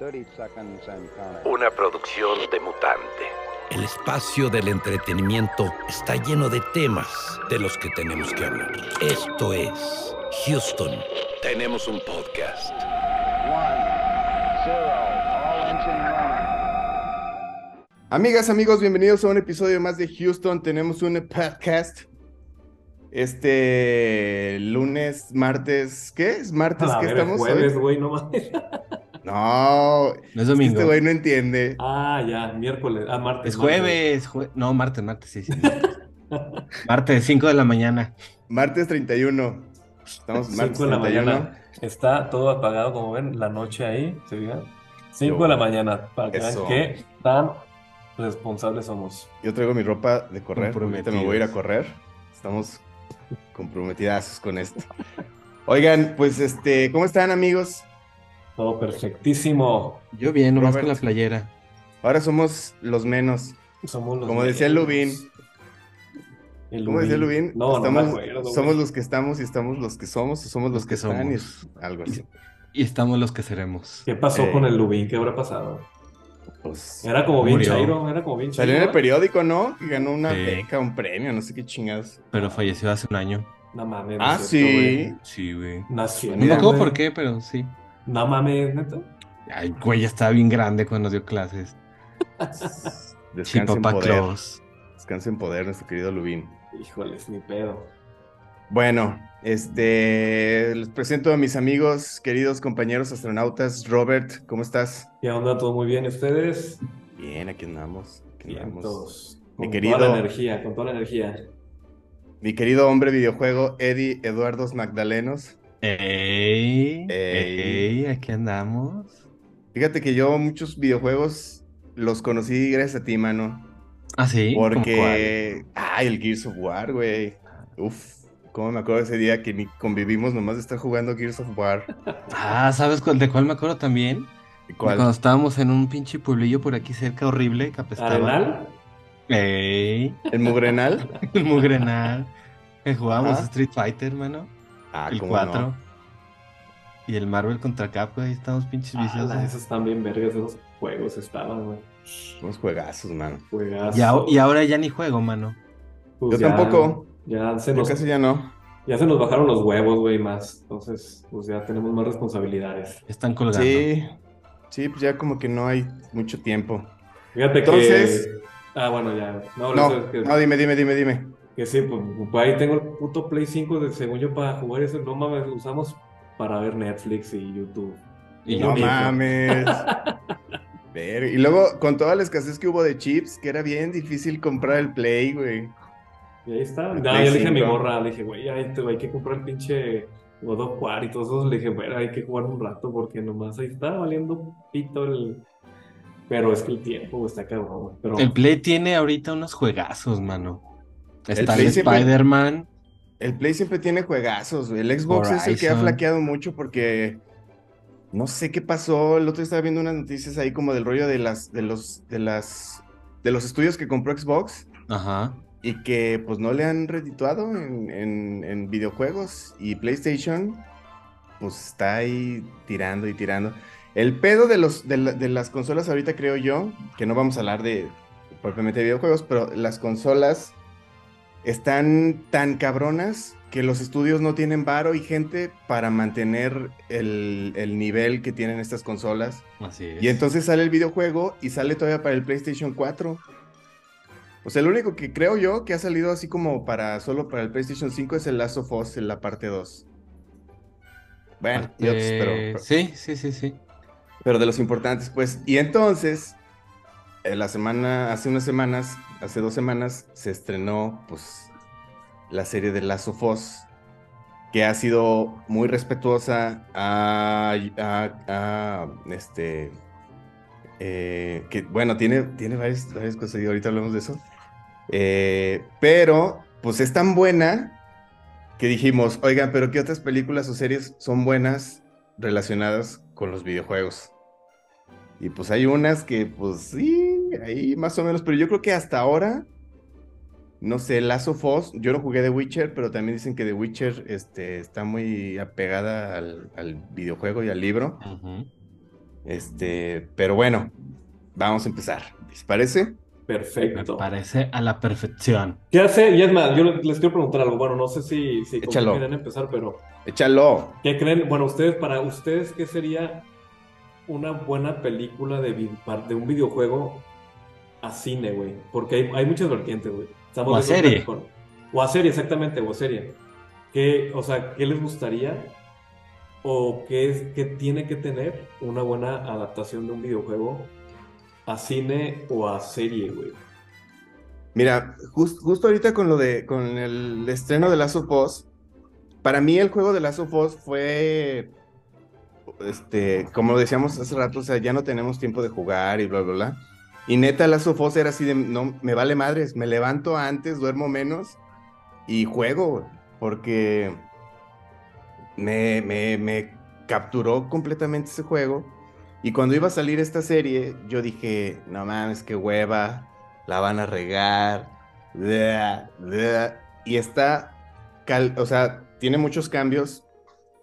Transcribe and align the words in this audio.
Una 0.00 1.70
producción 1.70 2.38
de 2.52 2.60
mutante. 2.60 3.24
El 3.72 3.82
espacio 3.82 4.48
del 4.48 4.68
entretenimiento 4.68 5.74
está 5.88 6.14
lleno 6.22 6.48
de 6.48 6.60
temas 6.72 7.08
de 7.50 7.58
los 7.58 7.76
que 7.78 7.90
tenemos 7.96 8.32
que 8.32 8.44
hablar. 8.44 8.76
Esto 9.00 9.52
es 9.52 10.14
Houston. 10.46 11.00
Tenemos 11.42 11.88
un 11.88 11.98
podcast. 12.06 12.72
Amigas, 18.10 18.50
amigos, 18.50 18.80
bienvenidos 18.80 19.24
a 19.24 19.28
un 19.28 19.38
episodio 19.38 19.80
más 19.80 19.98
de 19.98 20.06
Houston. 20.06 20.62
Tenemos 20.62 21.02
un 21.02 21.26
podcast. 21.26 22.02
Este 23.10 24.58
lunes, 24.60 25.34
martes, 25.34 26.12
¿qué 26.12 26.36
es? 26.36 26.52
¿Martes 26.52 26.88
qué 27.00 27.06
ver, 27.06 27.18
estamos 27.18 27.38
jueves, 27.38 27.76
güey, 27.76 27.98
no 27.98 28.10
mames. 28.10 28.52
No, 29.32 30.08
No 30.08 30.12
es 30.14 30.20
es 30.34 30.34
que 30.34 30.44
domingo. 30.44 30.72
este 30.72 30.84
güey 30.84 31.00
no 31.00 31.10
entiende. 31.10 31.76
Ah, 31.78 32.22
ya, 32.28 32.48
miércoles. 32.52 33.06
Ah, 33.08 33.18
martes. 33.18 33.54
Es 33.54 33.58
martes. 33.58 33.78
jueves, 33.80 34.28
jue- 34.28 34.50
no, 34.54 34.74
martes, 34.74 35.04
martes, 35.04 35.30
sí, 35.30 35.42
sí. 35.42 35.52
martes, 36.88 37.24
5 37.24 37.46
de 37.46 37.54
la 37.54 37.64
mañana. 37.64 38.14
Martes 38.48 38.88
31. 38.88 39.62
Estamos 40.04 40.50
martes 40.50 40.78
5 40.78 40.84
de 40.84 40.96
la 40.96 41.02
31. 41.02 41.32
mañana. 41.32 41.58
Está 41.80 42.30
todo 42.30 42.50
apagado, 42.50 42.92
como 42.92 43.12
ven, 43.12 43.38
la 43.38 43.48
noche 43.48 43.84
ahí, 43.86 44.18
¿se 44.28 44.38
fijan? 44.38 44.62
5 45.12 45.42
de 45.42 45.48
la 45.48 45.56
mañana, 45.56 46.08
para 46.14 46.30
que 46.30 46.38
Eso. 46.38 46.66
vean 46.66 46.68
qué 46.94 47.04
tan 47.22 47.50
responsables 48.16 48.86
somos. 48.86 49.28
Yo 49.42 49.52
traigo 49.54 49.74
mi 49.74 49.82
ropa 49.82 50.20
de 50.30 50.42
correr. 50.42 50.74
Ahorita 50.74 51.10
me 51.10 51.24
voy 51.24 51.34
a 51.34 51.36
ir 51.36 51.42
a 51.44 51.52
correr. 51.52 51.86
Estamos 52.34 52.80
comprometidazos 53.52 54.40
con 54.40 54.58
esto. 54.58 54.80
Oigan, 55.66 56.14
pues 56.16 56.40
este, 56.40 56.90
¿cómo 56.90 57.04
están 57.04 57.30
amigos? 57.30 57.82
Todo 58.58 58.78
perfectísimo. 58.80 60.00
Yo 60.18 60.32
bien, 60.32 60.54
nomás 60.56 60.74
Robert. 60.74 60.88
con 60.88 60.94
la 60.96 61.00
playera. 61.00 61.48
Ahora 62.02 62.20
somos 62.20 62.74
los 62.82 63.04
menos. 63.06 63.54
Somos 63.84 64.18
los 64.18 64.26
Como 64.26 64.42
decía 64.42 64.66
el 64.66 64.74
menos. 64.74 64.88
Lubin. 64.88 65.12
El 66.72 66.84
¿Cómo 66.84 66.98
decía 67.00 67.16
Lubin? 67.16 67.52
No, 67.54 67.76
estamos, 67.76 68.08
acuerdo, 68.08 68.44
somos 68.52 68.74
los 68.76 68.90
que 68.92 68.98
estamos 69.00 69.38
y 69.40 69.44
estamos 69.44 69.78
los 69.78 69.96
que 69.96 70.06
somos, 70.06 70.44
o 70.44 70.48
somos 70.48 70.70
los, 70.72 70.82
Los 70.82 70.84
que, 70.86 70.88
que 70.88 70.94
están 70.96 71.32
y 71.32 71.38
somos. 71.38 71.68
algo 71.80 72.02
así. 72.02 72.24
Y 72.72 72.82
estamos 72.82 73.16
los 73.18 73.30
que 73.32 73.42
seremos. 73.44 74.02
¿Qué 74.04 74.16
pasó 74.16 74.42
Eh. 74.42 74.50
con 74.52 74.64
el 74.66 74.76
Lubin? 74.76 75.06
¿Qué 75.08 75.14
habrá 75.16 75.34
pasado? 75.36 75.80
Pues, 76.62 77.04
Era 77.04 77.24
como 77.24 77.44
bien 77.44 77.58
Murió. 77.58 77.72
chairo, 77.74 78.08
era 78.10 78.22
como 78.24 78.36
bien 78.38 78.52
salió 78.52 78.72
en 78.74 78.76
el 78.78 78.86
chairo. 78.88 78.92
periódico, 78.92 79.42
¿no? 79.44 79.76
Que 79.78 79.86
ganó 79.86 80.10
una 80.12 80.32
Sí. 80.34 80.36
beca, 80.44 80.78
un 80.80 80.94
premio, 80.96 81.32
no 81.32 81.40
sé 81.42 81.54
qué 81.54 81.64
chingados. 81.64 82.20
Pero 82.32 82.50
falleció 82.50 82.90
hace 82.90 83.06
un 83.08 83.16
año. 83.16 83.46
No 83.72 83.86
mames, 83.86 84.18
no 84.18 84.24
Ah, 84.24 84.36
cierto, 84.38 84.78
sí. 84.78 85.14
Sí, 85.22 85.52
güey. 85.54 85.84
Nació. 85.88 86.36
No 86.36 86.44
me 86.44 86.52
acuerdo 86.52 86.76
por 86.76 86.92
qué, 86.92 87.10
pero 87.12 87.40
sí. 87.40 87.64
No 88.08 88.26
mames, 88.26 88.74
neta. 88.74 88.96
Ay, 89.54 89.74
güey, 89.82 90.00
ya 90.00 90.06
estaba 90.08 90.30
bien 90.32 90.48
grande 90.48 90.84
cuando 90.86 91.10
dio 91.10 91.24
clases. 91.24 91.76
Sí, 93.34 93.36
Descansa 93.36 93.74
en 93.74 93.82
papá 93.82 93.92
poder. 93.96 94.10
Claus. 94.10 94.62
Descansa 94.94 95.28
en 95.28 95.38
poder, 95.38 95.66
nuestro 95.66 95.86
querido 95.86 96.10
Lubín. 96.10 96.48
Híjoles, 96.80 97.28
ni 97.28 97.38
pedo. 97.40 97.86
Bueno, 98.70 99.18
este, 99.42 100.72
les 100.74 100.88
presento 100.88 101.32
a 101.32 101.36
mis 101.36 101.54
amigos, 101.54 102.20
queridos 102.20 102.60
compañeros 102.60 103.12
astronautas. 103.12 103.86
Robert, 103.86 104.44
¿cómo 104.46 104.62
estás? 104.62 105.08
¿Qué 105.22 105.30
onda? 105.30 105.56
¿Todo 105.58 105.72
muy 105.74 105.86
bien? 105.86 106.04
¿Y 106.04 106.08
ustedes? 106.08 106.80
Bien, 107.18 107.48
aquí 107.48 107.66
andamos. 107.66 108.24
Aquí 108.36 108.48
Bien, 108.48 108.62
andamos. 108.62 108.82
todos. 108.82 109.38
Mi 109.58 109.66
Con 109.66 109.72
querido- 109.72 109.98
toda 109.98 110.08
la 110.10 110.18
energía, 110.18 110.62
con 110.64 110.74
toda 110.74 110.84
la 110.86 110.90
energía. 110.92 111.36
Mi 112.40 112.54
querido 112.54 112.88
hombre 112.88 113.10
videojuego, 113.10 113.76
Eddie 113.78 114.20
Eduardos 114.22 114.74
Magdalenos. 114.74 115.57
Ey, 115.80 117.06
Ey. 117.08 117.60
ey, 117.60 118.06
aquí 118.06 118.32
andamos. 118.32 119.26
Fíjate 119.74 120.00
que 120.00 120.14
yo 120.14 120.36
muchos 120.38 120.78
videojuegos 120.78 121.64
los 121.94 122.20
conocí 122.22 122.72
gracias 122.72 123.02
a 123.02 123.04
ti, 123.04 123.16
mano. 123.16 123.64
Ah, 124.16 124.26
sí. 124.26 124.54
¿Cómo 124.54 124.68
Porque. 124.68 125.64
Ay, 125.74 126.06
el 126.08 126.18
Gears 126.20 126.46
of 126.46 126.54
War, 126.56 126.92
güey. 126.92 127.36
Uf, 127.76 128.24
cómo 128.52 128.72
me 128.72 128.80
acuerdo 128.80 129.02
ese 129.02 129.18
día 129.18 129.42
que 129.42 129.54
ni 129.54 129.66
convivimos 129.66 130.34
nomás 130.34 130.56
de 130.56 130.62
estar 130.62 130.78
jugando 130.78 131.16
Gears 131.16 131.40
of 131.40 131.56
War. 131.56 131.84
Ah, 132.34 132.72
¿sabes 132.72 133.00
cuál, 133.00 133.18
de 133.18 133.28
cuál 133.28 133.44
me 133.46 133.52
acuerdo 133.52 133.76
también? 133.76 134.26
¿Cuál? 134.76 134.96
Cuando 134.96 135.10
estábamos 135.10 135.58
en 135.58 135.70
un 135.70 135.88
pinche 135.88 136.18
pueblillo 136.18 136.60
por 136.60 136.74
aquí 136.74 136.92
cerca, 136.92 137.26
horrible, 137.26 137.70
que 137.72 137.80
apestaba. 137.80 138.14
¿Arenal? 138.14 138.68
Ey, 139.28 140.14
¿El 140.32 140.40
Mugrenal? 140.40 141.08
el 141.34 141.44
mugrenal. 141.44 142.26
Que 142.84 142.94
jugábamos. 142.94 143.38
Street 143.40 143.70
Fighter, 143.72 144.12
mano. 144.12 144.46
Ah, 145.06 145.08
el 145.10 145.18
cómo 145.20 145.30
4. 145.32 145.60
no. 145.60 145.74
Y 147.06 147.16
el 147.16 147.26
Marvel 147.26 147.58
contra 147.58 147.90
Capcom, 147.90 148.24
ahí 148.24 148.32
estamos 148.32 148.66
pinches 148.66 148.94
viciosos. 149.00 149.30
Ah, 149.30 149.42
esos 149.44 149.66
también 149.66 150.02
vergas, 150.02 150.30
esos 150.34 150.58
juegos 150.78 151.16
estaban, 151.16 151.64
güey. 151.64 151.78
Unos 152.42 152.58
juegazos, 152.58 153.10
mano. 153.12 153.38
Juegazos. 153.50 153.96
y, 154.28 154.34
y 154.34 154.38
ahora 154.38 154.64
ya 154.64 154.76
ni 154.78 154.88
juego, 154.88 155.20
mano. 155.20 155.54
Pues 156.18 156.38
Yo 156.38 156.48
ya- 156.48 156.54
tampoco. 156.56 157.06
Ya 157.26 157.58
se, 157.58 157.72
Yo 157.72 157.78
nos, 157.78 157.88
casi 157.88 158.06
ya 158.06 158.18
no. 158.18 158.50
ya 158.86 158.96
se 158.98 159.04
nos 159.06 159.18
bajaron 159.18 159.46
los 159.46 159.62
huevos, 159.62 159.98
güey, 159.98 160.18
más. 160.18 160.60
Entonces, 160.62 161.26
pues 161.30 161.46
ya 161.46 161.64
tenemos 161.64 161.92
más 161.92 162.06
responsabilidades. 162.06 163.02
Están 163.08 163.34
colgando. 163.34 163.60
Sí, 163.62 164.06
sí, 164.70 164.88
pues 164.88 165.00
ya 165.02 165.16
como 165.18 165.38
que 165.38 165.48
no 165.48 165.66
hay 165.66 165.86
mucho 166.12 166.40
tiempo. 166.42 166.82
Fíjate 167.34 167.58
Entonces- 167.60 168.26
que... 168.26 168.48
Ah, 168.74 168.90
bueno, 168.90 169.16
ya. 169.16 169.42
No, 169.56 169.74
No, 169.74 169.86
eso 169.88 169.98
es 169.98 170.04
que, 170.10 170.20
no, 170.22 170.36
dime, 170.36 170.56
dime, 170.56 170.76
dime, 170.76 170.94
dime. 170.94 171.26
Que 171.58 171.66
sí, 171.66 171.82
pues, 171.82 172.00
pues, 172.30 172.46
ahí 172.46 172.56
tengo 172.56 172.74
el 172.74 172.80
puto 172.80 173.28
Play 173.28 173.44
5, 173.44 173.80
de, 173.80 173.90
según 173.90 174.20
yo, 174.20 174.32
para 174.32 174.52
jugar 174.60 174.84
eso. 174.84 175.00
No 175.00 175.16
mames, 175.16 175.44
lo 175.44 175.56
usamos 175.56 175.96
para 176.38 176.60
ver 176.60 176.76
Netflix 176.76 177.34
y 177.34 177.52
YouTube. 177.52 177.96
Y 178.46 178.60
No 178.60 178.76
yo, 178.76 178.86
mames. 178.86 179.66
Ver, 180.94 181.24
Y 181.24 181.36
luego, 181.36 181.64
con 181.80 181.96
toda 181.96 182.14
la 182.14 182.22
escasez 182.22 182.58
que 182.60 182.68
hubo 182.68 182.82
de 182.84 182.96
chips, 182.96 183.38
que 183.40 183.48
era 183.48 183.62
bien 183.62 183.90
difícil 183.90 184.40
comprar 184.40 184.78
el 184.78 184.92
Play, 184.94 185.32
güey. 185.32 185.68
Y 186.46 186.52
ahí 186.52 186.60
está. 186.60 186.94
No, 186.94 187.02
yo 187.02 187.12
le 187.12 187.32
dije 187.32 187.48
a 187.48 187.50
mi 187.50 187.60
5. 187.60 187.72
morra, 187.72 188.00
le 188.00 188.10
dije, 188.10 188.22
güey, 188.22 188.48
ahí 188.48 188.72
te- 188.72 188.80
hay 188.88 188.96
que 188.96 189.10
comprar 189.10 189.38
el 189.38 189.44
pinche 189.44 190.06
God 190.42 190.60
of 190.60 190.80
War 190.82 191.02
y 191.04 191.10
todos 191.10 191.26
esos. 191.26 191.46
Le 191.46 191.56
dije, 191.56 191.68
bueno, 191.70 191.96
hay 191.98 192.10
que 192.12 192.22
jugar 192.22 192.44
un 192.44 192.58
rato 192.60 192.90
porque 192.92 193.20
nomás 193.20 193.58
ahí 193.58 193.66
está 193.66 193.90
valiendo 193.98 194.54
pito 194.72 195.04
el. 195.04 195.42
Pero 196.28 196.52
es 196.52 196.62
que 196.62 196.72
el 196.72 196.82
tiempo 196.82 197.26
está 197.26 197.46
cabrón, 197.46 197.80
güey. 197.82 197.94
Pero 198.00 198.18
El 198.18 198.32
Play 198.32 198.56
tiene 198.58 198.94
ahorita 198.96 199.32
unos 199.34 199.52
juegazos, 199.54 200.20
mano. 200.20 200.62
Está 201.28 201.54
el 201.56 201.70
siempre- 201.72 201.98
Spider-Man. 201.98 202.66
El 203.18 203.34
Play 203.36 203.52
siempre 203.54 203.78
tiene 203.78 204.02
juegazos, 204.02 204.68
güey. 204.70 204.80
El 204.80 204.98
Xbox 205.00 205.30
es 205.30 205.46
el 205.48 205.58
que 205.58 205.68
ha 205.68 205.76
flaqueado 205.76 206.20
mucho 206.20 206.54
porque 206.54 207.18
no 208.12 208.26
sé 208.28 208.50
qué 208.52 208.60
pasó. 208.62 209.18
El 209.18 209.24
otro 209.24 209.36
día 209.38 209.44
estaba 209.44 209.62
viendo 209.62 209.80
unas 209.80 209.94
noticias 209.94 210.38
ahí 210.38 210.52
como 210.52 210.72
del 210.72 210.84
rollo 210.84 211.06
de 211.08 211.18
las, 211.18 211.52
de 211.52 211.62
los, 211.62 212.06
de 212.08 212.18
las, 212.20 212.82
de 213.24 213.30
los 213.32 213.44
estudios 213.44 213.76
que 213.76 213.88
compró 213.88 214.16
Xbox 214.16 214.68
Ajá. 214.88 215.34
y 215.62 215.82
que 215.82 216.22
pues 216.24 216.38
no 216.38 216.52
le 216.52 216.64
han 216.64 216.86
redituado 216.86 217.50
en, 217.50 217.90
en- 217.90 218.44
en 218.44 218.70
videojuegos 218.70 219.54
y 219.58 219.74
PlayStation 219.74 220.56
pues 221.40 221.66
está 221.68 221.96
ahí 221.96 222.44
tirando 222.66 223.08
y 223.08 223.14
tirando. 223.14 223.52
El 223.96 224.14
pedo 224.20 224.46
de 224.46 224.58
los 224.58 224.86
de, 224.86 224.96
la- 224.96 225.12
de 225.12 225.28
las 225.28 225.50
consolas 225.50 225.88
ahorita 225.88 226.14
creo 226.14 226.36
yo, 226.36 226.72
que 226.96 227.04
no 227.06 227.16
vamos 227.16 227.36
a 227.36 227.40
hablar 227.40 227.64
de 227.64 227.88
propiamente 228.42 228.78
de 228.78 228.84
videojuegos, 228.84 229.24
pero 229.24 229.50
las 229.56 229.80
consolas 229.80 230.52
están 231.50 232.22
tan 232.30 232.56
cabronas 232.58 233.34
que 233.50 233.62
los 233.62 233.80
estudios 233.80 234.20
no 234.20 234.34
tienen 234.34 234.64
varo 234.64 234.94
y 234.94 235.00
gente 235.00 235.50
para 235.66 235.90
mantener 235.90 236.70
el, 236.90 237.54
el 237.56 237.78
nivel 237.78 238.20
que 238.20 238.32
tienen 238.32 238.60
estas 238.60 238.82
consolas. 238.82 239.42
Así 239.60 239.86
es. 239.86 240.02
Y 240.02 240.08
entonces 240.08 240.44
sale 240.44 240.62
el 240.62 240.70
videojuego 240.70 241.36
y 241.40 241.50
sale 241.50 241.74
todavía 241.74 242.02
para 242.02 242.14
el 242.14 242.22
PlayStation 242.22 242.74
4. 242.74 243.18
O 244.44 244.50
sea, 244.50 244.60
el 244.60 244.68
único 244.68 244.94
que 244.94 245.12
creo 245.12 245.36
yo 245.36 245.64
que 245.64 245.72
ha 245.74 245.78
salido 245.78 246.10
así 246.12 246.28
como 246.28 246.64
para 246.64 247.00
solo 247.00 247.28
para 247.28 247.42
el 247.42 247.50
PlayStation 247.50 247.90
5 247.90 248.16
es 248.16 248.26
el 248.26 248.36
Last 248.38 248.58
of 248.58 248.70
Us 248.72 248.96
en 248.98 249.08
la 249.08 249.20
parte 249.20 249.46
2. 249.46 249.86
Bueno, 251.40 251.70
y 251.78 251.88
otros, 251.88 252.04
pero, 252.18 252.30
Eh, 252.32 252.50
pero, 252.52 252.58
Sí, 252.58 252.92
sí, 252.94 253.16
sí, 253.16 253.32
sí. 253.32 253.54
pero 254.24 254.38
de 254.38 254.46
los 254.46 254.58
importantes, 254.58 255.10
pues. 255.10 255.40
Y 255.46 255.58
entonces, 255.58 256.34
en 257.24 257.38
la 257.38 257.48
semana, 257.48 258.12
hace 258.12 258.28
unas 258.28 258.44
semanas, 258.44 258.96
hace 259.20 259.40
dos 259.40 259.54
semanas, 259.54 260.06
se 260.14 260.30
estrenó, 260.30 261.04
pues, 261.08 261.50
la 262.30 262.44
serie 262.44 262.72
de 262.72 262.82
Last 262.82 263.08
of 263.08 263.22
que 264.52 264.64
ha 264.64 264.74
sido 264.74 265.42
muy 265.48 265.68
respetuosa 265.68 266.66
a, 266.74 267.54
a- 267.78 268.24
a, 268.28 268.86
este, 269.12 269.70
eh, 270.80 271.46
que, 271.50 271.62
bueno, 271.62 271.96
tiene, 271.96 272.22
tiene 272.22 272.56
varias, 272.56 272.92
varias 272.94 273.16
cosas 273.16 273.40
y 273.42 273.46
ahorita 273.46 273.68
hablamos 273.68 273.92
de 273.92 273.98
eso. 273.98 274.18
Eh, 274.90 275.64
pero, 275.80 276.40
pues 276.62 276.80
es 276.80 276.92
tan 276.92 277.14
buena 277.14 277.74
que 278.58 278.66
dijimos, 278.68 279.18
oigan, 279.22 279.52
pero 279.52 279.70
¿qué 279.70 279.80
otras 279.80 280.00
películas 280.00 280.48
o 280.48 280.54
series 280.54 280.94
son 280.98 281.24
buenas 281.24 281.82
relacionadas 282.16 283.02
con 283.14 283.30
los 283.30 283.44
videojuegos? 283.44 284.12
Y 285.20 285.30
pues 285.30 285.50
hay 285.50 285.66
unas 285.66 286.04
que, 286.04 286.26
pues 286.26 286.60
sí, 286.60 287.07
ahí 287.44 287.76
más 287.76 287.98
o 287.98 288.04
menos, 288.04 288.22
pero 288.22 288.36
yo 288.36 288.48
creo 288.48 288.62
que 288.62 288.72
hasta 288.72 288.98
ahora, 288.98 289.44
no 290.60 290.78
sé, 290.78 291.00
Last 291.00 291.28
of 291.28 291.44
Us, 291.44 291.72
yo 291.74 291.92
no 291.92 292.00
jugué 292.00 292.22
The 292.22 292.30
Witcher, 292.30 292.74
pero 292.74 292.90
también 292.90 293.16
dicen 293.16 293.36
que 293.36 293.44
The 293.44 293.52
Witcher 293.52 294.04
este, 294.08 294.58
está 294.58 294.84
muy 294.84 295.38
apegada 295.38 296.16
al, 296.16 296.50
al 296.56 296.74
videojuego 296.92 297.42
y 297.44 297.48
al 297.50 297.60
libro. 297.60 297.98
Este, 299.24 300.08
pero 300.16 300.34
bueno, 300.34 300.70
vamos 301.34 301.66
a 301.66 301.68
empezar. 301.68 302.02
¿Les 302.30 302.44
parece? 302.44 302.84
Me 302.86 303.34
Perfecto. 303.34 303.98
parece 303.98 304.48
a 304.52 304.62
la 304.62 304.80
perfección. 304.80 305.58
¿Qué 305.70 305.80
hace? 305.80 306.16
Y 306.16 306.22
es 306.22 306.32
más, 306.32 306.56
yo 306.56 306.64
les 306.64 306.98
quiero 306.98 307.12
preguntar 307.12 307.42
algo. 307.42 307.58
Bueno, 307.58 307.76
no 307.76 307.86
sé 307.86 308.00
si, 308.02 308.42
si 308.46 308.56
Échalo. 308.56 308.92
quieren 308.92 309.12
empezar, 309.12 309.48
pero 309.50 309.76
Échalo. 310.06 310.72
¿qué 310.82 310.96
creen? 310.96 311.28
Bueno, 311.28 311.44
ustedes, 311.44 311.74
para 311.76 312.00
ustedes, 312.00 312.52
¿qué 312.52 312.66
sería 312.66 313.22
una 314.06 314.30
buena 314.32 314.80
película 314.80 315.42
de, 315.42 315.52
de 316.08 316.14
un 316.14 316.26
videojuego 316.26 317.02
a 317.88 317.92
cine, 317.92 318.32
güey? 318.32 318.54
Porque 318.72 318.94
hay, 318.96 319.10
hay 319.14 319.26
muchas 319.26 319.48
vertientes, 319.50 319.92
güey. 319.92 320.08
Estamos 320.28 320.52
O 320.52 320.56
a 320.56 320.62
serie. 320.62 321.04
con- 321.04 321.24
O 321.72 321.82
a 321.82 321.88
serie, 321.88 322.10
exactamente, 322.10 322.60
o 322.60 322.70
a 322.70 322.74
serie. 322.74 323.12
¿Qué, 323.72 324.10
o 324.14 324.22
sea, 324.22 324.54
¿qué 324.54 324.64
les 324.66 324.80
gustaría? 324.80 325.46
¿O 326.42 326.84
qué, 326.88 327.10
es, 327.10 327.22
qué 327.34 327.44
tiene 327.44 327.86
que 327.86 327.96
tener 327.96 328.48
una 328.60 328.82
buena 328.82 329.16
adaptación 329.16 329.86
de 329.86 329.92
un 329.92 330.02
videojuego 330.02 330.58
a 331.46 331.58
cine 331.58 332.24
o 332.30 332.48
a 332.48 332.60
serie, 332.60 333.10
güey? 333.10 333.32
Mira, 334.54 334.96
jus- 335.12 335.38
justo 335.40 335.66
ahorita 335.66 335.92
con 335.92 336.08
lo 336.08 336.16
de 336.16 336.46
con 336.46 336.78
el 336.78 337.28
estreno 337.28 337.68
de 337.70 337.76
Last 337.76 337.96
of 337.96 338.10
Us, 338.10 338.46
para 339.22 339.40
mí 339.40 339.58
el 339.58 339.68
juego 339.68 339.92
de 339.92 340.00
Last 340.00 340.20
of 340.20 340.32
Us 340.32 340.56
fue 340.56 341.50
este, 342.60 343.28
como 343.32 343.58
decíamos 343.58 343.98
hace 343.98 344.14
rato, 344.14 344.38
o 344.40 344.42
sea, 344.42 344.56
ya 344.58 344.72
no 344.72 344.82
tenemos 344.82 345.18
tiempo 345.18 345.42
de 345.42 345.48
jugar 345.48 346.00
y 346.00 346.06
bla 346.06 346.22
bla 346.22 346.32
bla. 346.32 346.56
Y 347.08 347.16
neta 347.16 347.46
of 347.46 347.80
Us 347.80 347.96
era 347.96 348.10
así 348.10 348.24
de 348.24 348.34
no 348.34 348.78
me 348.82 348.94
vale 348.94 349.14
madres, 349.14 349.56
me 349.56 349.66
levanto 349.66 350.16
antes, 350.16 350.58
duermo 350.58 350.88
menos 350.88 351.38
y 352.06 352.26
juego, 352.26 352.86
porque 353.18 353.96
me, 355.36 355.82
me, 355.82 356.18
me 356.18 356.54
capturó 356.86 357.48
completamente 357.48 358.10
ese 358.10 358.22
juego. 358.22 358.66
Y 359.22 359.32
cuando 359.32 359.54
iba 359.54 359.68
a 359.68 359.70
salir 359.70 360.00
esta 360.00 360.22
serie, 360.22 360.76
yo 360.88 361.02
dije, 361.02 361.60
no 361.66 361.84
mames, 361.86 362.22
qué 362.22 362.36
hueva, 362.36 363.08
la 363.46 363.60
van 363.60 363.78
a 363.80 363.86
regar. 363.86 364.68
bleh, 365.14 365.88
bleh". 365.98 366.52
Y 366.84 366.96
está, 366.96 367.54
o 368.36 368.46
sea, 368.46 368.84
tiene 369.00 369.18
muchos 369.18 369.48
cambios, 369.48 370.04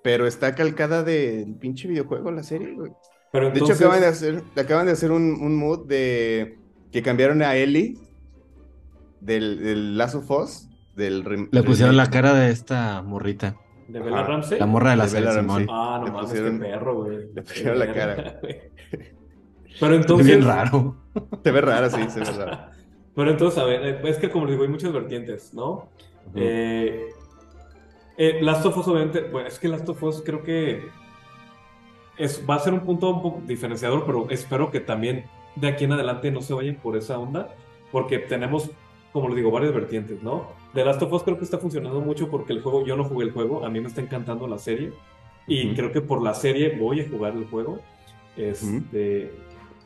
pero 0.03 0.27
está 0.27 0.56
calcada 0.56 1.03
del 1.03 1.56
pinche 1.56 1.88
videojuego 1.88 2.31
la 2.31 2.44
serie, 2.44 2.74
güey. 2.74 2.91
Pero 3.36 3.52
De 3.52 3.60
hecho, 3.60 3.74
acaban 3.74 4.00
de 4.00 4.08
hacer, 4.08 4.44
acaban 4.56 4.86
de 4.86 4.94
hacer 4.94 5.12
un, 5.12 5.24
un 5.42 5.56
mood 5.58 5.86
de 5.88 6.58
que 6.92 7.02
cambiaron 7.02 7.42
a 7.42 7.56
Ellie 7.56 7.98
del, 9.20 9.60
del 9.62 9.98
Last 9.98 10.16
of 10.16 10.32
Us, 10.32 10.70
del 10.96 11.24
rem- 11.26 11.50
Le 11.52 11.64
pusieron 11.64 11.98
la 11.98 12.10
cara 12.10 12.34
de 12.34 12.52
esta 12.52 13.02
morrita. 13.02 13.58
¿de 13.88 14.00
Bella 14.00 14.20
Ajá. 14.22 14.28
Ramsey? 14.28 14.60
La 14.60 14.66
morra 14.66 14.92
de 14.92 14.96
la 14.96 15.04
Bella 15.04 15.12
serie 15.18 15.26
Ramsey. 15.32 15.66
Simón. 15.66 15.68
Ah, 15.70 15.98
no 16.00 16.06
Le 16.06 16.12
mames, 16.12 16.30
pusieron- 16.32 16.60
qué 16.60 16.66
perro, 16.66 16.96
güey. 17.04 17.18
le 17.36 17.42
pusieron 17.42 17.80
la 17.80 17.94
cara. 17.94 18.40
Pero 19.80 19.94
Entonces, 19.96 20.02
entonces. 20.02 20.28
bien 20.28 20.46
raro. 20.46 20.96
Se 21.44 21.52
ve 21.52 21.62
rara, 21.62 21.90
sí, 21.90 22.02
se 22.10 22.20
ve 22.22 22.26
rara. 22.26 22.72
Pero 23.16 23.32
entonces, 23.32 23.60
a 23.62 23.66
ver, 23.66 23.86
eh, 23.86 24.00
es 24.10 24.18
que 24.18 24.30
como 24.30 24.46
les 24.46 24.54
digo, 24.54 24.64
hay 24.64 24.70
muchas 24.70 24.92
vertientes, 24.94 25.54
¿no? 25.54 25.90
Eh, 26.34 27.08
eh, 28.18 28.40
Last 28.42 28.66
of 28.66 28.78
Us, 28.78 28.88
obviamente, 28.88 29.22
pues 29.24 29.54
es 29.54 29.60
que 29.60 29.68
Last 29.68 29.88
of 29.90 30.02
Us 30.04 30.24
creo 30.26 30.42
que 30.44 30.82
es, 32.17 32.44
va 32.47 32.56
a 32.56 32.59
ser 32.59 32.73
un 32.73 32.81
punto 32.81 33.09
un 33.09 33.21
poco 33.21 33.41
diferenciador, 33.45 34.06
pero 34.06 34.27
espero 34.29 34.71
que 34.71 34.79
también 34.79 35.25
de 35.56 35.67
aquí 35.67 35.85
en 35.85 35.94
adelante 35.94 36.31
no 36.31 36.41
se 36.41 36.53
vayan 36.53 36.75
por 36.75 36.97
esa 36.97 37.17
onda, 37.19 37.56
porque 37.91 38.19
tenemos, 38.19 38.71
como 39.13 39.27
les 39.27 39.38
digo, 39.38 39.51
varias 39.51 39.73
vertientes, 39.73 40.21
¿no? 40.21 40.47
De 40.73 40.83
Last 40.83 41.01
of 41.01 41.13
Us 41.13 41.23
creo 41.23 41.38
que 41.38 41.45
está 41.45 41.57
funcionando 41.57 42.01
mucho 42.01 42.29
porque 42.29 42.53
el 42.53 42.62
juego, 42.62 42.85
yo 42.85 42.95
no 42.95 43.06
jugué 43.06 43.25
el 43.25 43.31
juego, 43.31 43.65
a 43.65 43.69
mí 43.69 43.79
me 43.79 43.88
está 43.88 44.01
encantando 44.01 44.47
la 44.47 44.57
serie, 44.57 44.91
y 45.47 45.73
creo 45.75 45.91
que 45.91 46.01
por 46.01 46.21
la 46.21 46.33
serie 46.33 46.77
voy 46.77 47.01
a 47.01 47.09
jugar 47.09 47.33
el 47.33 47.45
juego. 47.45 47.79
Este, 48.35 49.31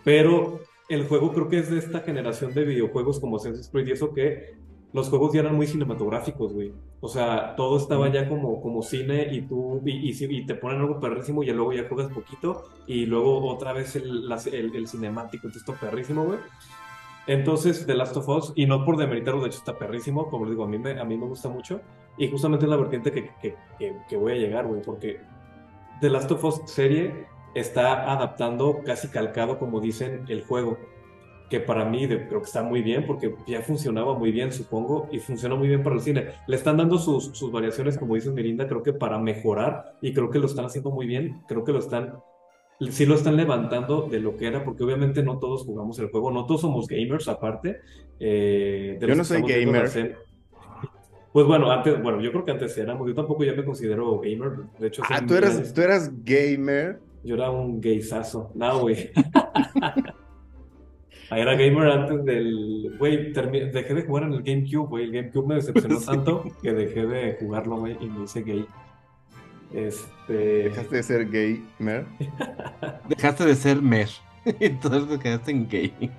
Pero 0.04 0.62
el 0.88 1.08
juego 1.08 1.34
creo 1.34 1.50
que 1.50 1.60
es 1.60 1.70
de 1.70 1.80
esta 1.80 2.00
generación 2.00 2.54
de 2.54 2.64
videojuegos 2.64 3.20
como 3.20 3.38
Assassin's 3.38 3.70
Creed 3.70 3.88
y 3.88 3.92
eso 3.92 4.14
que 4.14 4.56
los 4.94 5.10
juegos 5.10 5.34
ya 5.34 5.42
eran 5.42 5.56
muy 5.56 5.68
cinematográficos, 5.68 6.54
güey. 6.54 6.74
O 7.02 7.08
sea, 7.08 7.56
todo 7.56 7.78
estaba 7.78 8.10
ya 8.12 8.28
como, 8.28 8.62
como 8.62 8.82
cine 8.84 9.28
y 9.32 9.42
tú 9.44 9.82
y, 9.86 10.10
y, 10.12 10.16
y 10.38 10.46
te 10.46 10.56
ponen 10.56 10.82
algo 10.82 11.00
perrísimo 11.00 11.44
y 11.44 11.48
luego 11.52 11.72
ya 11.72 11.88
juegas 11.88 12.12
poquito 12.12 12.66
y 12.88 13.06
luego 13.06 13.48
otra 13.50 13.72
vez 13.74 13.96
el, 13.96 14.28
la- 14.28 14.42
el, 14.52 14.76
el 14.76 14.88
cinemático, 14.88 15.48
entonces 15.48 15.68
está 15.68 15.80
perrísimo, 15.80 16.26
güey. 16.26 16.40
Entonces, 17.28 17.86
The 17.86 17.94
Last 17.94 18.18
of 18.18 18.28
Us, 18.28 18.54
y 18.56 18.66
no 18.66 18.84
por 18.86 18.98
demeritarlo, 18.98 19.42
de 19.42 19.48
hecho 19.50 19.60
está 19.60 19.78
perrísimo, 19.78 20.30
como 20.30 20.46
les 20.46 20.52
digo, 20.54 20.64
a 20.64 20.68
mí 20.68 20.78
me, 20.80 21.00
a 21.00 21.04
mí 21.06 21.16
me 21.16 21.28
gusta 21.28 21.48
mucho 21.48 21.80
y 22.18 22.30
justamente 22.30 22.66
es 22.66 22.70
la 22.70 22.76
vertiente 22.78 23.12
que, 23.12 23.30
que, 23.42 23.56
que, 23.78 23.96
que 24.10 24.18
voy 24.18 24.34
a 24.34 24.36
llegar, 24.36 24.66
güey, 24.66 24.82
porque 24.82 25.22
The 26.02 26.10
Last 26.10 26.32
of 26.32 26.44
Us 26.44 26.62
serie 26.66 27.28
está 27.56 28.12
adaptando 28.12 28.80
casi 28.84 29.10
calcado, 29.10 29.60
como 29.60 29.80
dicen, 29.80 30.26
el 30.28 30.44
juego. 30.44 30.78
Que 31.50 31.60
para 31.60 31.84
mí 31.86 32.06
de- 32.06 32.28
creo 32.28 32.42
que 32.42 32.46
está 32.46 32.62
muy 32.62 32.82
bien 32.84 33.06
porque 33.08 33.34
ya 33.48 33.62
funcionaba 33.62 34.14
muy 34.18 34.32
bien, 34.32 34.52
supongo, 34.52 35.10
y 35.12 35.18
funciona 35.20 35.56
muy 35.56 35.68
bien 35.68 35.82
para 35.82 35.96
el 35.96 36.02
cine. 36.02 36.28
Le 36.48 36.56
están 36.56 36.78
dando 36.78 36.98
sus, 37.00 37.26
sus 37.34 37.52
variaciones, 37.52 37.98
como 37.98 38.14
dices 38.16 38.32
Mirinda, 38.34 38.68
creo 38.68 38.84
que 38.84 38.94
para 38.94 39.18
mejorar, 39.18 39.96
y 40.02 40.14
creo 40.14 40.30
que 40.30 40.38
lo 40.40 40.46
están 40.46 40.66
haciendo 40.66 40.92
muy 40.92 41.08
bien. 41.08 41.42
Creo 41.48 41.64
que 41.64 41.72
lo 41.72 41.80
están, 41.80 42.14
sí 42.92 43.06
lo 43.08 43.16
están 43.16 43.36
levantando 43.36 44.04
de 44.04 44.20
lo 44.20 44.38
que 44.38 44.46
era, 44.48 44.64
porque 44.64 44.84
obviamente 44.84 45.24
no 45.24 45.40
todos 45.40 45.64
jugamos 45.66 45.98
el 46.00 46.10
juego, 46.12 46.30
no 46.30 46.46
todos 46.46 46.62
somos 46.62 46.88
gamers 46.88 47.28
aparte. 47.28 47.78
eh, 48.20 48.98
de 49.00 49.08
Yo 49.08 49.16
no 49.16 49.24
soy 49.24 49.42
gamer. 49.42 49.90
Pues 51.32 51.46
bueno, 51.46 51.72
antes, 51.72 52.02
bueno, 52.02 52.22
yo 52.22 52.32
creo 52.32 52.44
que 52.46 52.52
antes 52.52 52.78
éramos, 52.78 53.08
yo 53.08 53.16
tampoco 53.16 53.44
ya 53.44 53.54
me 53.54 53.64
considero 53.64 54.20
gamer, 54.20 54.52
de 54.80 54.88
hecho, 54.88 55.02
Ah, 55.10 55.22
tú 55.26 55.36
eras, 55.36 55.56
años- 55.58 55.74
tú 55.74 55.82
eras 55.82 56.12
gamer. 56.26 57.00
yo 57.24 57.36
era 57.36 57.50
un 57.52 57.80
gaysazo. 57.80 58.52
No, 58.56 58.80
güey. 58.82 59.10
Era 61.32 61.54
gamer 61.56 61.88
antes 61.92 62.26
del. 62.26 62.96
Güey, 62.98 63.32
dejé 63.34 63.94
de 63.94 64.04
jugar 64.04 64.24
en 64.24 64.34
el 64.34 64.44
GameCube, 64.44 64.88
güey. 64.88 65.04
El 65.06 65.12
GameCube 65.12 65.48
me 65.48 65.56
decepcionó 65.56 66.00
Sí. 66.00 66.06
tanto 66.06 66.44
que 66.62 66.74
dejé 66.74 67.06
de 67.06 67.38
jugarlo, 67.40 67.78
güey, 67.78 67.98
y 68.00 68.06
me 68.08 68.24
hice 68.24 68.42
gay. 68.42 68.66
Este. 69.74 70.34
Dejaste 70.70 70.96
de 70.96 71.04
ser 71.04 71.26
gamer. 71.26 72.06
Dejaste 73.10 73.46
de 73.46 73.56
ser 73.56 73.82
mer. 73.82 74.10
Entonces 74.60 75.08
te 75.08 75.20
quedaste 75.20 75.52
en 75.52 75.70
gay. 75.70 76.12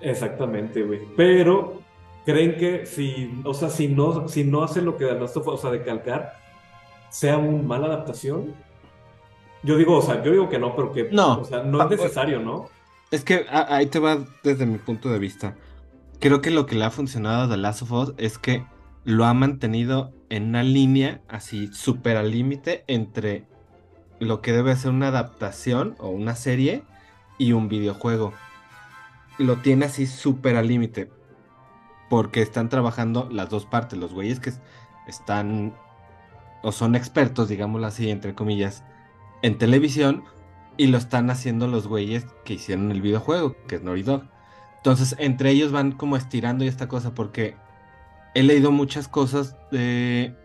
Exactamente, 0.00 0.82
güey. 0.82 1.00
Pero, 1.16 1.80
¿creen 2.24 2.56
que 2.56 2.86
si. 2.86 3.40
O 3.44 3.54
sea, 3.54 3.68
si 3.70 3.86
no, 3.88 4.28
si 4.28 4.42
no 4.42 4.64
hacen 4.64 4.84
lo 4.84 4.96
que 4.96 5.06
The 5.06 5.20
Last 5.20 5.36
of 5.36 5.46
Us, 5.46 5.54
o 5.54 5.58
sea, 5.58 5.70
de 5.70 5.82
calcar, 5.82 6.34
sea 7.08 7.38
una 7.38 7.62
mala 7.62 7.86
adaptación? 7.86 8.54
Yo 9.62 9.76
digo, 9.76 9.96
o 9.96 10.02
sea, 10.02 10.22
yo 10.22 10.32
digo 10.32 10.48
que 10.48 10.58
no, 10.58 10.74
pero 10.74 10.92
que. 10.92 11.08
No. 11.12 11.40
O 11.40 11.44
sea, 11.44 11.62
no 11.62 11.82
es 11.82 11.90
necesario, 11.90 12.40
¿no? 12.40 12.68
Es 13.10 13.24
que 13.24 13.46
a- 13.50 13.74
ahí 13.76 13.86
te 13.86 13.98
va 13.98 14.18
desde 14.42 14.66
mi 14.66 14.78
punto 14.78 15.08
de 15.10 15.18
vista. 15.18 15.54
Creo 16.20 16.40
que 16.40 16.50
lo 16.50 16.66
que 16.66 16.74
le 16.74 16.84
ha 16.84 16.90
funcionado 16.90 17.44
a 17.44 17.48
The 17.48 17.56
Last 17.56 17.82
of 17.82 17.92
Us 17.92 18.14
es 18.16 18.38
que 18.38 18.64
lo 19.04 19.24
ha 19.24 19.34
mantenido 19.34 20.12
en 20.28 20.44
una 20.48 20.62
línea 20.62 21.20
así 21.28 21.68
súper 21.72 22.16
al 22.16 22.30
límite 22.32 22.84
entre 22.88 23.46
lo 24.18 24.40
que 24.40 24.52
debe 24.52 24.74
ser 24.74 24.90
una 24.90 25.08
adaptación 25.08 25.94
o 25.98 26.08
una 26.08 26.34
serie 26.34 26.82
y 27.38 27.52
un 27.52 27.68
videojuego. 27.68 28.32
Lo 29.38 29.56
tiene 29.58 29.84
así 29.84 30.06
súper 30.06 30.56
al 30.56 30.68
límite. 30.68 31.10
Porque 32.08 32.40
están 32.40 32.68
trabajando 32.68 33.28
las 33.30 33.50
dos 33.50 33.66
partes. 33.66 33.98
Los 33.98 34.12
güeyes 34.12 34.40
que 34.40 34.50
es- 34.50 34.60
están 35.06 35.74
o 36.62 36.72
son 36.72 36.96
expertos, 36.96 37.48
digámoslo 37.48 37.86
así, 37.86 38.10
entre 38.10 38.34
comillas, 38.34 38.82
en 39.42 39.58
televisión 39.58 40.24
y 40.76 40.88
lo 40.88 40.98
están 40.98 41.30
haciendo 41.30 41.68
los 41.68 41.86
güeyes 41.88 42.26
que 42.44 42.54
hicieron 42.54 42.90
el 42.90 43.02
videojuego, 43.02 43.56
que 43.66 43.76
es 43.76 43.82
Naughty 43.82 44.02
Dog. 44.02 44.24
Entonces, 44.78 45.16
entre 45.18 45.50
ellos 45.50 45.72
van 45.72 45.92
como 45.92 46.16
estirando 46.16 46.64
y 46.64 46.68
esta 46.68 46.88
cosa, 46.88 47.14
porque 47.14 47.56
he 48.34 48.42
leído 48.44 48.72
muchas 48.72 49.08
cosas 49.08 49.56
de 49.70 50.36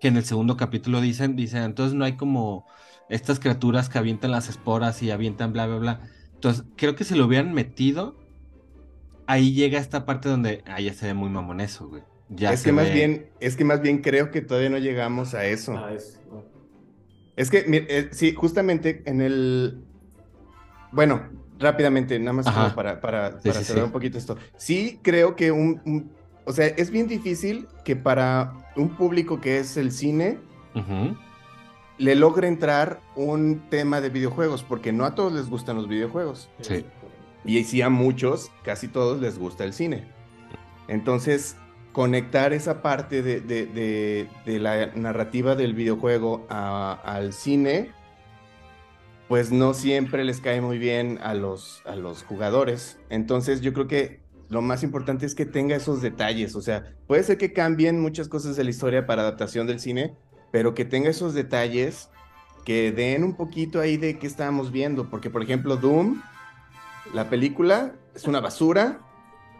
que 0.00 0.08
en 0.08 0.16
el 0.16 0.24
segundo 0.24 0.56
capítulo 0.56 1.00
dicen, 1.00 1.36
dicen, 1.36 1.62
entonces 1.62 1.94
no 1.94 2.04
hay 2.04 2.16
como 2.16 2.66
estas 3.08 3.40
criaturas 3.40 3.88
que 3.88 3.98
avientan 3.98 4.30
las 4.32 4.48
esporas 4.48 5.02
y 5.02 5.10
avientan 5.10 5.52
bla, 5.52 5.66
bla, 5.66 5.78
bla. 5.78 6.00
Entonces, 6.34 6.64
creo 6.76 6.94
que 6.96 7.04
si 7.04 7.14
lo 7.14 7.26
hubieran 7.26 7.52
metido, 7.54 8.16
ahí 9.26 9.54
llega 9.54 9.78
esta 9.78 10.04
parte 10.06 10.28
donde, 10.28 10.62
ah, 10.66 10.80
ya 10.80 10.94
se 10.94 11.06
ve 11.06 11.14
muy 11.14 11.30
mamoneso, 11.30 11.88
güey. 11.88 12.02
Ya 12.28 12.52
es 12.52 12.62
que 12.62 12.72
más 12.72 12.90
ve- 12.90 12.92
bien, 12.92 13.32
es 13.40 13.56
que 13.56 13.64
más 13.64 13.80
bien 13.82 14.00
creo 14.02 14.30
que 14.30 14.40
todavía 14.42 14.70
no 14.70 14.78
llegamos 14.78 15.34
a 15.34 15.44
eso. 15.46 15.72
Ah, 15.78 15.92
es. 15.92 16.18
Es 17.36 17.50
que, 17.50 17.64
eh, 17.66 18.08
sí, 18.12 18.32
justamente 18.34 19.02
en 19.06 19.20
el. 19.20 19.80
Bueno, 20.92 21.22
rápidamente, 21.58 22.18
nada 22.18 22.32
más 22.34 22.46
como 22.46 22.74
para, 22.74 23.00
para, 23.00 23.40
Sí, 23.40 23.48
para 23.48 23.58
sí, 23.60 23.64
cerrar 23.64 23.82
sí. 23.82 23.86
un 23.86 23.92
poquito 23.92 24.18
esto. 24.18 24.36
Sí, 24.56 25.00
creo 25.02 25.34
que 25.36 25.50
un, 25.50 25.80
un- 25.84 26.10
O 26.46 26.52
sea, 26.52 26.66
es 26.66 26.90
bien 26.90 27.08
difícil 27.08 27.66
que 27.84 27.96
para 27.96 28.52
un 28.76 28.96
público 28.96 29.40
que 29.40 29.58
es 29.58 29.76
el 29.76 29.90
cine 29.92 30.38
le 31.96 32.14
logre 32.16 32.48
entrar 32.48 33.00
un 33.16 33.62
tema 33.70 34.00
de 34.00 34.10
videojuegos, 34.10 34.62
porque 34.62 34.92
no 34.92 35.04
a 35.04 35.14
todos 35.14 35.32
les 35.32 35.48
gustan 35.48 35.76
los 35.76 35.88
videojuegos. 35.88 36.50
Sí. 36.60 36.84
Y 37.44 37.62
sí 37.64 37.82
a 37.82 37.88
muchos, 37.88 38.50
casi 38.64 38.88
todos 38.88 39.20
les 39.20 39.38
gusta 39.38 39.64
el 39.64 39.72
cine. 39.72 40.04
Entonces, 40.88 41.56
conectar 41.94 42.52
esa 42.52 42.82
parte 42.82 43.22
de, 43.22 43.40
de- 43.40 44.58
la 44.58 44.88
narrativa 44.94 45.54
del 45.54 45.72
videojuego 45.72 46.44
a- 46.50 47.00
al 47.04 47.32
cine 47.32 47.92
pues 49.28 49.50
no 49.52 49.72
siempre 49.72 50.24
les 50.24 50.40
cae 50.40 50.60
muy 50.60 50.78
bien 50.78 51.18
a 51.22 51.32
los, 51.34 51.80
a 51.86 51.96
los 51.96 52.24
jugadores. 52.24 52.98
Entonces 53.08 53.62
yo 53.62 53.72
creo 53.72 53.86
que 53.86 54.20
lo 54.50 54.60
más 54.60 54.82
importante 54.82 55.24
es 55.24 55.34
que 55.34 55.46
tenga 55.46 55.76
esos 55.76 56.02
detalles. 56.02 56.54
O 56.56 56.60
sea, 56.62 56.92
puede 57.06 57.22
ser 57.22 57.38
que 57.38 57.52
cambien 57.52 58.00
muchas 58.00 58.28
cosas 58.28 58.56
de 58.56 58.64
la 58.64 58.70
historia 58.70 59.06
para 59.06 59.22
adaptación 59.22 59.66
del 59.66 59.80
cine, 59.80 60.14
pero 60.52 60.74
que 60.74 60.84
tenga 60.84 61.08
esos 61.08 61.32
detalles 61.32 62.10
que 62.66 62.92
den 62.92 63.24
un 63.24 63.34
poquito 63.34 63.80
ahí 63.80 63.96
de 63.96 64.18
qué 64.18 64.26
estábamos 64.26 64.70
viendo. 64.72 65.08
Porque, 65.08 65.30
por 65.30 65.42
ejemplo, 65.42 65.76
Doom, 65.76 66.20
la 67.14 67.30
película, 67.30 67.94
es 68.14 68.24
una 68.26 68.40
basura, 68.40 69.00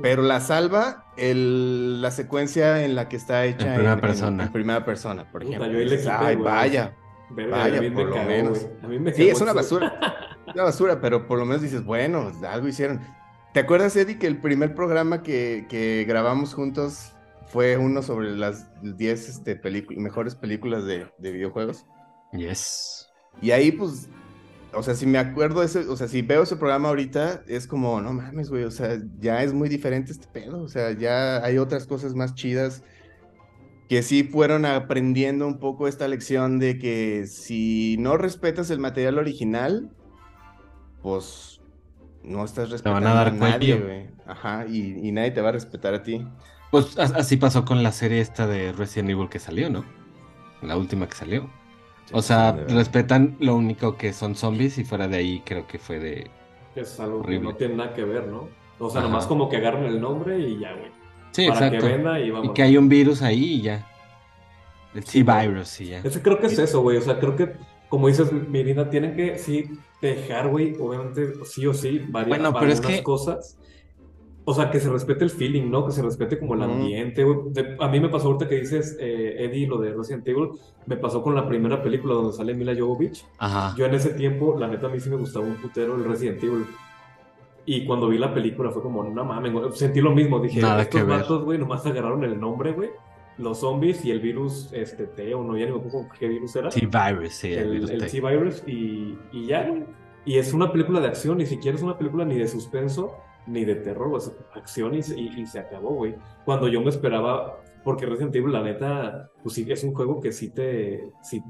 pero 0.00 0.22
la 0.22 0.40
salva 0.40 1.06
el, 1.16 2.02
la 2.02 2.10
secuencia 2.10 2.84
en 2.84 2.94
la 2.94 3.08
que 3.08 3.16
está 3.16 3.44
hecha 3.44 3.68
en 3.68 3.74
primera 3.74 4.00
persona. 4.00 4.44
En, 4.44 4.52
primera 4.52 4.84
persona, 4.84 5.30
por 5.30 5.42
ejemplo. 5.42 5.66
Puta, 5.66 6.26
Ay, 6.26 6.36
vaya. 6.36 6.96
vaya, 7.30 7.94
por 7.94 8.06
lo 8.06 8.24
menos. 8.24 8.66
sí, 9.14 9.28
es 9.28 9.40
una 9.40 9.52
basura. 9.52 9.98
una 10.54 10.64
basura, 10.64 11.00
pero 11.00 11.26
por 11.26 11.38
lo 11.38 11.44
menos 11.44 11.62
dices, 11.62 11.84
bueno, 11.84 12.32
algo 12.48 12.68
hicieron. 12.68 13.00
¿Te 13.52 13.60
acuerdas, 13.60 13.94
Eddie, 13.94 14.18
que 14.18 14.26
el 14.26 14.38
primer 14.38 14.74
programa 14.74 15.22
que, 15.22 15.66
que 15.68 16.04
grabamos 16.08 16.54
juntos 16.54 17.12
fue 17.46 17.76
uno 17.76 18.02
sobre 18.02 18.32
las 18.36 18.68
10 18.82 19.28
este, 19.28 19.60
mejores 19.96 20.34
películas 20.34 20.84
de, 20.84 21.06
de 21.18 21.30
videojuegos? 21.30 21.86
Yes. 22.32 23.08
Y 23.40 23.52
ahí, 23.52 23.70
pues, 23.70 24.08
o 24.76 24.82
sea, 24.82 24.94
si 24.94 25.06
me 25.06 25.18
acuerdo 25.18 25.60
de 25.60 25.66
ese, 25.66 25.80
o 25.80 25.96
sea, 25.96 26.08
si 26.08 26.22
veo 26.22 26.42
ese 26.42 26.56
programa 26.56 26.88
ahorita, 26.88 27.42
es 27.46 27.66
como, 27.66 28.00
no 28.00 28.12
mames, 28.12 28.50
güey, 28.50 28.64
o 28.64 28.70
sea, 28.70 28.98
ya 29.18 29.42
es 29.42 29.52
muy 29.52 29.68
diferente 29.68 30.12
este 30.12 30.26
pedo, 30.26 30.62
o 30.62 30.68
sea, 30.68 30.92
ya 30.92 31.44
hay 31.44 31.58
otras 31.58 31.86
cosas 31.86 32.14
más 32.14 32.34
chidas 32.34 32.82
que 33.88 34.02
sí 34.02 34.24
fueron 34.24 34.64
aprendiendo 34.64 35.46
un 35.46 35.58
poco 35.58 35.88
esta 35.88 36.08
lección 36.08 36.58
de 36.58 36.78
que 36.78 37.26
si 37.26 37.96
no 37.98 38.16
respetas 38.16 38.70
el 38.70 38.78
material 38.78 39.18
original, 39.18 39.90
pues 41.02 41.60
no 42.22 42.44
estás 42.44 42.70
respetando 42.70 43.08
a, 43.08 43.30
nadie, 43.30 43.76
güey. 43.76 44.06
Ajá, 44.26 44.66
y, 44.66 45.06
y, 45.06 45.12
nadie 45.12 45.32
te 45.32 45.42
va 45.42 45.50
a 45.50 45.52
respetar 45.52 45.92
a 45.92 46.02
ti. 46.02 46.26
Pues 46.70 46.98
así 46.98 47.36
pasó 47.36 47.66
con 47.66 47.82
la 47.82 47.92
serie 47.92 48.20
esta 48.20 48.46
de 48.46 48.72
Resident 48.72 49.10
Evil 49.10 49.28
que 49.28 49.38
salió, 49.38 49.68
¿no? 49.68 49.84
La 50.62 50.78
última 50.78 51.06
que 51.06 51.14
salió 51.14 51.50
o 52.12 52.22
sea, 52.22 52.52
respetan 52.68 53.36
lo 53.40 53.56
único 53.56 53.96
que 53.96 54.12
son 54.12 54.34
zombies 54.34 54.78
y 54.78 54.84
fuera 54.84 55.08
de 55.08 55.16
ahí 55.16 55.42
creo 55.44 55.66
que 55.66 55.78
fue 55.78 55.98
de... 55.98 56.30
Es 56.74 56.98
algo 57.00 57.22
que 57.22 57.38
no 57.38 57.54
tiene 57.54 57.74
nada 57.74 57.94
que 57.94 58.04
ver, 58.04 58.26
¿no? 58.26 58.48
O 58.78 58.90
sea, 58.90 59.00
nomás 59.00 59.26
como 59.26 59.48
que 59.48 59.56
agarren 59.56 59.84
el 59.84 60.00
nombre 60.00 60.38
y 60.38 60.58
ya, 60.58 60.72
güey. 60.72 60.90
Sí, 61.30 61.48
para 61.48 61.66
exacto. 61.66 61.86
que 61.86 61.92
venda 61.92 62.20
y 62.20 62.30
vamos. 62.30 62.50
Y 62.50 62.54
que 62.54 62.62
hay 62.62 62.76
un 62.76 62.88
virus 62.88 63.22
ahí 63.22 63.54
y 63.54 63.62
ya. 63.62 63.86
El 64.94 65.04
T-Virus 65.04 65.80
y 65.80 65.86
ya. 65.86 66.00
Ese 66.00 66.22
creo 66.22 66.38
que 66.38 66.46
es 66.46 66.58
eso, 66.58 66.80
güey. 66.80 66.96
O 66.96 67.00
sea, 67.00 67.18
creo 67.18 67.34
que, 67.34 67.52
como 67.88 68.08
dices, 68.08 68.32
Mirina, 68.32 68.90
tienen 68.90 69.16
que 69.16 69.38
sí 69.38 69.70
dejar, 70.00 70.48
güey, 70.48 70.76
obviamente, 70.78 71.44
sí 71.44 71.66
o 71.66 71.74
sí, 71.74 72.04
varias, 72.08 72.28
bueno, 72.28 72.52
pero 72.58 72.72
es 72.72 72.80
que... 72.80 73.02
cosas 73.02 73.56
o 74.46 74.52
sea, 74.52 74.70
que 74.70 74.78
se 74.78 74.90
respete 74.90 75.24
el 75.24 75.30
feeling, 75.30 75.70
¿no? 75.70 75.86
Que 75.86 75.92
se 75.92 76.02
respete 76.02 76.38
como 76.38 76.54
el 76.54 76.62
ambiente, 76.62 77.24
güey. 77.24 77.38
A 77.80 77.88
mí 77.88 77.98
me 77.98 78.10
pasó 78.10 78.26
ahorita 78.26 78.46
que 78.46 78.60
dices, 78.60 78.96
eh, 79.00 79.36
Eddie, 79.38 79.66
lo 79.66 79.78
de 79.78 79.94
Resident 79.94 80.26
Evil, 80.28 80.50
me 80.84 80.96
pasó 80.96 81.22
con 81.22 81.34
la 81.34 81.48
primera 81.48 81.82
película 81.82 82.14
donde 82.14 82.34
sale 82.34 82.52
Mila 82.52 82.74
Jovovich. 82.78 83.24
Ajá. 83.38 83.74
Yo 83.78 83.86
en 83.86 83.94
ese 83.94 84.10
tiempo, 84.10 84.56
la 84.58 84.68
neta, 84.68 84.86
a 84.86 84.90
mí 84.90 85.00
sí 85.00 85.08
me 85.08 85.16
gustaba 85.16 85.46
un 85.46 85.54
putero 85.54 85.96
el 85.96 86.04
Resident 86.04 86.42
Evil. 86.42 86.66
Y 87.64 87.86
cuando 87.86 88.08
vi 88.08 88.18
la 88.18 88.34
película 88.34 88.70
fue 88.70 88.82
como, 88.82 89.02
no 89.02 89.24
mames, 89.24 89.78
sentí 89.78 90.02
lo 90.02 90.10
mismo. 90.12 90.38
Dije, 90.40 90.60
estos 90.60 91.06
vatos, 91.06 91.42
güey, 91.42 91.58
nomás 91.58 91.86
agarraron 91.86 92.22
el 92.24 92.38
nombre, 92.38 92.72
güey. 92.72 92.90
Los 93.38 93.60
zombies 93.60 94.04
y 94.04 94.10
el 94.10 94.20
virus, 94.20 94.68
este, 94.72 95.06
T, 95.06 95.34
o 95.34 95.42
no, 95.42 95.56
ya 95.56 95.64
ni 95.64 95.72
me 95.72 95.78
acuerdo 95.78 96.06
qué 96.18 96.28
virus 96.28 96.54
era. 96.54 96.68
T-Virus, 96.68 97.32
sí. 97.32 97.52
El, 97.52 98.06
T-Virus 98.06 98.62
y, 98.66 99.18
y 99.32 99.46
ya, 99.46 99.66
güey. 99.66 99.84
Y 100.26 100.36
es 100.36 100.52
una 100.52 100.70
película 100.70 101.00
de 101.00 101.08
acción, 101.08 101.38
ni 101.38 101.46
siquiera 101.46 101.76
es 101.76 101.82
una 101.82 101.98
película 101.98 102.24
ni 102.24 102.36
de 102.36 102.46
suspenso 102.46 103.16
ni 103.46 103.64
de 103.64 103.76
terror, 103.76 104.12
o 104.14 104.58
acción 104.58 104.94
y, 104.94 104.98
y, 104.98 105.46
se 105.46 105.58
acabó, 105.58 105.94
güey. 105.94 106.14
Cuando 106.44 106.68
yo 106.68 106.80
me 106.80 106.90
esperaba, 106.90 107.60
porque 107.82 108.06
Resident 108.06 108.34
Evil, 108.34 108.52
la 108.52 108.62
neta, 108.62 109.30
pues 109.42 109.54
sí, 109.54 109.66
es 109.68 109.84
un 109.84 109.94
juego 109.94 110.20
que 110.20 110.32
sí 110.32 110.50
te, 110.50 111.10
sí, 111.22 111.42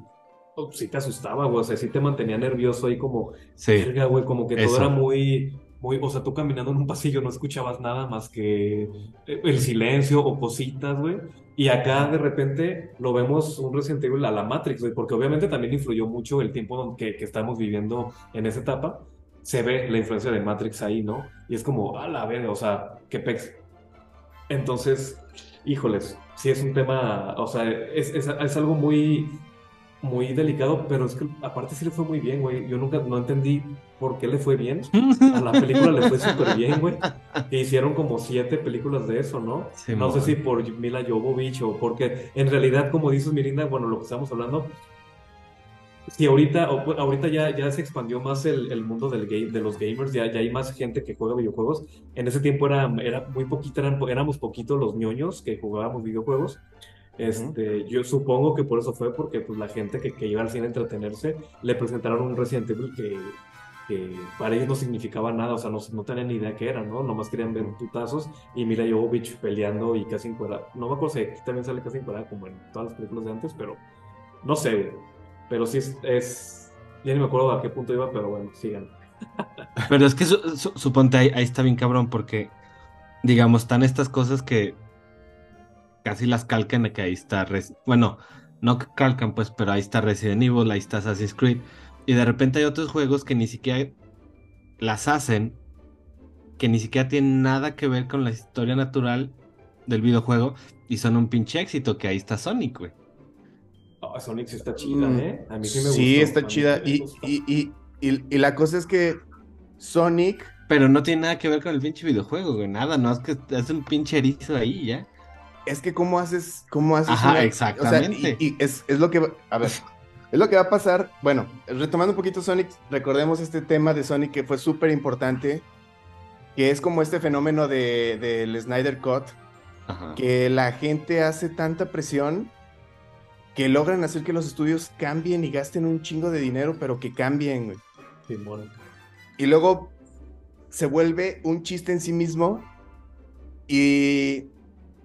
sí 0.72 0.88
te 0.88 0.96
asustaba, 0.96 1.46
güey, 1.46 1.60
o 1.60 1.64
sea, 1.64 1.76
sí 1.76 1.88
te 1.88 2.00
mantenía 2.00 2.38
nervioso 2.38 2.86
ahí 2.86 2.98
como, 2.98 3.32
sí, 3.54 3.84
güey, 4.08 4.24
como 4.24 4.46
que 4.46 4.56
todo 4.56 4.76
era 4.76 4.88
muy, 4.88 5.52
muy, 5.80 5.98
o 6.00 6.10
sea, 6.10 6.22
tú 6.22 6.34
caminando 6.34 6.72
en 6.72 6.78
un 6.78 6.86
pasillo 6.86 7.20
no 7.20 7.28
escuchabas 7.28 7.80
nada 7.80 8.06
más 8.06 8.28
que 8.28 8.88
el 9.26 9.58
silencio 9.60 10.20
o 10.24 10.38
cositas, 10.38 10.98
güey. 10.98 11.16
Y 11.56 11.68
acá 11.68 12.08
de 12.08 12.18
repente 12.18 12.90
lo 12.98 13.12
vemos 13.12 13.60
un 13.60 13.72
Resident 13.72 14.02
Evil 14.02 14.24
a 14.24 14.32
la 14.32 14.42
Matrix, 14.42 14.80
güey, 14.80 14.92
porque 14.92 15.14
obviamente 15.14 15.46
también 15.46 15.74
influyó 15.74 16.08
mucho 16.08 16.40
el 16.40 16.50
tiempo 16.50 16.96
que, 16.96 17.16
que 17.16 17.24
estamos 17.24 17.58
viviendo 17.58 18.12
en 18.32 18.46
esa 18.46 18.60
etapa 18.60 19.06
se 19.44 19.62
ve 19.62 19.88
la 19.90 19.98
influencia 19.98 20.30
de 20.32 20.40
Matrix 20.40 20.80
ahí, 20.80 21.02
¿no? 21.02 21.26
Y 21.48 21.54
es 21.54 21.62
como, 21.62 21.98
a 21.98 22.08
la 22.08 22.24
vez, 22.24 22.48
o 22.48 22.54
sea, 22.54 22.94
qué 23.10 23.20
pex. 23.20 23.54
Entonces, 24.48 25.22
híjoles, 25.66 26.18
sí 26.34 26.48
es 26.48 26.62
un 26.62 26.72
tema, 26.72 27.34
o 27.36 27.46
sea, 27.46 27.70
es, 27.70 28.08
es, 28.14 28.26
es, 28.26 28.56
algo 28.56 28.74
muy, 28.74 29.28
muy 30.00 30.32
delicado, 30.32 30.86
pero 30.88 31.04
es 31.04 31.14
que 31.14 31.28
aparte 31.42 31.74
sí 31.74 31.84
le 31.84 31.90
fue 31.90 32.06
muy 32.06 32.20
bien, 32.20 32.40
güey. 32.40 32.66
Yo 32.66 32.78
nunca, 32.78 32.98
no 32.98 33.18
entendí 33.18 33.62
por 34.00 34.16
qué 34.16 34.28
le 34.28 34.38
fue 34.38 34.56
bien. 34.56 34.80
A 35.20 35.40
la 35.42 35.52
película 35.52 35.92
le 35.92 36.08
fue 36.08 36.18
súper 36.18 36.56
bien, 36.56 36.80
güey. 36.80 36.94
Que 37.50 37.60
hicieron 37.60 37.92
como 37.92 38.18
siete 38.18 38.56
películas 38.56 39.06
de 39.06 39.20
eso, 39.20 39.40
¿no? 39.40 39.68
no 39.94 40.10
sé 40.10 40.22
si 40.22 40.36
por 40.36 40.66
Mila 40.78 41.04
Jovovich 41.06 41.60
o 41.60 41.76
porque 41.76 42.30
en 42.34 42.50
realidad, 42.50 42.90
como 42.90 43.10
dices, 43.10 43.30
Mirinda, 43.30 43.66
bueno, 43.66 43.88
lo 43.88 43.98
que 43.98 44.04
estamos 44.04 44.32
hablando, 44.32 44.66
Sí, 46.08 46.26
ahorita, 46.26 46.64
ahorita 46.64 47.28
ya, 47.28 47.56
ya 47.56 47.70
se 47.70 47.80
expandió 47.80 48.20
más 48.20 48.44
el, 48.44 48.70
el 48.70 48.84
mundo 48.84 49.08
del 49.08 49.26
game, 49.26 49.50
de 49.50 49.60
los 49.60 49.78
gamers, 49.78 50.12
ya, 50.12 50.30
ya 50.30 50.40
hay 50.40 50.50
más 50.50 50.72
gente 50.74 51.02
que 51.02 51.14
juega 51.14 51.34
videojuegos. 51.34 51.84
En 52.14 52.28
ese 52.28 52.40
tiempo 52.40 52.66
era, 52.66 52.94
era 53.02 53.26
muy 53.28 53.46
poquito, 53.46 53.80
eran, 53.80 54.00
éramos 54.08 54.38
poquitos 54.38 54.78
los 54.78 54.94
ñoños 54.94 55.40
que 55.42 55.58
jugábamos 55.58 56.02
videojuegos. 56.02 56.60
Este, 57.16 57.88
Yo 57.88 58.04
supongo 58.04 58.54
que 58.54 58.64
por 58.64 58.80
eso 58.80 58.92
fue 58.92 59.14
porque 59.14 59.40
pues, 59.40 59.58
la 59.58 59.68
gente 59.68 60.00
que, 60.00 60.12
que 60.12 60.26
iba 60.26 60.42
al 60.42 60.50
cine 60.50 60.64
a 60.64 60.66
entretenerse 60.66 61.36
le 61.62 61.74
presentaron 61.74 62.22
un 62.22 62.36
Resident 62.36 62.68
Evil 62.68 62.92
que, 62.94 63.16
que 63.88 64.16
para 64.38 64.54
ellos 64.56 64.68
no 64.68 64.74
significaba 64.74 65.32
nada, 65.32 65.54
o 65.54 65.58
sea, 65.58 65.70
no, 65.70 65.78
no 65.92 66.02
tenían 66.04 66.28
ni 66.28 66.34
idea 66.34 66.56
qué 66.56 66.68
era, 66.68 66.82
¿no? 66.82 67.02
Nomás 67.02 67.28
querían 67.28 67.54
ver 67.54 67.64
putazos 67.78 68.28
y 68.54 68.64
Mila 68.64 68.84
Jovovich 68.88 69.36
peleando 69.36 69.94
y 69.96 70.04
casi 70.04 70.28
encuadrada. 70.28 70.68
No 70.74 70.88
me 70.88 70.96
acuerdo 70.96 71.14
si 71.14 71.20
aquí 71.20 71.40
también 71.46 71.64
sale 71.64 71.80
casi 71.82 71.98
encuadrada 71.98 72.28
como 72.28 72.46
en 72.46 72.60
todas 72.72 72.88
las 72.88 72.94
películas 72.94 73.24
de 73.24 73.30
antes, 73.30 73.54
pero 73.56 73.76
no 74.42 74.56
sé, 74.56 74.92
pero 75.48 75.66
sí 75.66 75.78
es, 75.78 76.72
Ya 77.04 77.12
ni 77.12 77.20
me 77.20 77.26
acuerdo 77.26 77.52
a 77.52 77.62
qué 77.62 77.68
punto 77.68 77.92
iba, 77.92 78.10
pero 78.10 78.30
bueno, 78.30 78.50
sigan. 78.54 78.88
Pero 79.88 80.06
es 80.06 80.14
que 80.14 80.24
suponte 80.24 81.16
ahí, 81.16 81.30
está 81.36 81.62
bien 81.62 81.76
cabrón, 81.76 82.08
porque, 82.10 82.50
digamos, 83.22 83.62
están 83.62 83.82
estas 83.82 84.08
cosas 84.08 84.42
que 84.42 84.74
casi 86.04 86.26
las 86.26 86.44
calcan 86.44 86.88
que 86.90 87.02
ahí 87.02 87.12
está. 87.12 87.46
Bueno, 87.86 88.18
no 88.60 88.78
calcan, 88.78 89.34
pues, 89.34 89.50
pero 89.50 89.72
ahí 89.72 89.80
está 89.80 90.00
Resident 90.00 90.42
Evil, 90.42 90.70
ahí 90.70 90.78
está 90.78 90.98
Assassin's 90.98 91.34
Creed. 91.34 91.58
Y 92.06 92.12
de 92.12 92.24
repente 92.24 92.58
hay 92.58 92.64
otros 92.64 92.90
juegos 92.90 93.24
que 93.24 93.34
ni 93.34 93.46
siquiera 93.46 93.90
las 94.78 95.08
hacen, 95.08 95.54
que 96.58 96.68
ni 96.68 96.78
siquiera 96.78 97.08
tienen 97.08 97.42
nada 97.42 97.76
que 97.76 97.88
ver 97.88 98.06
con 98.06 98.24
la 98.24 98.30
historia 98.30 98.76
natural 98.76 99.32
del 99.86 100.02
videojuego 100.02 100.54
y 100.88 100.98
son 100.98 101.16
un 101.16 101.28
pinche 101.28 101.60
éxito, 101.60 101.98
que 101.98 102.08
ahí 102.08 102.16
está 102.16 102.36
Sonic, 102.36 102.78
güey. 102.78 102.92
Sonic 104.20 104.48
sí 104.48 104.56
está 104.56 104.74
chida, 104.74 105.08
mm, 105.08 105.18
¿eh? 105.20 105.46
A 105.50 105.58
mí 105.58 105.66
sí 105.66 105.78
me 105.78 105.84
gusta. 105.84 105.96
Sí, 105.96 106.20
está 106.20 106.46
chida. 106.46 106.82
Y, 106.84 107.04
y, 107.22 107.72
y, 108.00 108.38
la 108.38 108.54
cosa 108.54 108.78
es 108.78 108.86
que 108.86 109.16
Sonic. 109.78 110.44
Pero 110.68 110.88
no 110.88 111.02
tiene 111.02 111.22
nada 111.22 111.38
que 111.38 111.48
ver 111.48 111.62
con 111.62 111.74
el 111.74 111.80
pinche 111.80 112.06
videojuego, 112.06 112.54
güey. 112.54 112.68
Nada, 112.68 112.96
no 112.96 113.12
es 113.12 113.18
que 113.18 113.36
es 113.50 113.70
un 113.70 113.84
pinche 113.84 114.18
erizo 114.18 114.56
ahí, 114.56 114.86
ya. 114.86 115.06
Es 115.66 115.80
que 115.80 115.94
cómo 115.94 116.18
haces, 116.18 116.64
cómo 116.70 116.96
haces 116.96 117.10
Ajá, 117.10 117.42
exactamente. 117.42 118.36
y, 118.38 118.56
es, 118.58 118.84
es, 118.86 118.98
lo 118.98 119.10
que, 119.10 119.32
a 119.50 119.58
ver, 119.58 119.70
es 120.34 120.38
lo 120.38 120.48
que 120.48 120.56
va 120.56 120.62
a 120.62 120.70
pasar. 120.70 121.10
Bueno, 121.22 121.46
retomando 121.66 122.12
un 122.12 122.16
poquito 122.16 122.42
Sonic, 122.42 122.68
recordemos 122.90 123.40
este 123.40 123.62
tema 123.62 123.94
de 123.94 124.04
Sonic 124.04 124.32
que 124.32 124.44
fue 124.44 124.58
súper 124.58 124.90
importante, 124.90 125.62
que 126.56 126.70
es 126.70 126.80
como 126.80 127.02
este 127.02 127.20
fenómeno 127.20 127.68
del 127.68 128.20
de, 128.20 128.60
Snyder 128.60 128.98
Cut, 128.98 129.24
que 130.16 130.50
la 130.50 130.72
gente 130.72 131.22
hace 131.22 131.48
tanta 131.48 131.90
presión 131.90 132.50
que 133.54 133.68
logran 133.68 134.04
hacer 134.04 134.24
que 134.24 134.32
los 134.32 134.46
estudios 134.46 134.90
cambien 134.98 135.44
y 135.44 135.50
gasten 135.50 135.84
un 135.84 136.02
chingo 136.02 136.30
de 136.30 136.40
dinero, 136.40 136.76
pero 136.78 136.98
que 136.98 137.12
cambien, 137.12 137.66
güey. 137.66 137.78
Y 139.38 139.46
luego 139.46 139.90
se 140.70 140.86
vuelve 140.86 141.40
un 141.44 141.62
chiste 141.62 141.92
en 141.92 142.00
sí 142.00 142.12
mismo 142.12 142.64
y 143.68 144.46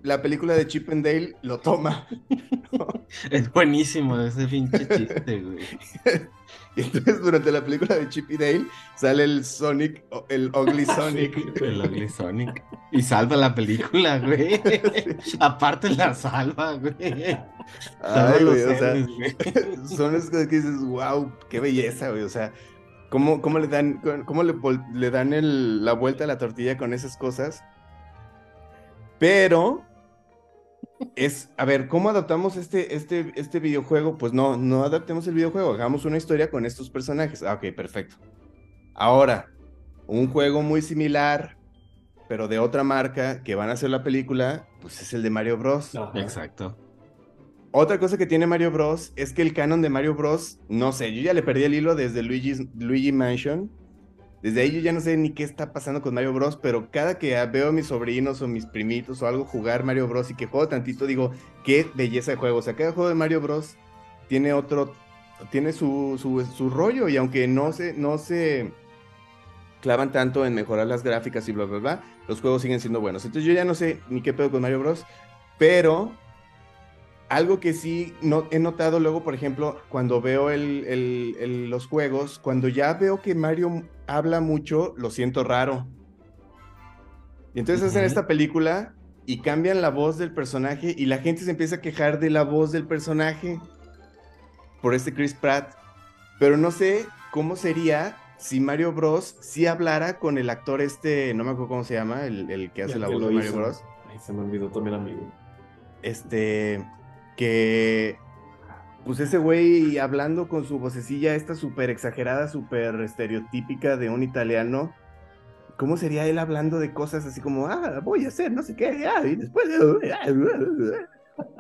la 0.02 0.22
película 0.22 0.54
de 0.54 0.68
Chip 0.68 0.90
and 0.90 1.06
Dale 1.06 1.36
lo 1.42 1.60
toma. 1.60 2.08
Es 3.32 3.52
buenísimo 3.52 4.20
ese 4.22 4.48
pinche 4.48 4.88
chiste, 4.88 5.42
güey. 5.42 5.58
Y 6.80 6.84
entonces 6.84 7.22
durante 7.22 7.52
la 7.52 7.64
película 7.64 7.96
de 7.96 8.08
Chip 8.10 8.32
y 8.32 8.38
Dale 8.38 8.66
sale 8.96 9.24
el 9.24 9.44
Sonic, 9.44 10.04
el 10.30 10.52
Ugly 10.56 10.86
Sonic. 10.96 11.62
el 11.62 11.82
Ugly 11.82 12.10
Sonic. 12.10 12.64
Y 12.92 13.02
salva 13.02 13.36
la 13.36 13.54
película, 13.54 14.20
güey. 14.20 14.62
Aparte 15.40 15.90
la 15.90 16.14
salva, 16.14 16.74
güey. 16.74 17.38
Ay, 18.02 18.44
güey, 18.44 18.64
o 18.64 18.78
sea, 18.78 18.96
son 19.96 20.14
las 20.14 20.30
cosas 20.30 20.48
que 20.48 20.56
dices, 20.56 20.80
wow, 20.82 21.32
qué 21.50 21.60
belleza, 21.60 22.10
güey. 22.10 22.24
O 22.24 22.30
sea, 22.30 22.54
¿Cómo, 23.10 23.42
cómo 23.42 23.58
le 23.58 23.68
dan, 23.68 24.02
cómo 24.26 24.44
le, 24.44 24.56
le 24.94 25.10
dan 25.10 25.34
el, 25.34 25.84
la 25.84 25.94
vuelta 25.94 26.26
a 26.26 26.28
la 26.28 26.38
tortilla 26.38 26.78
con 26.78 26.94
esas 26.94 27.18
cosas? 27.18 27.64
Pero 29.18 29.84
es, 31.16 31.50
a 31.58 31.66
ver, 31.66 31.88
¿cómo 31.88 32.10
adaptamos 32.10 32.58
este, 32.58 32.96
este, 32.96 33.32
este 33.36 33.60
videojuego? 33.60 34.18
Pues 34.18 34.34
no, 34.34 34.58
no 34.58 34.84
adaptemos 34.84 35.28
el 35.28 35.36
videojuego, 35.36 35.74
hagamos 35.74 36.06
una 36.06 36.18
historia 36.18 36.50
con 36.50 36.66
estos 36.66 36.90
personajes. 36.90 37.44
Ah, 37.44 37.54
ok, 37.54 37.74
perfecto. 37.76 38.16
Ahora, 38.94 39.50
un 40.08 40.28
juego 40.28 40.62
muy 40.62 40.82
similar, 40.82 41.58
pero 42.28 42.48
de 42.48 42.60
otra 42.60 42.84
marca 42.84 43.44
que 43.44 43.56
van 43.56 43.70
a 43.70 43.74
hacer 43.74 43.90
la 43.90 44.04
película, 44.04 44.68
pues 44.82 45.02
es 45.02 45.14
el 45.14 45.24
de 45.24 45.30
Mario 45.30 45.58
Bros. 45.58 45.92
Exacto. 46.16 46.78
Otra 47.72 48.00
cosa 48.00 48.18
que 48.18 48.26
tiene 48.26 48.48
Mario 48.48 48.72
Bros. 48.72 49.14
es 49.16 49.32
que 49.32 49.44
el 49.44 49.54
canon 49.54 49.82
de 49.82 49.90
Mario 49.90 50.16
Bros. 50.16 50.60
No 50.70 50.92
sé, 50.92 51.14
yo 51.14 51.22
ya 51.22 51.34
le 51.34 51.44
perdí 51.44 51.64
el 51.64 51.76
hilo 51.76 51.96
desde 51.96 52.24
Luigi's, 52.24 52.62
Luigi 52.76 53.12
Mansion. 53.12 53.72
Desde 54.42 54.62
ahí 54.62 54.72
yo 54.72 54.80
ya 54.80 54.94
no 54.94 55.02
sé 55.02 55.18
ni 55.18 55.32
qué 55.32 55.44
está 55.44 55.74
pasando 55.74 56.02
con 56.02 56.14
Mario 56.14 56.34
Bros. 56.34 56.58
Pero 56.58 56.90
cada 56.92 57.18
que 57.18 57.44
veo 57.48 57.70
a 57.70 57.72
mis 57.72 57.88
sobrinos 57.88 58.42
o 58.42 58.48
mis 58.48 58.66
primitos 58.66 59.22
o 59.22 59.28
algo 59.28 59.46
jugar 59.46 59.84
Mario 59.84 60.08
Bros. 60.08 60.32
y 60.32 60.36
que 60.36 60.48
juego 60.48 60.68
tantito, 60.68 61.06
digo, 61.06 61.32
qué 61.64 61.88
belleza 61.94 62.32
de 62.32 62.38
juego. 62.38 62.58
O 62.58 62.62
sea, 62.62 62.76
cada 62.76 62.92
juego 62.92 63.10
de 63.10 63.16
Mario 63.16 63.42
Bros. 63.42 63.76
tiene 64.28 64.54
otro, 64.54 64.94
tiene 65.52 65.74
su, 65.74 66.18
su, 66.56 66.70
rollo. 66.70 67.10
Y 67.10 67.18
aunque 67.18 67.48
no 67.48 67.74
se, 67.74 67.94
no 67.94 68.18
se 68.18 68.72
clavan 69.82 70.12
tanto 70.12 70.46
en 70.46 70.54
mejorar 70.54 70.88
las 70.88 71.04
gráficas 71.04 71.48
y 71.48 71.52
bla, 71.52 71.66
bla, 71.66 71.80
bla, 71.80 72.04
los 72.28 72.42
juegos 72.42 72.62
siguen 72.62 72.80
siendo 72.80 73.02
buenos. 73.02 73.26
Entonces 73.26 73.48
yo 73.48 73.54
ya 73.54 73.66
no 73.66 73.76
sé 73.76 74.00
ni 74.10 74.22
qué 74.22 74.34
pedo 74.34 74.52
con 74.52 74.62
Mario 74.62 74.80
Bros. 74.80 75.06
Pero 75.58 76.14
algo 77.30 77.60
que 77.60 77.74
sí 77.74 78.14
no, 78.22 78.48
he 78.52 78.60
notado 78.60 79.00
luego, 79.00 79.24
por 79.24 79.36
ejemplo, 79.36 79.78
cuando 79.90 80.20
veo 80.20 80.50
los 80.50 81.88
juegos, 81.88 82.40
cuando 82.40 82.68
ya 82.68 82.94
veo 82.96 83.22
que 83.22 83.36
Mario 83.36 83.84
habla 84.08 84.42
mucho, 84.42 84.94
lo 84.98 85.12
siento 85.12 85.44
raro. 85.44 85.88
Y 87.54 87.60
entonces 87.60 87.86
hacen 87.88 88.04
esta 88.04 88.28
película 88.28 88.96
y 89.26 89.42
cambian 89.42 89.82
la 89.82 89.90
voz 89.90 90.18
del 90.18 90.34
personaje 90.34 90.96
y 90.98 91.06
la 91.06 91.20
gente 91.20 91.44
se 91.44 91.52
empieza 91.52 91.78
a 91.78 91.82
quejar 91.82 92.20
de 92.20 92.32
la 92.32 92.44
voz 92.44 92.72
del 92.72 92.88
personaje 92.88 93.60
por 94.82 94.96
este 94.96 95.14
Chris 95.14 95.36
Pratt. 95.36 95.76
Pero 96.40 96.58
no 96.58 96.72
sé 96.72 97.06
cómo 97.32 97.56
sería 97.56 98.18
si 98.38 98.60
Mario 98.60 98.92
Bros. 98.94 99.36
si 99.42 99.68
hablara 99.68 100.18
con 100.18 100.38
el 100.38 100.50
actor 100.50 100.82
este, 100.82 101.34
no 101.36 101.44
me 101.44 101.52
acuerdo 101.52 101.68
cómo 101.68 101.84
se 101.84 101.94
llama, 101.94 102.26
el, 102.26 102.72
que 102.74 102.84
hace 102.84 102.98
la 102.98 103.08
voz 103.08 103.22
de 103.22 103.32
Mario 103.32 103.54
Bros. 103.54 103.84
Ay, 104.10 104.18
se 104.18 104.34
me 104.34 104.42
olvidó 104.42 104.70
también, 104.70 104.96
amigo. 104.96 105.32
Este, 106.02 106.84
que 107.40 108.18
pues 109.06 109.22
ese 109.22 109.38
güey 109.38 109.98
hablando 109.98 110.50
con 110.50 110.66
su 110.66 110.78
vocecilla 110.78 111.36
esta 111.36 111.56
súper 111.56 111.90
exagerada, 111.90 112.50
súper 112.50 113.00
estereotípica 113.00 113.96
de 113.96 114.10
un 114.10 114.24
italiano, 114.24 114.94
¿cómo 115.78 115.96
sería 115.96 116.28
él 116.28 116.38
hablando 116.38 116.80
de 116.80 116.94
cosas 116.94 117.26
así 117.26 117.40
como, 117.40 117.68
ah, 117.68 118.02
voy 118.04 118.26
a 118.26 118.28
hacer 118.28 118.52
no 118.52 118.62
sé 118.62 118.76
qué, 118.76 119.08
ah, 119.08 119.26
y 119.26 119.38
después... 119.38 119.70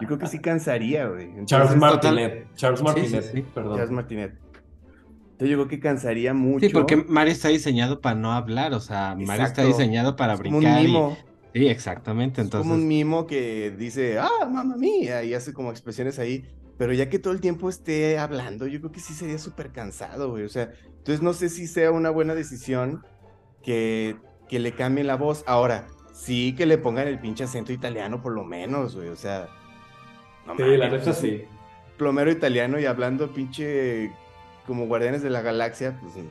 Yo 0.01 0.07
creo 0.07 0.19
que 0.19 0.27
sí 0.27 0.39
cansaría, 0.39 1.07
güey. 1.07 1.45
Charles 1.45 1.77
Martinet. 1.77 2.53
Charles 2.55 2.83
Martinet, 2.83 3.45
perdón. 3.53 3.77
Charles 3.77 3.91
Martinet. 3.91 4.33
Entonces 4.33 5.49
yo 5.49 5.55
creo 5.55 5.67
que 5.69 5.79
cansaría 5.79 6.33
mucho. 6.33 6.67
Sí, 6.67 6.73
porque 6.73 6.97
Mario 6.97 7.31
está 7.31 7.47
diseñado 7.47 8.01
para 8.01 8.15
no 8.15 8.33
hablar, 8.33 8.73
o 8.73 8.81
sea, 8.81 9.15
Mario 9.15 9.45
está 9.45 9.63
diseñado 9.63 10.17
para 10.17 10.35
brincar. 10.35 10.85
Como 10.85 11.07
un 11.11 11.28
Sí, 11.53 11.67
exactamente. 11.67 12.41
Entonces... 12.41 12.67
como 12.67 12.75
un 12.75 12.87
mimo 12.87 13.25
que 13.25 13.71
dice, 13.71 14.19
ah, 14.19 14.45
mamá 14.49 14.75
mía, 14.75 15.23
y 15.23 15.33
hace 15.33 15.53
como 15.53 15.71
expresiones 15.71 16.19
ahí. 16.19 16.45
Pero 16.77 16.93
ya 16.93 17.09
que 17.09 17.19
todo 17.19 17.33
el 17.33 17.41
tiempo 17.41 17.69
esté 17.69 18.17
hablando, 18.17 18.65
yo 18.65 18.79
creo 18.79 18.91
que 18.91 19.01
sí 19.01 19.13
sería 19.13 19.37
súper 19.37 19.71
cansado, 19.71 20.29
güey. 20.31 20.45
O 20.45 20.49
sea, 20.49 20.71
entonces 20.85 21.21
no 21.21 21.33
sé 21.33 21.49
si 21.49 21.67
sea 21.67 21.91
una 21.91 22.09
buena 22.09 22.35
decisión 22.35 23.03
que, 23.61 24.15
que 24.47 24.59
le 24.59 24.71
cambien 24.71 25.07
la 25.07 25.15
voz. 25.15 25.43
Ahora, 25.45 25.87
sí 26.13 26.55
que 26.55 26.65
le 26.65 26.77
pongan 26.77 27.07
el 27.07 27.19
pinche 27.19 27.43
acento 27.43 27.73
italiano, 27.73 28.21
por 28.21 28.33
lo 28.33 28.45
menos, 28.45 28.95
güey. 28.95 29.09
O 29.09 29.17
sea. 29.17 29.49
sí, 30.55 30.77
la 30.77 30.89
neta 30.89 31.13
sí. 31.13 31.43
Plomero 31.97 32.31
italiano 32.31 32.79
y 32.79 32.85
hablando 32.85 33.33
pinche 33.33 34.13
como 34.65 34.85
Guardianes 34.87 35.21
de 35.21 35.31
la 35.31 35.41
Galaxia, 35.41 35.99
pues 35.99 36.13
sí. 36.13 36.29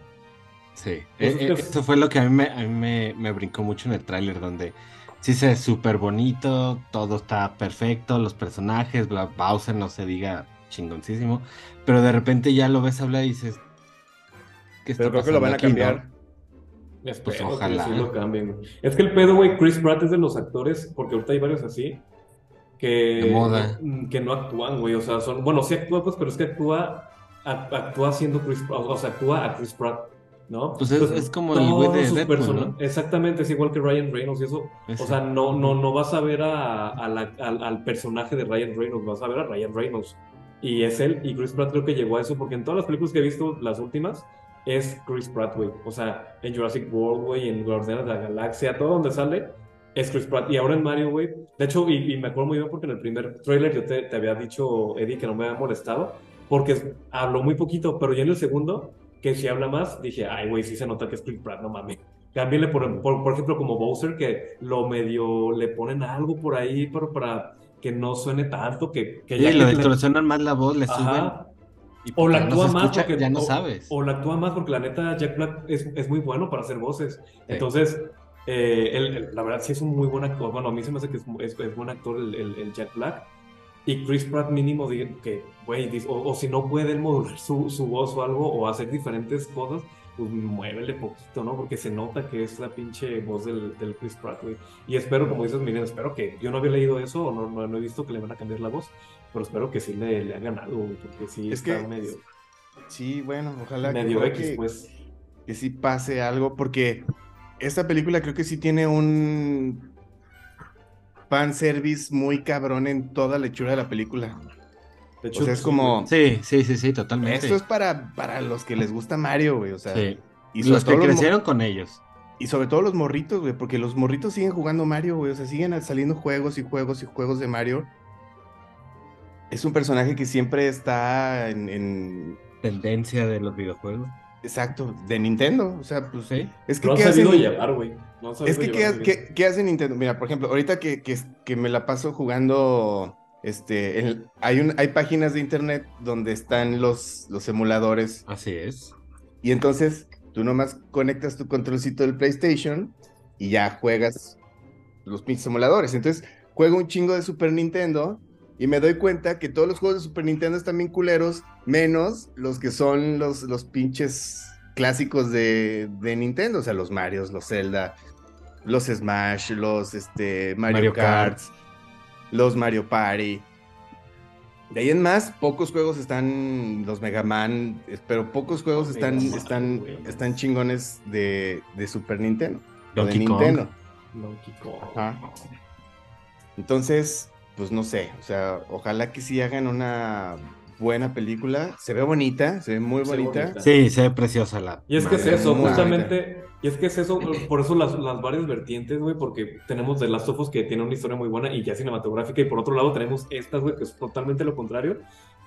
Sí, 0.73 1.03
pues 1.19 1.35
eh, 1.35 1.49
eh, 1.49 1.53
esto 1.59 1.83
fue 1.83 1.97
lo 1.97 2.09
que 2.09 2.21
a 2.21 2.23
mí 2.23 2.31
me, 2.31 2.47
a 2.47 2.57
mí 2.59 2.69
me, 2.69 3.13
me 3.19 3.33
brincó 3.33 3.65
mucho 3.65 3.89
en 3.89 3.97
el 3.97 4.05
tráiler, 4.05 4.39
donde 4.39 4.73
sí 5.21 5.35
se 5.35 5.49
ve 5.49 5.57
súper 5.57 5.99
bonito, 5.99 6.81
todo 6.91 7.17
está 7.17 7.57
perfecto, 7.57 8.19
los 8.19 8.35
personajes, 8.35 9.09
Bowser 9.09 9.75
no 9.75 9.89
se 9.89 10.07
diga 10.07 10.47
chingoncísimo, 10.69 11.43
pero 11.85 12.03
de 12.03 12.13
repente 12.13 12.55
ya 12.55 12.69
lo 12.69 12.83
ves 12.83 13.01
hablar 13.01 13.25
y 13.25 13.29
dices, 13.29 13.61
¿qué 14.85 14.93
está 14.93 15.05
pero 15.05 15.11
creo 15.13 15.25
que 15.25 15.33
lo 15.33 15.41
van 15.41 15.55
a 15.55 15.57
cambiar. 15.57 16.09
Pues 17.25 17.41
ojalá. 17.41 17.85
Que 17.85 17.97
lo 17.97 18.13
cambien. 18.13 18.57
Es 18.83 18.97
que 18.97 19.03
el 19.03 19.15
pedo, 19.15 19.37
güey, 19.37 19.57
Chris 19.57 19.79
Pratt 19.79 20.03
es 20.03 20.11
de 20.11 20.19
los 20.19 20.37
actores, 20.37 20.93
porque 20.95 21.15
ahorita 21.15 21.33
hay 21.33 21.39
varios 21.39 21.63
así, 21.63 21.99
que, 22.79 23.31
moda. 23.33 23.79
que 24.11 24.21
no 24.21 24.33
actúan, 24.33 24.81
güey, 24.81 24.95
o 24.95 25.01
sea, 25.01 25.21
son, 25.21 25.43
bueno, 25.45 25.63
sí 25.63 25.75
actúa, 25.75 26.03
pues, 26.03 26.17
pero 26.17 26.31
es 26.31 26.37
que 26.37 26.45
actúa, 26.45 27.11
actúa 27.45 28.13
siendo 28.13 28.41
Chris 28.41 28.63
Pratt, 28.67 28.81
o 28.81 28.97
sea, 28.97 29.11
actúa 29.11 29.45
a 29.45 29.57
Chris 29.57 29.73
Pratt. 29.73 30.18
¿No? 30.49 30.75
Pues 30.75 30.91
es, 30.91 31.31
como 31.31 31.55
el 31.59 31.71
güey 31.71 31.93
de 31.93 32.11
Deadpool, 32.11 32.75
Exactamente, 32.79 33.43
es 33.43 33.51
igual 33.51 33.71
que 33.71 33.81
Ryan 33.81 34.13
Reynolds 34.13 34.41
y 34.41 34.45
eso. 34.45 34.65
O 34.89 35.07
sea, 35.07 35.21
no, 35.21 35.53
no, 35.57 35.75
no 35.75 35.93
vas 35.93 36.15
a 36.15 36.21
ver 36.21 36.43
a, 36.43 36.89
al, 36.89 37.85
personaje 37.85 38.37
de 38.37 38.45
Ryan 38.45 38.77
Reynolds, 38.77 39.05
vas 39.05 39.23
a 39.23 39.29
ver 39.29 39.41
a 39.41 39.45
Ryan 39.45 39.75
Reynolds. 39.75 40.17
Y 40.61 40.83
es 40.83 41.01
él, 41.01 41.21
y 41.23 41.35
Chris 41.35 41.53
Pratt 41.53 41.71
creo 41.71 41.85
que 41.85 41.95
llegó 41.95 42.17
a 42.17 42.23
eso, 42.23 42.37
porque 42.37 42.55
en 42.55 42.65
todas 42.65 42.79
las 42.79 42.87
películas 42.87 43.13
que 43.13 43.19
he 43.19 43.23
visto, 43.23 43.59
las 43.61 43.79
últimas, 43.79 44.25
es 44.67 45.01
Chris 45.07 45.29
Pratt, 45.29 45.55
güey. 45.55 45.71
O 45.85 45.91
sea, 45.91 46.39
en 46.43 46.55
Jurassic 46.55 46.93
World, 46.93 47.25
güey, 47.25 47.49
en 47.49 47.65
Guardianes 47.65 48.07
de 48.07 48.15
la 48.15 48.21
Galaxia, 48.21 48.77
todo 48.77 48.89
donde 48.89 49.11
sale, 49.11 49.49
es 49.95 50.11
Chris 50.11 50.27
Pratt. 50.27 50.51
Y 50.51 50.57
ahora 50.57 50.75
en 50.75 50.83
Mario, 50.83 51.11
güey. 51.11 51.29
De 51.59 51.65
hecho, 51.65 51.89
y, 51.89 52.17
me 52.17 52.29
acuerdo 52.29 52.49
muy 52.49 52.59
bien 52.59 52.71
porque 52.71 52.87
en 52.87 52.93
el 52.93 53.01
primer 53.01 53.41
trailer 53.43 53.75
yo 53.75 53.85
te, 53.85 54.03
te 54.03 54.17
había 54.17 54.35
dicho, 54.35 54.99
Eddie, 54.99 55.19
que 55.19 55.27
no 55.27 55.35
me 55.35 55.47
había 55.47 55.59
molestado, 55.59 56.15
porque 56.49 56.95
habló 57.11 57.43
muy 57.43 57.55
poquito, 57.55 57.99
pero 57.99 58.15
ya 58.15 58.23
en 58.23 58.31
el 58.31 58.37
segundo 58.37 58.91
que 59.21 59.35
si 59.35 59.49
habla 59.49 59.69
más, 59.69 60.01
dije, 60.03 60.27
ay, 60.27 60.49
güey, 60.49 60.63
sí 60.63 60.77
se 60.77 60.87
nota 60.87 61.09
que 61.09 61.17
es 61.17 61.23
Chris 61.23 61.41
Pratt, 61.43 61.61
no 61.63 61.69
mames. 61.69 61.99
Cámbiale, 62.35 62.69
por, 62.69 63.03
por, 63.03 63.33
ejemplo, 63.33 63.57
como 63.57 63.79
Bowser, 63.79 64.17
que 64.17 64.57
lo 64.61 64.89
medio 64.89 65.53
le 65.53 65.69
ponen 65.69 66.03
algo 66.03 66.37
por 66.37 66.57
ahí 66.57 66.87
para, 66.87 67.11
para 67.11 67.57
que 67.81 67.91
no 67.91 68.15
suene 68.15 68.45
tanto, 68.45 68.93
que, 68.93 69.23
que 69.27 69.39
ya... 69.39 69.51
Sí, 69.51 69.59
lo 69.59 69.67
distorsionan 69.67 70.27
más 70.27 70.41
la 70.41 70.53
voz, 70.53 70.77
le 70.77 70.87
suben. 70.87 71.33
O 72.15 72.29
la 72.29 72.39
actúa 72.39 72.69
más 72.69 72.97
porque 72.97 73.19
ya 73.19 73.31
no 73.31 73.41
sabes. 73.41 73.87
O, 73.91 74.03
la 74.03 74.13
actúa 74.13 74.37
más 74.37 74.53
porque 74.53 74.71
la 74.71 74.79
neta 74.79 75.17
Jack 75.17 75.37
Black 75.37 75.65
es, 75.69 75.89
es 75.95 76.09
muy 76.09 76.21
bueno 76.21 76.49
para 76.49 76.63
hacer 76.63 76.79
voces. 76.79 77.21
Entonces, 77.49 78.01
eh, 78.47 79.29
la 79.33 79.43
verdad 79.43 79.61
sí 79.61 79.73
es 79.73 79.83
un 79.83 79.95
muy 79.95 80.07
buen 80.07 80.25
actor. 80.25 80.53
Bueno, 80.53 80.69
a 80.69 80.73
mí 80.73 80.83
se 80.83 80.91
me 80.91 80.99
hace 80.99 81.09
que 81.09 81.19
es, 81.19 81.25
es, 81.41 81.59
es 81.59 81.77
buen 81.77 81.91
actor 81.91 82.17
el, 82.17 82.35
el 82.35 82.73
Jack 82.73 82.95
Black. 82.95 83.27
Y 83.89 84.05
Chris 84.05 84.25
Pratt 84.25 84.51
mínimo 84.51 84.87
que, 84.87 85.43
güey, 85.65 85.91
o, 86.07 86.35
si 86.35 86.47
no 86.47 86.69
puede 86.69 86.95
modular 86.95 87.39
su, 87.39 87.71
su, 87.71 87.87
voz 87.87 88.15
o 88.15 88.23
algo, 88.23 88.47
o 88.47 88.69
hacer 88.69 88.91
diferentes 88.91 89.47
cosas, 89.47 89.81
pues 90.15 90.29
muévele 90.29 90.93
poquito, 90.93 91.43
¿no? 91.43 91.57
Porque 91.57 91.79
se 91.79 91.91
nota 91.91 92.29
que 92.29 92.43
es 92.43 92.59
la 92.59 92.69
pinche 92.69 93.21
voz 93.23 93.47
del, 93.47 93.79
del 93.79 93.97
Chris 93.97 94.15
Pratt, 94.17 94.43
güey. 94.43 94.59
Y 94.87 94.97
espero, 94.97 95.27
como 95.27 95.45
dices, 95.45 95.63
miren, 95.63 95.85
espero 95.85 96.15
que, 96.15 96.37
yo 96.39 96.51
no 96.51 96.59
había 96.59 96.73
leído 96.73 97.01
eso, 97.01 97.29
o 97.29 97.33
no, 97.33 97.67
no, 97.67 97.79
he 97.79 97.81
visto 97.81 98.05
que 98.05 98.13
le 98.13 98.19
van 98.19 98.31
a 98.31 98.37
cambiar 98.37 98.61
la 98.61 98.69
voz, 98.69 98.91
pero 99.33 99.43
espero 99.43 99.71
que 99.71 99.81
sí 99.81 99.95
le, 99.95 100.23
le 100.23 100.35
hagan 100.35 100.59
algo, 100.59 100.91
porque 101.01 101.27
sí 101.27 101.51
es 101.51 101.61
está 101.61 101.81
que, 101.81 101.89
medio... 101.89 102.11
Sí, 102.89 103.23
bueno, 103.23 103.55
ojalá 103.63 103.91
medio 103.93 104.23
X, 104.23 104.53
pues. 104.55 104.91
que 105.47 105.55
sí 105.55 105.71
pase 105.71 106.21
algo, 106.21 106.57
porque 106.57 107.07
esta 107.59 107.87
película 107.87 108.21
creo 108.21 108.35
que 108.35 108.45
sí 108.45 108.59
tiene 108.59 108.87
un 108.87 109.88
service 111.53 112.15
muy 112.15 112.43
cabrón 112.43 112.87
en 112.87 113.13
toda 113.13 113.39
la 113.39 113.47
hechura 113.47 113.71
de 113.71 113.77
la 113.77 113.89
película. 113.89 114.39
De 115.23 115.29
hecho, 115.29 115.51
es 115.51 115.63
como. 115.63 116.07
Sí, 116.07 116.39
sí, 116.43 116.65
sí, 116.65 116.77
sí, 116.77 116.93
totalmente. 116.93 117.47
Esto 117.47 117.57
es 117.57 117.63
para, 117.63 118.13
para 118.15 118.41
los 118.41 118.65
que 118.65 118.77
les 118.77 118.93
gusta 118.93 119.17
Mario, 119.17 119.59
güey. 119.59 119.73
O 119.73 119.79
sea. 119.79 119.95
Y 120.55 120.63
los 120.63 120.85
que 120.85 120.99
crecieron 120.99 121.41
con 121.41 121.61
ellos. 121.61 122.03
Y 122.41 122.47
sobre 122.47 122.69
todo 122.69 122.83
los 122.83 122.95
morritos, 122.95 123.41
güey, 123.41 123.53
porque 123.53 123.79
los 123.79 123.97
morritos 123.97 124.35
siguen 124.35 124.53
jugando 124.53 124.85
Mario, 124.85 125.17
güey. 125.17 125.33
O 125.33 125.35
sea, 125.35 125.47
siguen 125.47 125.81
saliendo 125.83 126.15
juegos 126.15 126.57
y 126.59 126.63
juegos 126.63 127.03
y 127.03 127.07
juegos 127.07 127.41
de 127.41 127.49
Mario. 127.49 127.85
Es 129.51 129.65
un 129.65 129.73
personaje 129.73 130.15
que 130.15 130.25
siempre 130.25 130.69
está 130.69 131.49
en... 131.51 132.39
tendencia 132.63 133.27
de 133.27 133.41
los 133.41 133.57
videojuegos. 133.57 134.09
Exacto, 134.43 134.95
de 135.07 135.19
Nintendo. 135.19 135.77
O 135.81 135.85
sea, 135.85 136.11
pues. 136.11 136.27
¿Sí? 136.27 136.49
Es 136.67 136.81
que. 136.81 136.89
No 136.89 136.95
¿qué 136.95 137.05
sabido 137.05 137.33
llevar, 137.33 137.75
güey. 137.75 137.93
es 138.47 138.59
que, 138.59 139.33
¿qué, 139.35 139.47
hace 139.47 139.63
Nintendo? 139.63 139.97
Mira, 139.97 140.19
por 140.19 140.29
ejemplo, 140.29 140.49
ahorita 140.49 140.79
que, 140.79 141.03
que, 141.03 141.57
me 141.57 141.69
la 141.69 141.87
paso 141.87 142.13
jugando. 142.13 143.17
Este, 143.45 144.19
hay, 144.41 144.61
un, 144.61 144.75
hay 144.79 144.89
páginas 144.89 145.33
de 145.33 145.41
internet 145.41 145.87
donde 146.01 146.33
están 146.33 146.81
los, 146.81 147.27
los 147.31 147.49
emuladores. 147.49 148.25
Así 148.27 148.53
es. 148.53 148.95
Y 149.43 149.53
entonces 149.53 150.09
tú 150.33 150.43
nomás 150.43 150.77
conectas 150.91 151.37
tu 151.37 151.47
controlcito 151.47 152.03
del 152.03 152.17
PlayStation 152.17 152.93
y 153.39 153.51
ya 153.51 153.79
juegas 153.81 154.37
los 155.05 155.23
pinches 155.23 155.47
emuladores. 155.47 155.95
Entonces 155.95 156.25
juego 156.55 156.77
un 156.77 156.89
chingo 156.89 157.15
de 157.15 157.23
Super 157.23 157.53
Nintendo 157.53 158.21
y 158.59 158.67
me 158.67 158.81
doy 158.81 158.95
cuenta 158.95 159.39
que 159.39 159.49
todos 159.49 159.69
los 159.69 159.79
juegos 159.79 160.03
de 160.03 160.09
Super 160.09 160.25
Nintendo 160.25 160.59
están 160.59 160.79
bien 160.79 160.91
culeros, 160.91 161.45
menos 161.65 162.31
los 162.35 162.59
que 162.59 162.71
son 162.73 163.19
los, 163.19 163.43
los 163.45 163.65
pinches 163.65 164.45
clásicos 164.75 165.31
de, 165.31 165.89
de 166.01 166.17
Nintendo, 166.17 166.59
o 166.59 166.63
sea, 166.63 166.73
los 166.73 166.91
Marios, 166.91 167.33
los 167.33 167.47
Zelda, 167.47 167.95
los 168.65 168.85
Smash, 168.85 169.53
los 169.53 169.95
este, 169.95 170.55
Mario, 170.57 170.77
Mario 170.77 170.93
Kart, 170.93 171.39
Kart. 171.39 171.55
los 172.33 172.57
Mario 172.57 172.89
Party. 172.89 173.41
De 174.71 174.81
ahí 174.81 174.91
en 174.91 175.03
más, 175.03 175.31
pocos 175.41 175.73
juegos 175.73 175.97
están, 175.97 176.85
los 176.85 177.01
Mega 177.01 177.23
Man, 177.23 177.81
pero 178.07 178.31
pocos 178.33 178.63
juegos 178.63 178.91
están, 178.91 179.17
Man, 179.17 179.35
están, 179.35 179.79
güey. 179.79 179.99
están 180.07 180.35
chingones 180.35 181.01
de, 181.07 181.63
de 181.77 181.87
Super 181.87 182.21
Nintendo. 182.21 182.61
o 182.97 183.05
de 183.05 183.13
Kong. 183.13 183.19
Nintendo. 183.19 183.69
Donkey 184.15 184.55
Kong. 184.63 184.75
Ajá. 184.95 185.19
Entonces, 186.57 187.31
pues 187.59 187.71
no 187.73 187.83
sé, 187.83 188.09
o 188.19 188.23
sea, 188.23 188.61
ojalá 188.71 189.13
que 189.13 189.21
sí 189.21 189.43
hagan 189.43 189.67
una 189.67 190.37
buena 190.79 191.13
película. 191.13 191.75
Se 191.79 191.93
ve 191.93 192.03
bonita, 192.03 192.63
se 192.63 192.75
ve 192.75 192.81
muy 192.81 193.05
Se 193.05 193.11
bonita. 193.11 193.43
bonita. 193.43 193.61
Sí, 193.61 193.91
se 193.91 194.03
ve 194.03 194.11
preciosa 194.11 194.61
la. 194.61 194.83
Y 194.89 194.97
es 194.97 195.07
que 195.07 195.17
es 195.17 195.27
eso, 195.27 195.55
justamente, 195.57 196.45
y 196.63 196.69
es 196.69 196.77
que 196.77 196.87
es 196.87 196.97
eso, 196.99 197.19
por 197.49 197.61
eso 197.61 197.75
las, 197.75 197.99
las 197.99 198.23
varias 198.23 198.47
vertientes, 198.47 198.99
güey, 199.01 199.17
porque 199.19 199.59
tenemos 199.67 199.99
The 199.99 200.09
Last 200.09 200.29
of 200.29 200.39
Us 200.41 200.51
que 200.51 200.63
tiene 200.63 200.85
una 200.85 200.95
historia 200.95 201.17
muy 201.17 201.29
buena 201.29 201.53
y 201.53 201.63
ya 201.65 201.75
cinematográfica, 201.75 202.41
y 202.41 202.45
por 202.47 202.61
otro 202.61 202.75
lado 202.75 202.93
tenemos 202.93 203.27
estas, 203.31 203.61
güey, 203.61 203.75
que 203.77 203.83
es 203.85 203.97
totalmente 203.97 204.45
lo 204.45 204.55
contrario, 204.55 204.99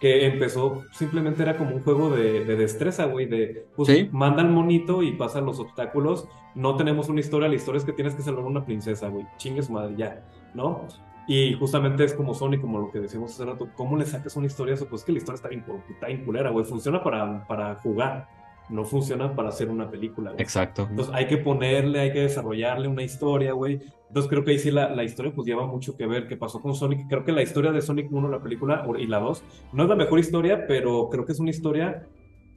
que 0.02 0.26
empezó, 0.26 0.84
simplemente 0.92 1.44
era 1.44 1.58
como 1.58 1.76
un 1.76 1.84
juego 1.84 2.10
de, 2.10 2.44
de 2.44 2.56
destreza, 2.58 3.06
güey, 3.06 3.26
de, 3.28 3.68
pues, 3.76 3.88
Sí. 3.88 4.10
manda 4.12 4.42
al 4.42 4.50
monito 4.50 5.02
y 5.04 5.14
pasan 5.14 5.46
los 5.46 5.60
obstáculos, 5.60 6.28
no 6.56 6.76
tenemos 6.76 7.08
una 7.08 7.20
historia, 7.22 7.48
la 7.48 7.56
historia 7.56 7.78
es 7.80 7.86
que 7.86 7.94
tienes 7.94 8.16
que 8.16 8.22
salvar 8.22 8.44
a 8.44 8.48
una 8.48 8.66
princesa, 8.66 9.08
güey, 9.08 9.26
chingue 9.38 9.62
su 9.62 9.72
madre, 9.72 9.94
ya, 9.98 10.26
¿no? 10.54 10.88
Y 11.34 11.54
justamente 11.54 12.04
es 12.04 12.14
como 12.14 12.34
Sony, 12.34 12.60
como 12.60 12.78
lo 12.78 12.92
que 12.92 13.00
decíamos 13.00 13.32
hace 13.32 13.46
rato, 13.46 13.70
¿cómo 13.78 13.96
le 13.96 14.06
sacas 14.06 14.36
una 14.36 14.48
historia 14.48 14.74
a 14.74 14.76
eso? 14.76 14.90
Pues 14.90 15.06
que 15.06 15.14
la 15.14 15.20
historia 15.20 15.38
está 15.38 15.48
bien, 15.48 15.64
está 15.90 16.08
bien 16.08 16.26
culera, 16.26 16.50
güey, 16.50 16.66
funciona 16.66 17.02
para, 17.02 17.48
para 17.48 17.76
jugar, 17.76 18.28
no 18.68 18.84
funciona 18.84 19.34
para 19.34 19.48
hacer 19.48 19.70
una 19.70 19.90
película, 19.90 20.32
güey. 20.32 20.44
Exacto. 20.44 20.88
Entonces 20.90 21.16
hay 21.16 21.28
que 21.28 21.38
ponerle, 21.38 22.02
hay 22.02 22.12
que 22.12 22.20
desarrollarle 22.20 22.90
una 22.90 23.04
historia, 23.04 23.54
güey. 23.54 23.80
Entonces 24.10 24.30
creo 24.30 24.44
que 24.44 24.52
ahí 24.52 24.60
sí 24.60 24.72
la, 24.72 24.94
la 24.94 25.06
historia 25.06 25.32
pues 25.34 25.48
lleva 25.48 25.66
mucho 25.66 25.96
que 25.96 26.06
ver. 26.06 26.28
¿Qué 26.28 26.36
pasó 26.36 26.60
con 26.60 26.76
Sonic? 26.76 27.08
Creo 27.08 27.24
que 27.24 27.32
la 27.32 27.44
historia 27.44 27.72
de 27.72 27.82
Sonic 27.82 28.12
1, 28.12 28.28
la 28.28 28.44
película, 28.44 28.86
y 29.00 29.08
la 29.08 29.20
2, 29.20 29.44
no 29.72 29.84
es 29.84 29.90
la 29.90 29.96
mejor 29.96 30.20
historia, 30.20 30.68
pero 30.68 31.08
creo 31.10 31.24
que 31.24 31.32
es 31.32 31.40
una 31.40 31.52
historia 31.52 32.10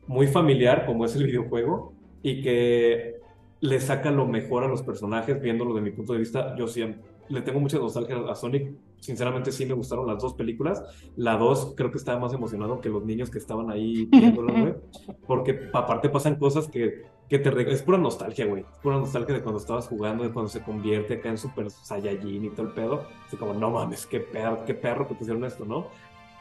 muy 0.09 0.27
familiar, 0.27 0.85
como 0.85 1.05
es 1.05 1.15
el 1.15 1.27
videojuego, 1.27 1.93
y 2.25 2.43
que 2.43 3.21
le 3.61 3.81
saca 3.81 4.11
lo 4.11 4.27
mejor 4.27 4.65
a 4.65 4.67
los 4.67 4.83
personajes, 4.83 5.41
viéndolo 5.41 5.75
de 5.75 5.81
mi 5.81 5.93
punto 5.93 6.13
de 6.13 6.19
vista. 6.19 6.57
Yo 6.57 6.67
sí 6.67 6.83
le 7.29 7.43
tengo 7.43 7.61
mucha 7.61 7.79
nostalgia 7.79 8.17
a 8.31 8.35
Sonic. 8.35 8.73
Sinceramente 9.01 9.53
sí 9.53 9.67
me 9.67 9.75
gustaron 9.75 10.07
las 10.07 10.23
dos 10.23 10.35
películas. 10.35 10.83
La 11.17 11.37
2 11.37 11.75
creo 11.77 11.91
que 11.91 11.99
estaba 11.99 12.19
más 12.19 12.33
emocionado 12.33 12.81
que 12.81 12.89
los 12.89 13.05
niños 13.05 13.31
que 13.31 13.39
estaban 13.39 13.71
ahí 13.71 14.07
viéndola, 14.07 14.53
güey. 14.61 14.75
Porque 15.27 15.69
aparte 15.73 16.09
pasan 16.09 16.37
cosas 16.37 16.69
que, 16.69 17.03
que 17.29 17.39
te... 17.39 17.73
Es 17.73 17.83
pura 17.83 17.99
nostalgia, 17.99 18.47
güey. 18.47 18.63
Es 18.63 18.79
pura 18.83 18.97
nostalgia 18.97 19.35
de 19.35 19.43
cuando 19.43 19.61
estabas 19.61 19.89
jugando, 19.89 20.25
de 20.25 20.33
cuando 20.33 20.49
se 20.49 20.63
convierte 20.63 21.15
acá 21.15 21.29
en 21.29 21.39
Super 21.39 21.71
Saiyajin 21.71 22.45
y 22.47 22.51
todo 22.51 22.67
el 22.69 22.73
pedo. 22.73 23.05
Así 23.27 23.37
como, 23.37 23.53
no 23.55 23.71
mames, 23.71 24.07
qué 24.07 24.21
perro, 24.21 24.65
qué 24.65 24.75
perro 24.75 25.07
que 25.07 25.15
pusieron 25.15 25.45
esto, 25.45 25.65
¿no? 25.65 25.89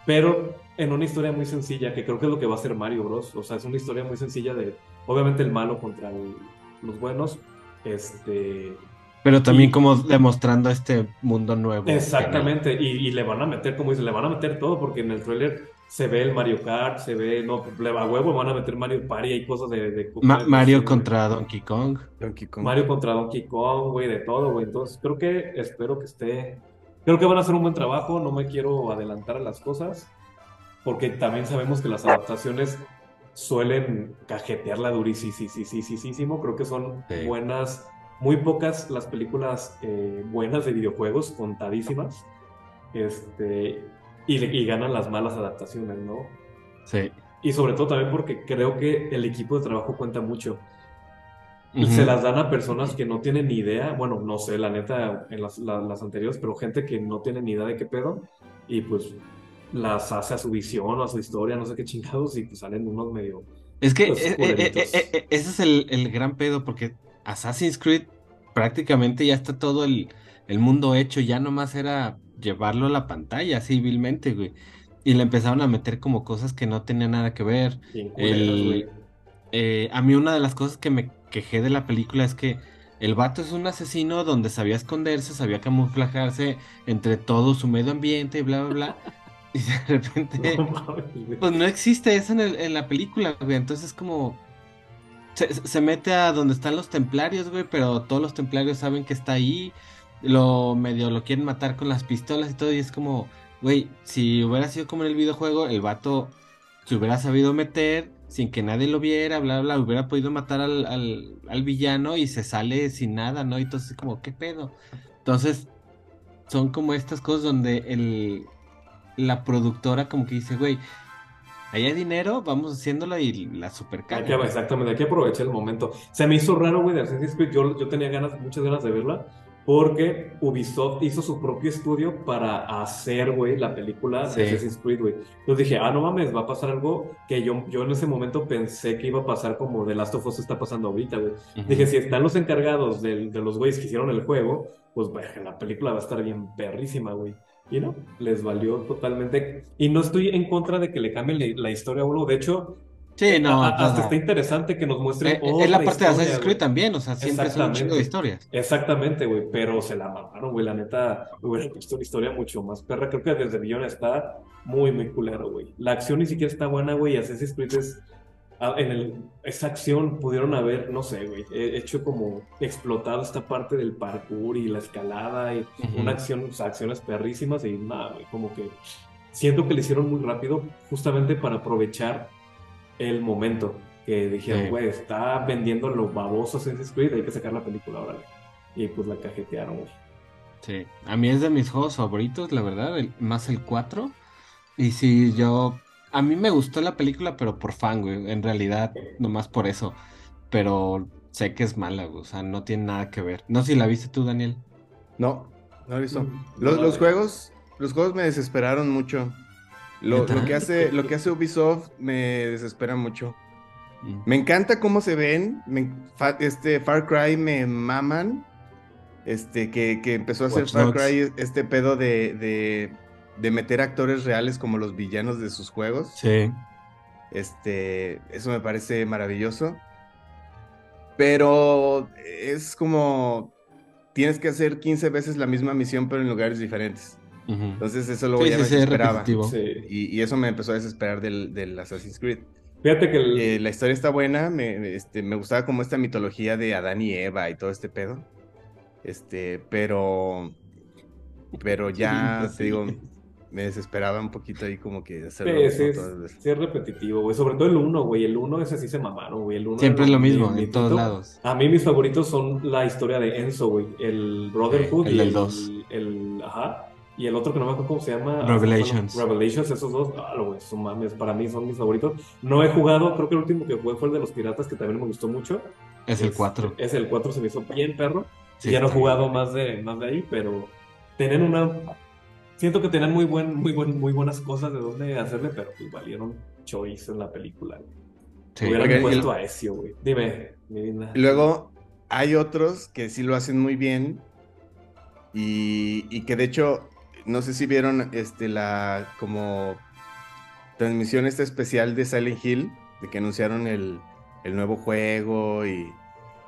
Pero 0.06 0.56
en 0.78 0.92
una 0.92 1.06
historia 1.06 1.32
muy 1.32 1.46
sencilla, 1.46 1.94
que 1.94 2.04
creo 2.06 2.20
que 2.20 2.26
es 2.26 2.32
lo 2.32 2.40
que 2.40 2.46
va 2.46 2.56
a 2.56 2.58
hacer 2.58 2.76
Mario 2.76 3.04
Bros. 3.06 3.36
O 3.36 3.44
sea, 3.44 3.58
es 3.58 3.66
una 3.66 3.78
historia 3.78 4.04
muy 4.04 4.18
sencilla 4.18 4.54
de, 4.54 4.76
obviamente, 5.08 5.44
el 5.44 5.52
malo 5.52 5.80
contra 5.80 6.10
el- 6.12 6.36
los 6.82 7.00
buenos. 7.00 7.40
Este... 7.86 8.76
Pero 9.24 9.42
también 9.42 9.70
Y- 9.70 9.72
como 9.72 9.96
demostrando 9.96 10.70
este 10.70 11.08
mundo 11.22 11.56
nuevo. 11.56 11.86
Exactamente, 11.90 12.74
y, 12.74 13.08
y 13.08 13.12
le 13.12 13.24
van 13.24 13.42
a 13.42 13.46
meter, 13.46 13.76
como 13.78 13.92
dice, 13.92 14.04
le 14.04 14.12
van 14.12 14.26
a 14.26 14.30
meter 14.30 14.60
todo, 14.60 14.80
porque 14.80 15.00
en 15.02 15.12
el 15.12 15.24
tráiler 15.24 15.72
se 15.88 16.08
ve 16.08 16.24
el 16.24 16.34
Mario 16.34 16.62
Kart, 16.62 16.98
se 17.00 17.14
ve, 17.16 17.44
no, 17.44 17.64
le 17.80 17.92
va 17.92 18.02
a 18.02 18.06
huevo, 18.08 18.34
van 18.34 18.50
a 18.50 18.54
meter 18.54 18.76
Mario 18.76 19.08
Party, 19.08 19.32
hay 19.32 19.46
cosas 19.46 19.70
de... 19.70 19.92
de- 19.92 20.12
Ma- 20.24 20.40
de- 20.44 20.46
Mario 20.50 20.80
de- 20.80 20.86
contra 20.86 21.28
Donkey 21.30 21.62
Kong. 21.62 22.00
Donkey 22.20 22.48
Kong. 22.48 22.64
Mario 22.64 22.88
contra 22.88 23.14
Donkey 23.14 23.46
Kong, 23.48 23.92
güey, 23.92 24.08
de 24.08 24.18
todo, 24.20 24.52
güey. 24.52 24.66
Entonces, 24.66 25.00
creo 25.02 25.18
que, 25.18 25.52
espero 25.56 26.00
que 26.00 26.06
esté, 26.06 26.58
creo 27.06 27.18
que 27.20 27.26
van 27.26 27.38
a 27.38 27.42
hacer 27.42 27.54
un 27.56 27.62
buen 27.62 27.74
trabajo, 27.76 28.20
no 28.20 28.32
me 28.32 28.48
quiero 28.48 28.92
adelantar 28.92 29.38
a 29.38 29.40
las 29.40 29.60
cosas, 29.62 30.10
porque 30.84 31.10
también 31.10 31.46
sabemos 31.46 31.80
que 31.82 31.88
las 31.90 32.06
adaptaciones 32.06 32.78
suelen 33.36 34.16
cajetearla 34.28 34.90
durísimo, 34.92 36.42
creo 36.42 36.56
que 36.56 36.66
son 36.66 37.04
Sí. 37.10 37.26
buenas, 37.26 37.88
muy 38.20 38.38
pocas 38.38 38.90
las 38.90 39.06
películas 39.08 39.78
eh, 39.82 40.24
buenas 40.28 40.66
de 40.66 40.74
videojuegos, 40.74 41.32
contadísimas, 41.32 42.26
este, 42.94 43.84
y, 44.28 44.46
y 44.46 44.66
ganan 44.66 44.94
las 44.94 45.10
malas 45.10 45.34
adaptaciones, 45.34 45.98
¿no? 45.98 46.28
Sí. 46.86 47.12
Y 47.42 47.52
sobre 47.52 47.74
todo 47.74 47.88
también 47.88 48.12
porque 48.12 48.46
creo 48.46 48.78
que 48.78 49.10
el 49.10 49.26
equipo 49.26 49.58
de 49.58 49.66
trabajo 49.66 49.98
cuenta 49.98 50.22
mucho. 50.22 50.58
Ujú. 51.76 51.88
Se 51.88 52.06
las 52.06 52.22
dan 52.22 52.38
a 52.38 52.50
personas 52.50 52.96
que 52.96 53.04
no 53.04 53.20
tienen 53.20 53.48
ni 53.48 53.56
idea, 53.56 53.94
bueno, 53.94 54.22
no 54.22 54.38
sé, 54.38 54.58
la 54.58 54.70
neta, 54.70 55.26
en 55.30 55.42
las, 55.42 55.58
la- 55.58 55.82
las 55.82 56.02
anteriores, 56.04 56.38
pero 56.38 56.56
gente 56.56 56.86
que 56.86 57.02
no 57.02 57.22
tiene 57.22 57.42
ni 57.42 57.54
idea 57.54 57.66
de 57.66 57.76
qué 57.76 57.86
pedo, 57.86 58.22
y 58.68 58.82
pues 58.82 59.16
las 59.74 60.12
hace 60.12 60.36
a 60.36 60.38
su 60.38 60.52
visión 60.52 61.00
o 61.00 61.04
a 61.04 61.08
su 61.08 61.18
historia, 61.18 61.56
no 61.56 61.66
sé 61.66 61.76
qué 61.76 61.84
chingados, 61.84 62.38
y 62.38 62.44
pues 62.44 62.60
salen 62.60 62.88
unos 62.88 63.12
medio... 63.12 63.44
Es 63.82 63.94
que 63.94 64.08
Los 64.08 64.22
eh, 64.22 64.36
eh, 64.38 64.72
eh, 64.94 65.26
ese 65.32 65.50
es 65.50 65.60
el, 65.60 65.88
el 65.90 66.12
gran 66.12 66.38
pedo, 66.38 66.64
porque 66.64 66.94
Assassin's 67.26 67.78
Creed 67.78 68.04
prácticamente 68.54 69.26
ya 69.26 69.34
está 69.36 69.58
todo 69.60 69.84
el, 69.86 70.14
el 70.48 70.60
mundo 70.60 70.96
hecho, 70.96 71.20
ya 71.22 71.40
nomás 71.40 71.76
era 71.76 72.20
llevarlo 72.40 72.88
a 72.88 72.90
la 72.90 73.08
pantalla 73.08 73.62
civilmente, 73.62 74.34
güey. 74.34 74.54
Y 75.04 75.16
le 75.16 75.24
empezaron 75.24 75.62
a 75.62 75.68
meter 75.68 76.00
como 76.00 76.24
cosas 76.24 76.54
que 76.54 76.68
no 76.68 76.84
tenían 76.84 77.12
nada 77.12 77.34
que 77.34 77.44
ver. 77.44 77.80
bien 77.94 78.14
El-. 78.18 78.90
Eh, 79.52 79.90
a 79.94 80.02
mí 80.02 80.16
una 80.16 80.34
de 80.34 80.40
las 80.40 80.56
cosas 80.56 80.78
que 80.78 80.90
me 80.90 81.12
quejé 81.30 81.62
de 81.62 81.70
la 81.70 81.86
película 81.86 82.24
es 82.24 82.36
que 82.36 82.60
el 83.00 83.16
vato 83.16 83.42
es 83.42 83.52
un 83.52 83.68
asesino 83.68 84.24
donde 84.24 84.50
sabía 84.50 84.76
esconderse, 84.76 85.34
sabía 85.34 85.62
camuflajarse 85.62 86.58
entre 86.86 87.18
todo 87.18 87.54
su 87.54 87.68
medio 87.68 87.92
ambiente 87.92 88.40
y 88.40 88.42
bla, 88.44 88.64
bla, 88.64 88.74
bla. 88.74 88.98
Y 89.54 89.60
de 89.60 89.80
repente... 89.88 90.56
No. 90.58 90.96
Pues 91.40 91.52
no 91.52 91.66
existe 91.66 92.16
eso 92.16 92.34
en, 92.34 92.40
el- 92.40 92.56
en 92.60 92.74
la 92.74 92.88
película, 92.88 93.38
güey. 93.40 93.56
Entonces 93.56 93.94
como... 93.94 94.44
Se, 95.36 95.82
mete 95.82 96.14
a 96.14 96.32
donde 96.32 96.54
están 96.54 96.76
los 96.76 96.90
templarios, 96.90 97.50
güey, 97.50 97.64
pero 97.64 98.04
todos 98.04 98.22
los 98.22 98.34
templarios 98.34 98.78
saben 98.78 99.04
que 99.04 99.14
está 99.14 99.34
ahí. 99.34 99.74
Lo 100.22 100.76
medio 100.76 101.10
lo 101.10 101.24
quieren 101.24 101.44
matar 101.46 101.76
con 101.76 101.90
las 101.90 102.04
pistolas 102.04 102.52
y 102.52 102.54
todo. 102.54 102.72
Y 102.72 102.78
es 102.78 102.92
como, 102.92 103.28
güey, 103.62 103.90
si 104.04 104.44
hubiera 104.44 104.68
sido 104.68 104.88
como 104.88 105.04
en 105.04 105.10
el 105.10 105.16
videojuego, 105.16 105.68
el 105.68 105.82
vato 105.82 106.30
se 106.86 106.96
hubiera 106.96 107.18
sabido 107.18 107.54
meter 107.54 108.12
sin 108.28 108.52
que 108.52 108.64
nadie 108.64 108.88
lo 108.88 109.00
viera, 109.00 109.40
bla, 109.40 109.62
bla, 109.62 109.78
hubiera 109.78 110.08
podido 110.08 110.32
matar 110.32 110.60
al, 110.60 110.86
al, 110.86 111.36
al 111.48 111.64
villano 111.64 112.18
y 112.18 112.28
se 112.28 112.44
sale 112.44 112.90
sin 112.90 113.14
nada, 113.16 113.44
¿no? 113.44 113.60
Y 113.60 113.64
entonces 113.64 113.96
como, 113.96 114.22
¿qué 114.22 114.32
pedo? 114.32 114.74
Entonces, 115.20 115.68
son 116.48 116.70
como 116.70 116.94
estas 116.94 117.22
cosas 117.22 117.44
donde 117.44 117.78
el, 117.88 118.46
la 119.18 119.44
productora 119.44 120.10
como 120.10 120.26
que 120.26 120.36
dice, 120.36 120.56
güey, 120.56 120.80
ahí 121.74 121.86
hay 121.86 121.92
dinero, 121.94 122.42
vamos 122.42 122.72
haciéndolo 122.74 123.18
y 123.18 123.46
la 123.48 123.70
super 123.70 124.06
Hay 124.10 124.24
que- 124.24 124.34
exactamente, 124.36 124.92
hay 124.92 124.98
que 124.98 125.04
aprovechar 125.04 125.46
el 125.48 125.52
momento. 125.52 125.92
Se 126.12 126.26
me 126.28 126.36
hizo 126.36 126.56
raro, 126.56 126.82
güey, 126.82 126.96
de 126.96 127.02
Assassin's 127.02 127.36
Creed. 127.36 127.52
Yo, 127.52 127.78
yo 127.78 127.88
tenía 127.90 128.10
ganas, 128.10 128.40
muchas 128.40 128.64
ganas 128.64 128.84
de 128.84 128.92
verla, 128.92 129.26
porque 129.66 130.34
Ubisoft 130.42 131.02
hizo 131.04 131.22
su 131.22 131.40
propio 131.42 131.70
estudio 131.70 132.26
para 132.26 132.82
hacer, 132.82 133.32
güey, 133.32 133.58
la 133.58 133.74
película 133.74 134.26
Sí. 134.30 134.42
de 134.42 134.48
Assassin's 134.48 134.78
Creed, 134.78 135.00
güey. 135.00 135.16
Entonces 135.40 135.70
dije, 135.70 135.78
ah, 135.78 135.90
no 135.92 136.02
mames, 136.02 136.36
va 136.36 136.42
a 136.42 136.46
pasar 136.46 136.70
algo 136.70 137.12
que 137.30 137.42
yo, 137.44 137.64
yo 137.70 137.84
en 137.84 137.92
ese 137.92 138.06
momento 138.06 138.46
pensé 138.46 138.98
que 138.98 139.08
iba 139.08 139.22
a 139.22 139.26
pasar 139.26 139.58
como 139.58 139.86
The 139.86 139.96
Last 139.96 140.16
of 140.16 140.26
Us 140.26 140.40
está 140.40 140.60
pasando 140.60 140.90
ahorita, 140.90 141.18
güey. 141.18 141.34
Dije, 141.68 141.88
si 141.88 141.98
están 141.98 142.24
los 142.24 142.36
encargados 142.36 143.02
del- 143.02 143.32
de, 143.32 143.40
los 143.42 143.58
güeyes 143.58 143.80
que 143.80 143.86
hicieron 143.86 144.10
el 144.10 144.24
juego, 144.24 144.68
pues 144.94 145.12
verga, 145.12 145.42
la 145.42 145.58
película 145.58 145.92
va 145.92 145.98
a 145.98 146.02
estar 146.02 146.22
bien 146.22 146.48
perrísima, 146.58 147.14
güey. 147.14 147.34
Y 147.72 147.80
no, 147.80 147.96
les 148.20 148.44
valió 148.44 148.78
totalmente. 148.82 149.66
Y 149.78 149.90
no 149.90 150.02
estoy 150.02 150.30
en 150.30 150.50
contra 150.50 150.80
de 150.80 150.92
que 150.92 151.00
le 151.00 151.14
cambien 151.14 151.62
la, 151.62 151.72
historia 151.72 152.04
a 152.04 152.06
uno. 152.06 152.26
De 152.26 152.36
hecho, 152.36 152.78
Sí, 153.16 153.40
no, 153.40 153.64
a- 153.64 153.68
a- 153.70 153.72
hasta 153.86 153.98
no. 154.00 154.04
está 154.06 154.16
interesante 154.16 154.76
que 154.78 154.88
nos 154.88 155.00
muestren 155.00 155.34
Eh, 155.36 155.40
eh, 155.44 155.52
es 155.64 155.70
la 155.70 155.80
parte 155.84 156.04
de 156.04 156.10
Assassin's 156.10 156.40
Creed 156.40 156.46
güey. 156.46 156.58
también, 156.58 156.96
o 156.96 157.00
sea, 157.00 157.16
siempre 157.16 157.48
son 157.52 157.68
un 157.70 157.74
chingo 157.74 157.94
de 157.94 158.02
Exactamente. 158.02 158.38
historias. 158.38 158.50
Exactamente, 158.52 159.26
güey, 159.28 159.44
pero 159.52 159.82
se 159.84 159.96
la 159.96 160.10
mamaron, 160.10 160.52
güey, 160.52 160.66
la 160.66 160.74
neta, 160.74 161.30
hubiera 161.42 161.70
puesto 161.72 161.96
una 161.96 162.02
historia 162.02 162.32
mucho 162.32 162.64
más 162.64 162.82
perra, 162.82 163.10
creo 163.10 163.22
que 163.22 163.36
desde 163.36 163.60
Beyond 163.60 163.86
está 163.86 164.40
muy, 164.66 164.92
muy 164.92 165.10
culero, 165.10 165.52
güey. 165.52 165.74
La 165.78 165.92
acción 165.92 166.20
ni 166.20 166.26
siquiera 166.26 166.52
está 166.52 166.66
buena, 166.66 166.94
güey, 166.96 167.16
Assassin's 167.18 167.54
Creed 167.54 167.74
es, 167.76 168.00
en 168.60 168.92
el, 168.92 169.16
esa 169.44 169.68
acción 169.68 170.20
pudieron 170.20 170.54
haber, 170.54 170.90
no 170.92 171.04
sé, 171.04 171.26
güey, 171.26 171.46
he- 171.54 171.78
hecho 171.78 172.04
como 172.04 172.42
explotado 172.60 173.22
esta 173.22 173.48
parte 173.48 173.76
del 173.76 173.94
parkour 173.96 174.56
y 174.58 174.68
la 174.68 174.80
escalada 174.80 175.54
y 175.54 175.66
una 175.98 176.12
acción, 176.12 176.46
o 176.50 176.54
sea, 176.54 176.68
acciones 176.68 177.02
perrísimas 177.02 177.66
y 177.66 177.74
nada, 177.78 178.14
güey, 178.14 178.26
como 178.32 178.54
que 178.54 178.70
siento 179.32 179.68
que 179.68 179.74
lo 179.74 179.80
hicieron 179.80 180.10
muy 180.10 180.22
rápido 180.22 180.64
justamente 180.90 181.36
para 181.36 181.56
aprovechar 181.58 182.30
el 183.00 183.22
momento 183.22 183.76
que 184.06 184.30
dijeron, 184.30 184.64
Sí. 184.64 184.70
güey, 184.70 184.88
está 184.88 185.40
vendiendo 185.40 185.90
lo 185.90 186.10
baboso 186.10 186.58
Assassin's 186.58 186.92
Creed, 186.92 187.14
hay 187.14 187.24
que 187.24 187.32
sacar 187.32 187.54
la 187.54 187.62
película, 187.64 188.00
órale. 188.02 188.20
Y 188.76 188.88
pues 188.88 189.08
la 189.08 189.16
cajetearon, 189.18 189.78
güey. 189.78 189.90
Sí, 190.62 190.86
a 191.06 191.18
mí 191.18 191.30
es 191.30 191.42
de 191.42 191.50
mis 191.50 191.70
juegos 191.70 191.96
favoritos, 191.98 192.52
la 192.52 192.62
verdad, 192.62 192.98
el- 192.98 193.14
más 193.20 193.50
el 193.50 193.62
4. 193.62 194.12
Y 194.78 194.92
sí, 194.92 195.34
yo, 195.36 195.76
a 196.14 196.22
mí 196.22 196.36
me 196.36 196.50
gustó 196.50 196.80
la 196.82 196.96
película, 196.96 197.36
pero 197.38 197.60
por 197.60 197.74
fan, 197.74 198.02
güey, 198.02 198.32
en 198.32 198.42
realidad, 198.44 198.94
nomás 199.20 199.48
por 199.48 199.68
eso. 199.68 199.94
pero 200.50 201.08
sé 201.32 201.56
que 201.56 201.64
es 201.64 201.78
mala, 201.78 202.06
güey. 202.06 202.22
O 202.22 202.26
sea, 202.26 202.44
no 202.44 202.64
tiene 202.64 202.84
nada 202.86 203.10
que 203.10 203.22
ver. 203.24 203.44
No 203.48 203.62
sé 203.64 203.74
si 203.74 203.78
la 203.80 203.88
viste 203.88 204.08
tú, 204.08 204.24
Daniel. 204.24 204.56
No, 205.18 205.48
no 205.88 205.96
lo 205.96 205.98
he 205.98 206.02
visto. 206.02 206.22
Mm, 206.24 206.44
Los, 206.60 206.76
no, 206.76 206.82
los 206.84 206.98
güey. 207.00 207.12
juegos, 207.12 207.52
los 207.80 207.92
juegos 207.94 208.14
me 208.14 208.22
desesperaron 208.24 208.90
mucho. 208.90 209.34
Lo, 210.02 210.26
que 210.26 210.54
hace, 210.54 210.92
lo 210.92 211.08
que 211.08 211.16
hace 211.16 211.32
Ubisoft 211.32 211.90
me 211.98 212.14
desespera 212.48 212.96
mucho. 212.96 213.34
Mm. 214.04 214.18
Me 214.26 214.36
encanta 214.36 214.80
cómo 214.80 215.02
se 215.02 215.16
ven. 215.16 215.62
me- 215.66 215.92
fa- 216.18 216.38
este 216.40 216.80
Far 216.80 217.08
Cry 217.08 217.36
me 217.38 217.66
maman. 217.66 218.46
Este, 219.26 219.72
que, 219.72 220.02
que 220.04 220.16
empezó 220.16 220.44
a 220.44 220.48
hacer 220.48 220.64
Watch 220.64 220.74
Far 220.74 220.86
Dogs. 220.88 221.02
Cry 221.02 221.34
este 221.38 221.64
pedo 221.64 221.96
de, 221.96 222.34
de, 222.34 222.94
de 223.38 223.52
meter 223.52 223.82
actores 223.82 224.26
reales 224.26 224.58
como 224.58 224.78
los 224.78 224.96
villanos 224.96 225.40
de 225.40 225.50
sus 225.50 225.70
juegos. 225.70 226.12
Sí. 226.16 226.52
Este, 227.32 228.22
eso 228.30 228.50
me 228.50 228.60
parece 228.60 229.06
maravilloso. 229.06 229.76
Pero 231.18 232.10
es 232.26 232.76
como 232.76 233.54
tienes 234.14 234.40
que 234.40 234.50
hacer 234.50 234.80
15 234.80 235.10
veces 235.10 235.38
la 235.38 235.48
misma 235.48 235.74
misión, 235.74 236.10
pero 236.10 236.22
en 236.22 236.30
lugares 236.30 236.60
diferentes. 236.60 237.18
Entonces, 237.48 238.08
eso 238.08 238.30
luego 238.30 238.46
Sí, 238.46 238.52
ya 238.52 238.64
sí, 238.64 238.76
me 238.76 239.44
sí. 239.50 239.74
Y, 239.90 240.16
y 240.18 240.22
eso 240.22 240.38
me 240.38 240.48
empezó 240.48 240.72
a 240.72 240.76
desesperar 240.76 241.20
del, 241.20 241.54
del 241.54 241.78
Assassin's 241.78 242.18
Creed. 242.18 242.40
Fíjate 242.82 243.12
que 243.12 243.18
el, 243.18 243.40
Eh, 243.40 243.60
la 243.60 243.70
historia 243.70 243.94
está 243.94 244.10
buena, 244.10 244.50
me, 244.50 244.96
este, 244.96 245.24
me 245.24 245.36
gustaba 245.36 245.66
como 245.66 245.82
esta 245.82 245.98
mitología 245.98 246.56
de 246.58 246.74
Adán 246.74 247.02
y 247.02 247.14
Eva 247.14 247.50
y 247.50 247.56
todo 247.56 247.70
este 247.70 247.90
pedo. 247.90 248.24
Este, 249.04 249.60
pero. 249.70 250.54
Pero 251.62 251.90
ya, 251.90 252.48
Sí, 252.50 252.58
te 252.58 252.64
digo. 252.64 252.86
Me 253.54 253.64
desesperaba 253.64 254.20
un 254.20 254.32
poquito 254.32 254.66
ahí 254.66 254.78
como 254.78 255.04
que 255.04 255.28
hacer 255.28 255.48
Sí, 255.48 255.54
sí, 255.78 255.84
es, 255.84 255.96
veces. 255.98 256.38
sí 256.40 256.50
es 256.50 256.58
repetitivo, 256.58 257.22
güey. 257.22 257.36
Sobre 257.36 257.54
todo 257.56 257.68
el 257.68 257.78
1, 257.78 258.02
güey. 258.04 258.26
El 258.26 258.36
1 258.36 258.62
ese 258.62 258.78
sí 258.78 258.88
se 258.88 259.00
mamaron, 259.00 259.44
güey. 259.44 259.58
El 259.58 259.68
1 259.68 259.80
Siempre 259.80 260.06
es 260.06 260.10
lo 260.12 260.20
mismo, 260.20 260.52
en 260.58 260.72
todos 260.72 260.92
lados. 260.92 261.40
A 261.44 261.54
mí 261.56 261.70
mis 261.70 261.84
favoritos 261.84 262.28
son 262.28 262.60
la 262.70 262.86
historia 262.86 263.20
de 263.20 263.38
Enzo, 263.42 263.68
güey. 263.68 263.86
El 264.00 264.50
Brotherhood 264.52 265.06
Sí, 265.06 265.10
el 265.12 265.16
y 265.16 265.18
del 265.20 265.28
el, 265.28 265.34
dos. 265.34 265.72
el- 265.90 266.42
Ajá. 266.44 266.90
Y 267.16 267.28
el 267.28 267.36
otro 267.36 267.54
que 267.54 267.60
no 267.60 267.66
me 267.66 267.72
acuerdo 267.74 267.88
cómo 267.90 268.00
se 268.02 268.10
llama. 268.18 268.42
Revelations. 268.42 269.16
Revelations, 269.16 269.70
esos 269.70 269.92
dos. 269.92 270.10
Ah, 270.18 270.34
güey, 270.36 270.60
son 270.60 270.82
mames. 270.82 271.14
Para 271.14 271.32
mí 271.32 271.48
son 271.48 271.68
mis 271.68 271.78
favoritos. 271.78 272.14
No 272.42 272.64
he 272.64 272.70
jugado, 272.70 273.16
creo 273.16 273.30
que 273.30 273.36
el 273.36 273.42
último 273.42 273.68
que 273.68 273.76
jugué 273.76 273.96
fue 273.98 274.08
el 274.08 274.16
de 274.16 274.20
los 274.20 274.32
piratas, 274.32 274.66
que 274.68 274.76
también 274.76 275.00
me 275.00 275.06
gustó 275.06 275.28
mucho. 275.28 275.62
Es 276.08 276.22
el 276.22 276.30
Este, 276.30 276.38
4. 276.38 276.74
Es 276.80 276.94
el 276.96 277.08
4, 277.08 277.32
se 277.32 277.40
me 277.40 277.48
hizo 277.48 277.62
bien 277.74 277.96
perro. 277.96 278.26
Sí, 278.58 278.72
ya 278.72 278.80
no 278.80 278.88
he 278.88 278.90
jugado 278.90 279.30
más 279.30 279.54
de, 279.54 279.84
más 279.84 280.00
de 280.00 280.08
ahí, 280.08 280.26
pero 280.28 280.68
tienen 281.18 281.44
una. 281.44 281.70
Siento 282.64 282.82
que 282.82 282.88
tenían 282.88 283.12
muy, 283.12 283.26
buen, 283.26 283.56
muy, 283.56 283.74
buen, 283.74 284.00
muy 284.00 284.14
buenas 284.14 284.40
cosas 284.40 284.72
de 284.72 284.80
dónde 284.80 285.20
hacerle, 285.20 285.50
pero 285.50 285.72
pues 285.78 285.92
valieron 285.92 286.34
choice 286.64 287.12
en 287.12 287.20
la 287.20 287.30
película. 287.30 287.82
Sí. 288.56 288.68
Hubieran 288.68 289.02
puesto 289.02 289.34
el- 289.34 289.38
a 289.38 289.44
Ezio, 289.44 289.74
güey. 289.74 289.94
Dime, 290.02 290.54
mi 290.70 290.82
vida. 290.84 291.12
Y 291.14 291.20
Luego 291.20 291.74
hay 292.08 292.36
otros 292.36 292.88
que 292.88 293.10
sí 293.10 293.22
lo 293.22 293.36
hacen 293.36 293.60
muy 293.60 293.76
bien 293.76 294.22
y, 295.34 296.06
y 296.10 296.22
que 296.22 296.38
de 296.38 296.46
hecho, 296.46 296.88
no 297.26 297.42
sé 297.42 297.54
si 297.54 297.66
vieron 297.66 298.08
este, 298.14 298.48
la 298.48 299.10
como 299.20 299.76
transmisión 300.78 301.26
esta 301.26 301.44
especial 301.44 301.96
de 301.96 302.06
Silent 302.06 302.46
Hill, 302.46 302.72
de 303.02 303.10
que 303.10 303.18
anunciaron 303.18 303.68
el, 303.68 304.00
el 304.46 304.56
nuevo 304.56 304.78
juego 304.78 305.66
y 305.66 305.92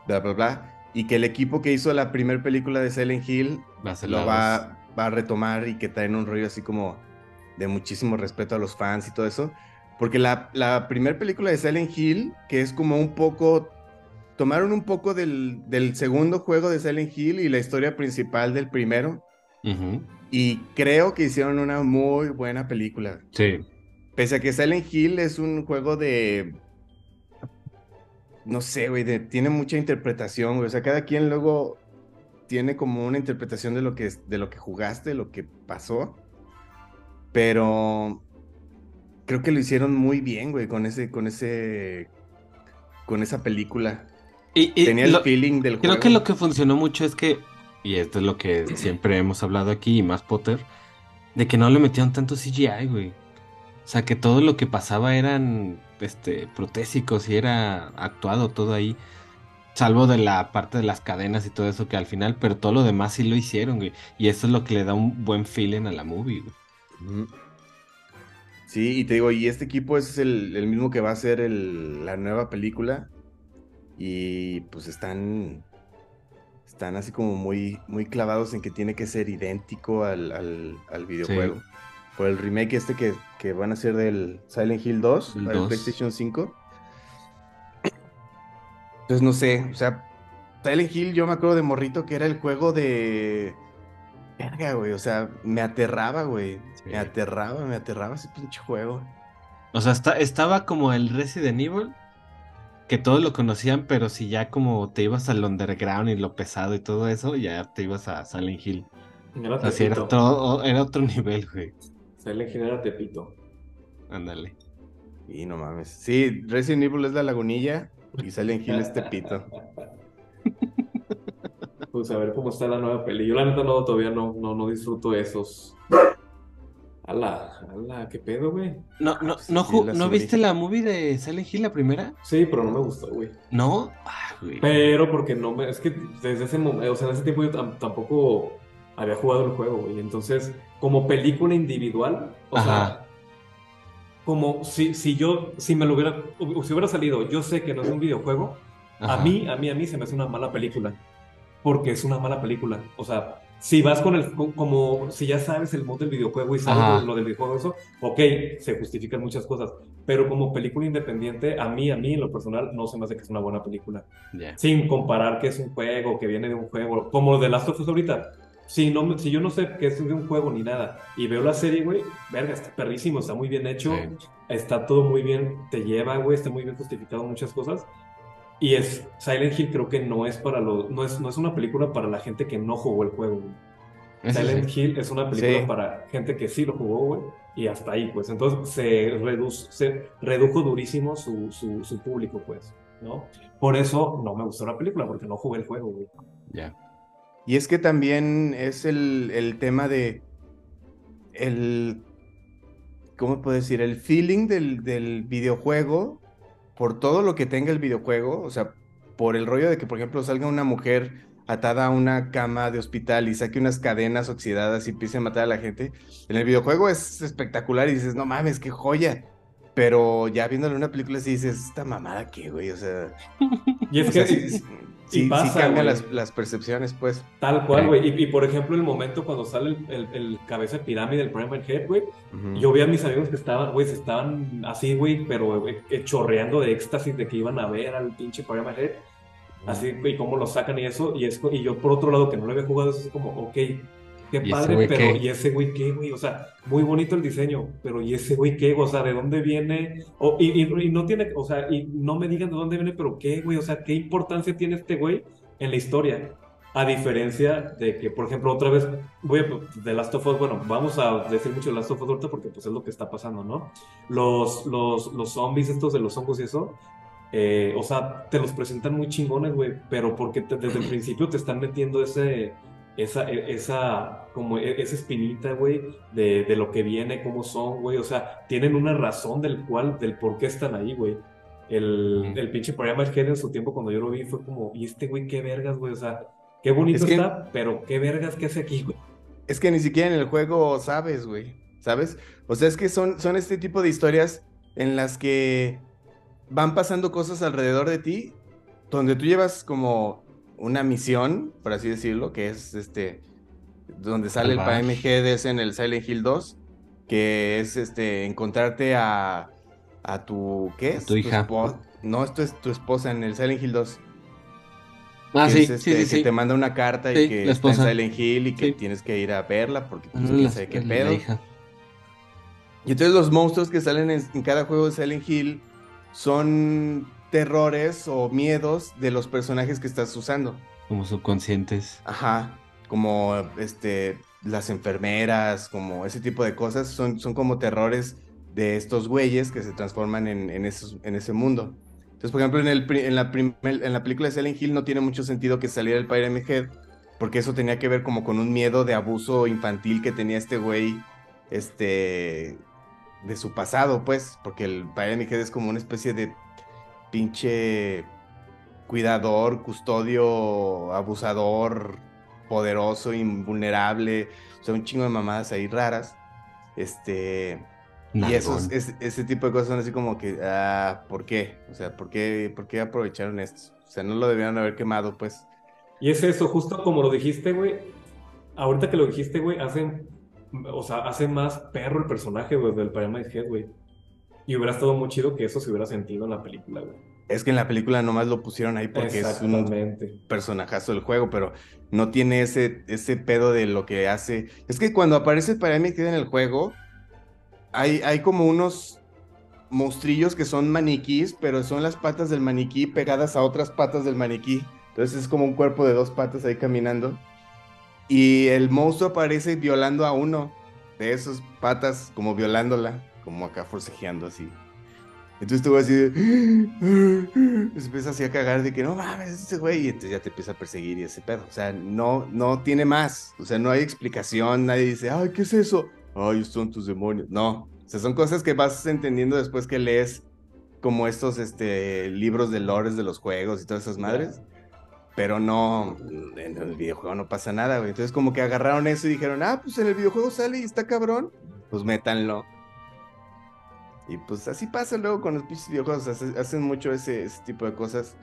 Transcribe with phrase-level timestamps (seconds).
[0.08, 0.71] bla, bla, bla.
[0.93, 3.60] Y que el equipo que hizo la primera película de Silent Hill
[4.08, 6.97] lo va, va a retomar y que traen un rollo así como
[7.58, 9.51] de muchísimo respeto a los fans y todo eso.
[9.99, 13.69] Porque la, la primera película de Silent Hill, que es como un poco...
[14.38, 18.69] Tomaron un poco del, del segundo juego de Silent Hill y la historia principal del
[18.69, 19.23] primero.
[19.63, 19.75] dos.
[19.75, 20.01] Ujú.
[20.31, 23.19] Y creo que hicieron una muy buena película.
[23.31, 23.60] Sí.
[24.15, 26.55] Pese a que Silent Hill es un juego de...
[28.43, 30.67] No sé, güey, de- tiene mucha interpretación, güey.
[30.67, 31.77] O sea, cada quien luego
[32.47, 36.15] tiene como una interpretación de lo que, es- de lo que jugaste, lo que pasó.
[37.31, 38.21] Pero
[39.25, 42.10] creo que lo hicieron muy bien, güey, con ese, con ese,
[43.05, 44.08] con esa película.
[44.53, 46.01] Y, y Tenía el lo- feeling del Creo juego.
[46.01, 47.39] que lo que funcionó mucho es que,
[47.84, 50.60] y esto es lo que siempre hemos hablado aquí, y más Potter,
[51.36, 53.10] de que no le metieron tanto CGI, güey.
[53.10, 58.95] O sea, que todo lo que pasaba eran este, protésicos y era actuado todo ahí.
[59.75, 62.71] Salvo de la parte de las cadenas y todo eso que al final, pero todo
[62.71, 63.93] lo demás sí lo hicieron, güey.
[64.17, 67.27] Y eso es lo que le da un buen feeling a la movie, güey.
[68.67, 71.39] Sí, y te digo, y este equipo es el, el mismo que va a hacer
[71.39, 73.09] el- la nueva película.
[73.97, 75.63] Y pues están.
[76.67, 81.05] Están así como muy, muy clavados en que tiene que ser idéntico al, al- al
[81.05, 81.61] videojuego.
[82.17, 85.53] Por el remake este que, que van a hacer del Silent Hill 2 El para
[85.53, 85.67] el 2.
[85.69, 86.53] PlayStation 5.
[89.05, 90.03] Entonces no sé, o sea,
[90.63, 93.53] Silent Hill yo me acuerdo de morrito que era el juego de...
[94.39, 96.59] Verga, güey, o sea, me aterraba, güey.
[96.73, 96.89] Sí.
[96.89, 99.01] Me aterraba, me aterraba ese pinche juego.
[99.73, 101.93] O sea, está, estaba como el Resident Evil,
[102.87, 106.73] que todos lo conocían, pero si ya como te ibas al underground y lo pesado
[106.73, 108.85] y todo eso, ya te ibas a Silent Hill.
[109.35, 111.73] Era O sea, sí era otro, era otro nivel, güey.
[112.17, 113.35] Silent Hill era Tepito.
[114.09, 114.55] Ándale.
[115.27, 115.89] Y no mames.
[115.89, 117.91] Sí, Resident Evil es la lagunilla
[118.23, 119.43] y Silent Hill es Tepito.
[121.91, 123.25] Pues a ver cómo está la nueva peli.
[123.25, 125.78] Yo la neta no, todavía no, no, no disfruto esos.
[127.08, 128.75] Ala, ala, ¿qué pedo, güey?
[128.99, 132.13] ¿No, no, no, la ¿no viste la movie de Silent Hill, la primera?
[132.23, 133.30] Sí, pero no me gustó, güey.
[133.49, 133.91] ¿No?
[134.06, 134.60] Ah, güey.
[134.60, 135.69] Pero porque no me.
[135.69, 138.51] Es que desde ese momento, o sea, en ese tiempo yo tam- tampoco
[138.97, 139.99] había jugado el juego, güey.
[139.99, 142.65] Entonces, como película individual, o Ajá.
[142.88, 143.04] sea,
[144.25, 147.73] como si, si yo, si me lo hubiera, o si hubiera salido, yo sé que
[147.73, 148.57] no es un videojuego,
[148.99, 150.93] a mí, a mí, a mí se me hace una mala película.
[151.63, 152.79] Porque es una mala película.
[152.95, 156.55] O sea, si vas con el, co- como, si ya sabes el modo del videojuego
[156.55, 157.01] y sabes Ajá.
[157.01, 158.19] lo, del videojuego, eso, ok,
[158.59, 159.73] se justifican muchas cosas.
[160.05, 163.15] Pero como película independiente, a mí, a mí en lo personal, no se me hace
[163.15, 164.03] que es una buena película
[164.57, 167.67] sin comparar que es un juego, que viene de un juego, como lo de Last
[167.69, 168.31] of Us ahorita.
[168.67, 171.41] Si, no, si yo no sé que es de un juego ni nada y veo
[171.43, 172.01] la serie, güey,
[172.32, 174.28] verga, está perrísimo, está muy bien hecho, Sí.
[174.49, 177.86] está todo muy bien, te lleva, güey, está muy bien justificado muchas cosas.
[178.60, 181.54] Y es Silent Hill creo que no es para los no es, no es una
[181.54, 184.34] película para la gente que no jugó el juego, güey.
[184.34, 184.82] Silent sí.
[184.82, 185.65] Hill es una película Sí.
[185.67, 187.21] para gente que sí lo jugó, güey,
[187.56, 188.30] y hasta ahí, pues.
[188.30, 192.73] Entonces se, reduce, se redujo durísimo su, su, su público, pues.
[193.01, 193.25] ¿no?
[193.60, 196.08] Por eso no me gustó la película, porque no jugué el juego, güey.
[196.51, 196.73] Ya.
[197.45, 200.21] Y es que también es el, el tema de
[201.34, 202.03] el,
[203.17, 203.81] ¿cómo puedo decir?
[203.81, 206.21] El feeling del, del videojuego,
[206.75, 208.73] por todo lo que tenga el videojuego, o sea,
[209.15, 212.79] por el rollo de que, por ejemplo, salga una mujer atada a una cama de
[212.79, 215.91] hospital y saque unas cadenas oxidadas y empiece a matar a la gente.
[216.27, 219.25] En el videojuego es espectacular y dices, no mames, qué joya.
[219.75, 223.13] Pero ya viéndole una película sí dices, esta mamada qué, güey, o sea...
[223.91, 224.63] Y es o que sí,
[225.07, 227.23] sí, sí pasa, cambian las, las percepciones, pues.
[227.39, 228.07] Tal cual, güey.
[228.07, 231.31] Y, y, por ejemplo, el momento cuando sale el, el, el cabeza de pirámide del
[231.31, 232.03] Primal Head, güey.
[232.59, 236.03] Yo vi a mis amigos que estaban, güey, se estaban así, güey, pero güey, eh,
[236.03, 238.91] chorreando de éxtasis de que iban a ver al pinche Primal Head.
[239.65, 241.13] Así, güey, cómo lo sacan y eso.
[241.15, 243.29] Y, es, y yo, por otro lado, que no lo había jugado, es así como,
[243.31, 243.57] ok,
[244.41, 245.17] qué ¿Y ese padre, pero qué?
[245.17, 246.12] ¿y ese güey qué, güey?
[246.12, 248.74] O sea, muy bonito el diseño, pero ¿y ese güey qué?
[248.78, 250.04] O sea, ¿de dónde viene?
[250.19, 252.93] O, y, y, y no tiene, o sea, y no me digan de dónde viene,
[252.93, 253.58] pero ¿qué, güey?
[253.58, 255.24] O sea, ¿qué importancia tiene este güey
[255.60, 256.32] en la historia?
[256.74, 258.86] A diferencia de que, por ejemplo, otra vez,
[259.24, 259.45] voy
[259.82, 262.50] de Last of Us, bueno, vamos a decir mucho de Last of Us ahorita porque
[262.50, 263.71] pues es lo que está pasando, ¿no?
[264.10, 266.74] Los, los, los zombies estos de los hongos y eso,
[267.32, 271.30] eh, o sea, te los presentan muy chingones, güey, pero porque te- desde el principio
[271.30, 272.52] te están metiendo ese,
[272.97, 275.81] esa, e- esa, como e- esa espinita, güey,
[276.13, 279.99] de, de lo que viene, cómo son, güey, o sea, tienen una razón del cual,
[279.99, 281.17] del por qué están ahí, güey.
[281.69, 284.86] El, el pinche programa Head en su tiempo cuando yo lo vi fue como, ¿y
[284.86, 285.93] este güey qué vergas, güey?
[285.93, 286.27] O sea,
[286.62, 288.97] qué bonito Es que- está, pero qué vergas que hace aquí, güey.
[289.47, 291.55] Es que ni siquiera en el juego sabes, güey.
[291.79, 292.17] ¿Sabes?
[292.47, 294.43] O sea, es que son, son este tipo de historias
[294.75, 295.79] en las que
[296.49, 298.34] van pasando cosas alrededor de ti,
[298.89, 300.24] donde tú llevas como
[300.57, 303.21] una misión, por así decirlo, que es este,
[303.99, 304.59] donde sale el.
[304.59, 306.57] PMG es en el Silent Hill 2,
[307.07, 309.49] que es este, encontrarte a,
[310.03, 311.05] a tu, ¿qué A es?
[311.05, 311.47] tu hija.
[312.03, 313.99] No, esto es tu esposa en el Silent Hill 2.
[315.37, 316.23] Ah, que sí, es, este, sí, sí, que sí.
[316.23, 317.75] te manda una carta y que está en.
[317.75, 320.81] Silent Hill y que tienes que ir a verla porque pues, Ah, la- sabe qué
[320.81, 321.11] pedo.
[321.13, 321.41] hija.
[322.85, 325.61] Y entonces los monstruos que salen en, en cada juego de Silent Hill
[326.13, 330.56] son terrores o miedos de los personajes que estás usando.
[330.88, 332.00] Como subconscientes.
[332.06, 332.58] Ajá.
[332.88, 338.15] Como este las enfermeras, como ese tipo de cosas, son, son como terrores
[338.54, 341.76] de estos güeyes que se transforman en, en, esos, en ese mundo.
[342.06, 345.02] Entonces, por ejemplo, en, el, en, la en la película de Silent Hill no tiene
[345.02, 346.69] mucho sentido que saliera el Pyramid Head,
[347.19, 350.56] porque eso tenía que ver como con un miedo de abuso infantil que tenía este
[350.56, 351.04] güey,
[351.52, 352.58] este,
[353.26, 356.34] de su pasado, pues, porque el Pyramid Head es como una especie de
[357.15, 358.04] pinche
[358.88, 361.97] cuidador, custodio, abusador,
[362.49, 364.28] poderoso, invulnerable,
[364.60, 366.13] o sea, un chingo de mamadas ahí raras.
[366.75, 367.63] Este,
[368.13, 371.56] y esos, es- ese tipo de cosas son así como que, ah, ¿por qué?
[371.71, 373.73] O sea, ¿por qué, ¿por qué aprovecharon esto?
[373.88, 375.47] O sea, no lo debieron haber quemado, pues.
[376.01, 377.75] Y es eso, justo como lo dijiste, güey.
[378.58, 379.89] Ahorita que lo dijiste, güey, hace,
[380.69, 383.67] o sea, hace más perro el personaje, güey, del Pyramid Head, güey.
[384.47, 387.15] Y hubiera estado muy chido que eso se hubiera sentido en la película, güey.
[387.27, 391.31] Es que en la película nomás lo pusieron ahí porque es un personajazo del juego,
[391.31, 391.53] pero
[391.89, 394.49] no tiene ese, ese pedo de lo que hace.
[394.67, 396.73] Es que cuando aparece Pyramid Head en el juego,
[397.71, 398.99] hay, hay como unos
[399.71, 404.15] monstrillos que son maniquís, pero son las patas del maniquí pegadas a otras patas del
[404.15, 404.63] maniquí.
[404.89, 407.17] Entonces es como un cuerpo de dos patas ahí caminando.
[408.08, 410.53] Y el monstruo aparece violando a uno
[410.99, 414.49] de esas patas, como violándola, como acá forcejeando así.
[415.41, 416.11] Entonces tú vas así de...
[417.77, 419.85] Se empieza así a cagar de que no mames, ese güey.
[419.85, 421.43] Y entonces ya te empieza a perseguir y ese pedo.
[421.49, 423.33] O sea, no, no tiene más.
[423.38, 424.65] O sea, no hay explicación.
[424.65, 425.89] Nadie dice, ay, ¿qué es eso?
[426.15, 427.29] Ay, son tus demonios.
[427.29, 427.67] No.
[427.85, 430.23] O sea, son cosas que vas entendiendo después que lees
[430.79, 434.41] como estos este, libros de lores de los juegos y todas esas madres.
[435.15, 435.97] Pero no,
[436.38, 437.89] en el videojuego no pasa nada, güey.
[437.89, 440.88] Entonces como que agarraron eso y dijeron, ah, pues en el videojuego sale y está
[440.88, 441.31] cabrón.
[441.69, 442.45] Pues métanlo.
[444.08, 447.65] Y pues así pasa luego con los pinches videojuegos, hace- hacen mucho ese, ese tipo
[447.65, 448.15] de cosas.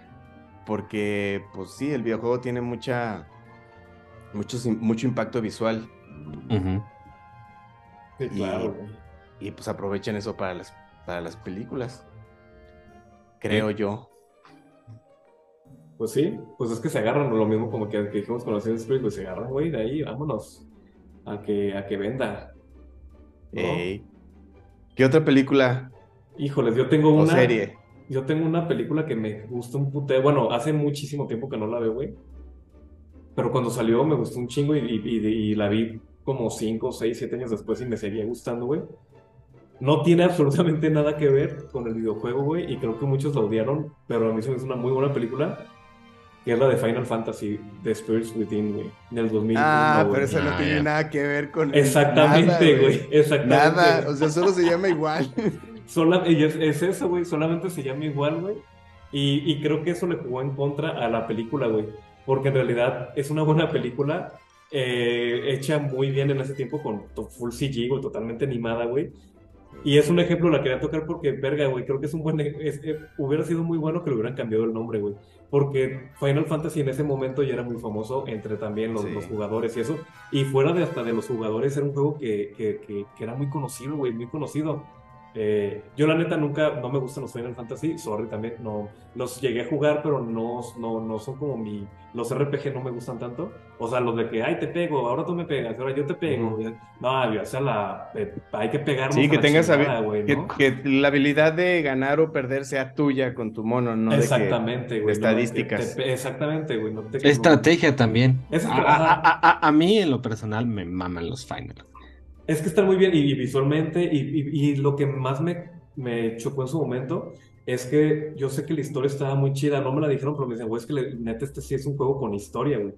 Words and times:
Porque, 0.65 1.45
pues 1.55 1.73
sí, 1.73 1.91
el 1.93 2.03
videojuego 2.03 2.41
tiene 2.41 2.61
mucha. 2.61 3.27
Mucho, 4.33 4.57
mucho 4.81 5.07
impacto 5.07 5.41
visual. 5.41 5.89
Sí, 8.19 8.25
Y- 8.25 8.29
claro. 8.29 8.77
Y 9.41 9.51
pues 9.51 9.67
aprovechan 9.67 10.15
eso 10.17 10.37
para 10.37 10.55
las, 10.55 10.73
para 11.05 11.21
las 11.21 11.37
películas. 11.37 12.07
Creo 13.41 13.71
yo. 13.73 14.09
Pues 15.99 16.13
sí, 16.13 16.39
pues 16.59 16.71
es 16.71 16.79
que 16.81 16.89
se 16.89 16.99
agarran 16.99 17.37
lo 17.37 17.45
mismo 17.47 17.71
como 17.71 17.89
que, 17.89 18.09
que 18.11 18.19
dijimos 18.19 18.45
con 18.45 18.55
los 18.55 18.65
Creed, 18.65 19.01
pues 19.01 19.15
se 19.17 19.27
agarran, 19.27 19.51
güey, 19.51 19.71
de 19.71 19.81
ahí, 19.81 20.03
vámonos. 20.03 20.65
A 21.25 21.41
que, 21.43 21.77
a 21.77 21.87
que 21.87 21.97
venda. 21.97 22.53
¿no? 23.53 23.61
Ey. 23.61 24.05
¿Qué 24.95 25.05
otra 25.05 25.25
película 25.25 25.91
Híjoles, 26.39 26.75
yo 26.75 26.89
tengo 26.89 27.11
o 27.11 27.23
una. 27.23 27.33
serie? 27.33 27.77
Yo 28.09 28.25
tengo 28.25 28.47
una 28.47 28.67
película 28.69 29.07
que 29.07 29.15
me 29.17 29.43
gustó 29.47 29.79
un 29.79 29.91
putero. 29.91 30.23
Bueno, 30.23 30.51
hace 30.51 30.73
muchísimo 30.73 31.27
tiempo 31.27 31.49
que 31.49 31.57
no 31.57 31.67
la 31.67 31.79
veo, 31.79 31.93
güey. 31.95 32.15
Pero 33.35 33.51
cuando 33.51 33.71
salió 33.71 34.05
me 34.05 34.15
gustó 34.15 34.39
un 34.39 34.49
chingo 34.49 34.75
y, 34.77 34.81
y- 34.81 35.27
y- 35.27 35.55
la 35.55 35.69
vi 35.69 36.01
como 36.25 36.51
5, 36.51 36.93
6, 36.93 37.19
7 37.19 37.37
años 37.37 37.51
después 37.51 37.81
y 37.81 37.87
me 37.87 37.97
seguía 37.97 38.25
gustando, 38.27 38.67
güey. 38.67 38.83
no 39.81 40.03
tiene 40.03 40.25
absolutamente 40.25 40.91
nada 40.91 41.17
que 41.17 41.29
ver 41.29 41.67
con 41.73 41.87
el 41.89 41.95
videojuego, 41.95 42.43
güey, 42.45 42.73
y 42.73 42.77
creo 42.77 42.99
que 42.99 43.07
muchos 43.07 43.35
lo 43.35 43.47
odiaron, 43.47 43.93
pero 44.07 44.31
a 44.31 44.35
mí 44.35 44.41
se 44.43 44.51
me 44.51 44.57
hizo 44.57 44.67
una 44.67 44.77
muy 44.77 44.93
buena 44.93 45.13
película, 45.13 45.67
que 46.45 46.53
es 46.53 46.59
la 46.59 46.69
de 46.69 46.77
Final 46.77 47.07
Fantasy, 47.07 47.61
The 47.85 47.95
Spirits 47.95 48.35
Within, 48.37 48.73
güey, 48.75 48.91
del 49.11 49.31
2001. 49.31 49.61
Ah, 49.65 50.09
pero 50.11 50.25
eso 50.25 50.41
no 50.43 50.51
Ah, 50.51 50.57
tiene 50.57 50.75
ya. 50.77 50.83
nada 50.83 51.11
que 51.11 51.23
ver 51.23 51.51
con. 51.51 51.75
Exactamente, 51.75 52.79
güey, 52.79 53.07
exactamente. 53.11 53.57
Nada, 53.57 54.05
o 54.09 54.15
sea, 54.17 54.29
solo 54.29 54.49
se 54.53 54.65
llama 54.65 54.89
igual. 54.89 55.33
Sola- 55.87 56.25
es, 56.27 56.57
es 56.57 56.83
eso, 56.83 57.09
güey, 57.09 57.25
solamente 57.25 57.69
se 57.71 57.83
llama 57.83 58.05
igual, 58.07 58.41
güey. 58.41 58.55
Y, 59.13 59.43
y 59.53 59.61
creo 59.61 59.83
que 59.85 59.91
eso 59.91 60.07
le 60.07 60.17
jugó 60.17 60.41
en 60.41 60.51
contra 60.57 60.91
a 60.91 61.09
la 61.09 61.27
película, 61.27 61.67
güey. 61.67 61.87
Porque 62.25 62.49
en 62.49 62.55
realidad 62.55 63.11
es 63.15 63.31
una 63.31 63.43
buena 63.43 63.69
película, 63.71 64.33
eh, 64.71 65.43
hecha 65.49 65.79
muy 65.79 66.11
bien 66.11 66.31
en 66.31 66.41
ese 66.41 66.55
tiempo 66.55 66.83
con 66.83 67.03
full 67.31 67.51
CG, 67.51 67.89
güey, 67.89 68.01
totalmente 68.01 68.45
animada, 68.47 68.87
güey. 68.87 69.13
Y 69.85 69.99
es 69.99 70.09
un 70.09 70.21
ejemplo, 70.21 70.49
la 70.51 70.63
quería 70.63 70.79
tocar 70.81 71.07
porque, 71.07 71.33
verga, 71.33 71.67
güey, 71.67 71.85
creo 71.85 71.99
que 71.99 72.07
es 72.07 72.15
un 72.15 72.23
buen... 72.23 72.39
e- 72.41 72.55
es- 72.61 72.81
eh, 72.85 72.99
hubiera 73.19 73.45
sido 73.45 73.63
muy 73.65 73.79
bueno 73.79 74.03
que 74.05 74.11
le 74.11 74.17
hubieran 74.17 74.35
cambiado 74.37 74.65
el 74.65 74.73
nombre, 74.73 75.01
güey. 75.01 75.15
Porque 75.51 76.11
Final 76.21 76.47
Fantasy 76.47 76.81
en 76.81 76.89
ese 76.89 77.03
momento 77.05 77.43
ya 77.43 77.55
era 77.55 77.63
muy 77.63 77.77
famoso 77.79 78.25
entre 78.29 78.57
también 78.57 78.95
los, 78.95 79.03
Sí. 79.03 79.11
los 79.11 79.27
jugadores 79.27 79.77
y 79.77 79.81
eso. 79.81 79.99
Y 80.31 80.45
fuera 80.45 80.73
de 80.73 80.83
hasta 80.85 81.03
de 81.03 81.13
los 81.13 81.27
jugadores, 81.27 81.77
era 81.77 81.85
un 81.85 81.93
juego 81.93 82.17
que, 82.19 82.55
que, 82.57 82.81
que, 82.87 83.05
que 83.17 83.25
era 83.25 83.35
muy 83.35 83.49
conocido, 83.51 83.97
güey, 83.97 84.13
muy 84.13 84.27
conocido. 84.29 84.85
Eh, 85.35 85.83
yo 85.97 86.07
la 86.07 86.15
neta 86.15 86.37
nunca, 86.37 86.75
no 86.81 86.91
me 86.91 86.99
gustan 86.99 87.23
los 87.23 87.33
Final 87.33 87.55
Fantasy, 87.55 87.97
sorry 87.97 88.27
también, 88.29 88.57
no, 88.61 88.91
los 89.15 89.41
llegué 89.41 89.63
a 89.63 89.67
jugar, 89.67 90.01
pero 90.03 90.21
no, 90.21 90.61
no, 90.79 91.01
no 91.01 91.19
son 91.19 91.37
como 91.39 91.57
mi, 91.57 91.89
los 92.13 92.37
RPG 92.37 92.75
no 92.75 92.83
me 92.83 92.91
gustan 92.91 93.19
tanto, 93.19 93.51
o 93.79 93.89
sea, 93.89 94.01
los 94.01 94.15
de 94.15 94.29
que, 94.29 94.43
ay, 94.43 94.59
te 94.59 94.67
pego, 94.67 95.09
ahora 95.09 95.25
tú 95.25 95.35
me 95.35 95.47
pegas, 95.47 95.79
ahora 95.79 95.95
yo 95.97 96.05
te 96.05 96.13
pego, 96.13 96.59
no, 97.01 97.41
o 97.41 97.45
sea, 97.47 97.61
la, 97.63 98.11
eh, 98.15 98.35
hay 98.53 98.69
que 98.69 98.79
pegarnos 98.81 99.15
Sí, 99.15 99.25
a 99.25 99.31
que 99.31 99.37
la 99.37 99.43
tengas 99.43 99.67
chingada, 99.71 100.03
que, 100.59 100.81
la 100.85 101.09
habilidad 101.09 101.55
de 101.55 101.81
ganar 101.81 102.21
o 102.21 102.31
perder 102.31 102.67
sea 102.67 102.93
tuya 102.93 103.35
con 103.35 103.55
tu 103.55 103.65
mono, 103.65 103.97
no 103.97 104.13
Exactamente, 104.13 104.97
güey. 105.01 105.07
no, 105.07 105.13
estadísticas. 105.13 105.97
te- 105.97 106.03
te- 106.03 106.13
exactamente, 106.13 106.77
güey. 106.77 106.93
No 106.93 107.05
Estrategia 107.11 107.97
también. 107.97 108.41
Es- 108.51 108.67
A, 108.67 108.75
a- 108.75 109.15
a- 109.15 109.41
a- 109.51 109.67
a 109.69 109.73
mí, 109.73 109.99
en 109.99 110.11
lo 110.11 110.21
personal, 110.21 110.67
me 110.67 110.85
maman 110.85 111.31
los 111.31 111.47
Final. 111.47 111.87
Es 112.47 112.61
que 112.61 112.69
están 112.69 112.87
muy 112.87 112.97
bien 112.97 113.15
y, 113.15 113.19
y 113.19 113.35
visualmente 113.35 114.03
y, 114.03 114.19
y- 114.19 114.71
y 114.71 114.77
lo 114.77 114.97
que 114.97 115.07
más 115.07 115.41
me, 115.41 115.71
me 115.97 116.37
chocó 116.37 116.63
en 116.63 116.69
su 116.69 116.79
momento 116.81 117.33
es 117.67 117.87
que 117.87 118.33
yo 118.37 118.49
sé 118.51 118.67
que 118.67 118.75
la 118.75 118.81
historia 118.81 119.07
estaba 119.07 119.35
muy 119.37 119.53
chida, 119.53 119.81
no 119.81 119.93
me 119.93 120.01
la 120.01 120.09
dijeron, 120.09 120.35
pero 120.35 120.49
me 120.49 120.55
dicen, 120.55 120.69
güey, 120.69 120.81
es 120.81 120.87
que 120.87 120.93
le- 120.93 121.15
neta 121.15 121.45
este 121.45 121.61
sí 121.61 121.75
es 121.77 121.87
un 121.87 121.97
juego 121.97 122.19
con 122.19 122.35
historia, 122.35 122.79
güey. 122.79 122.95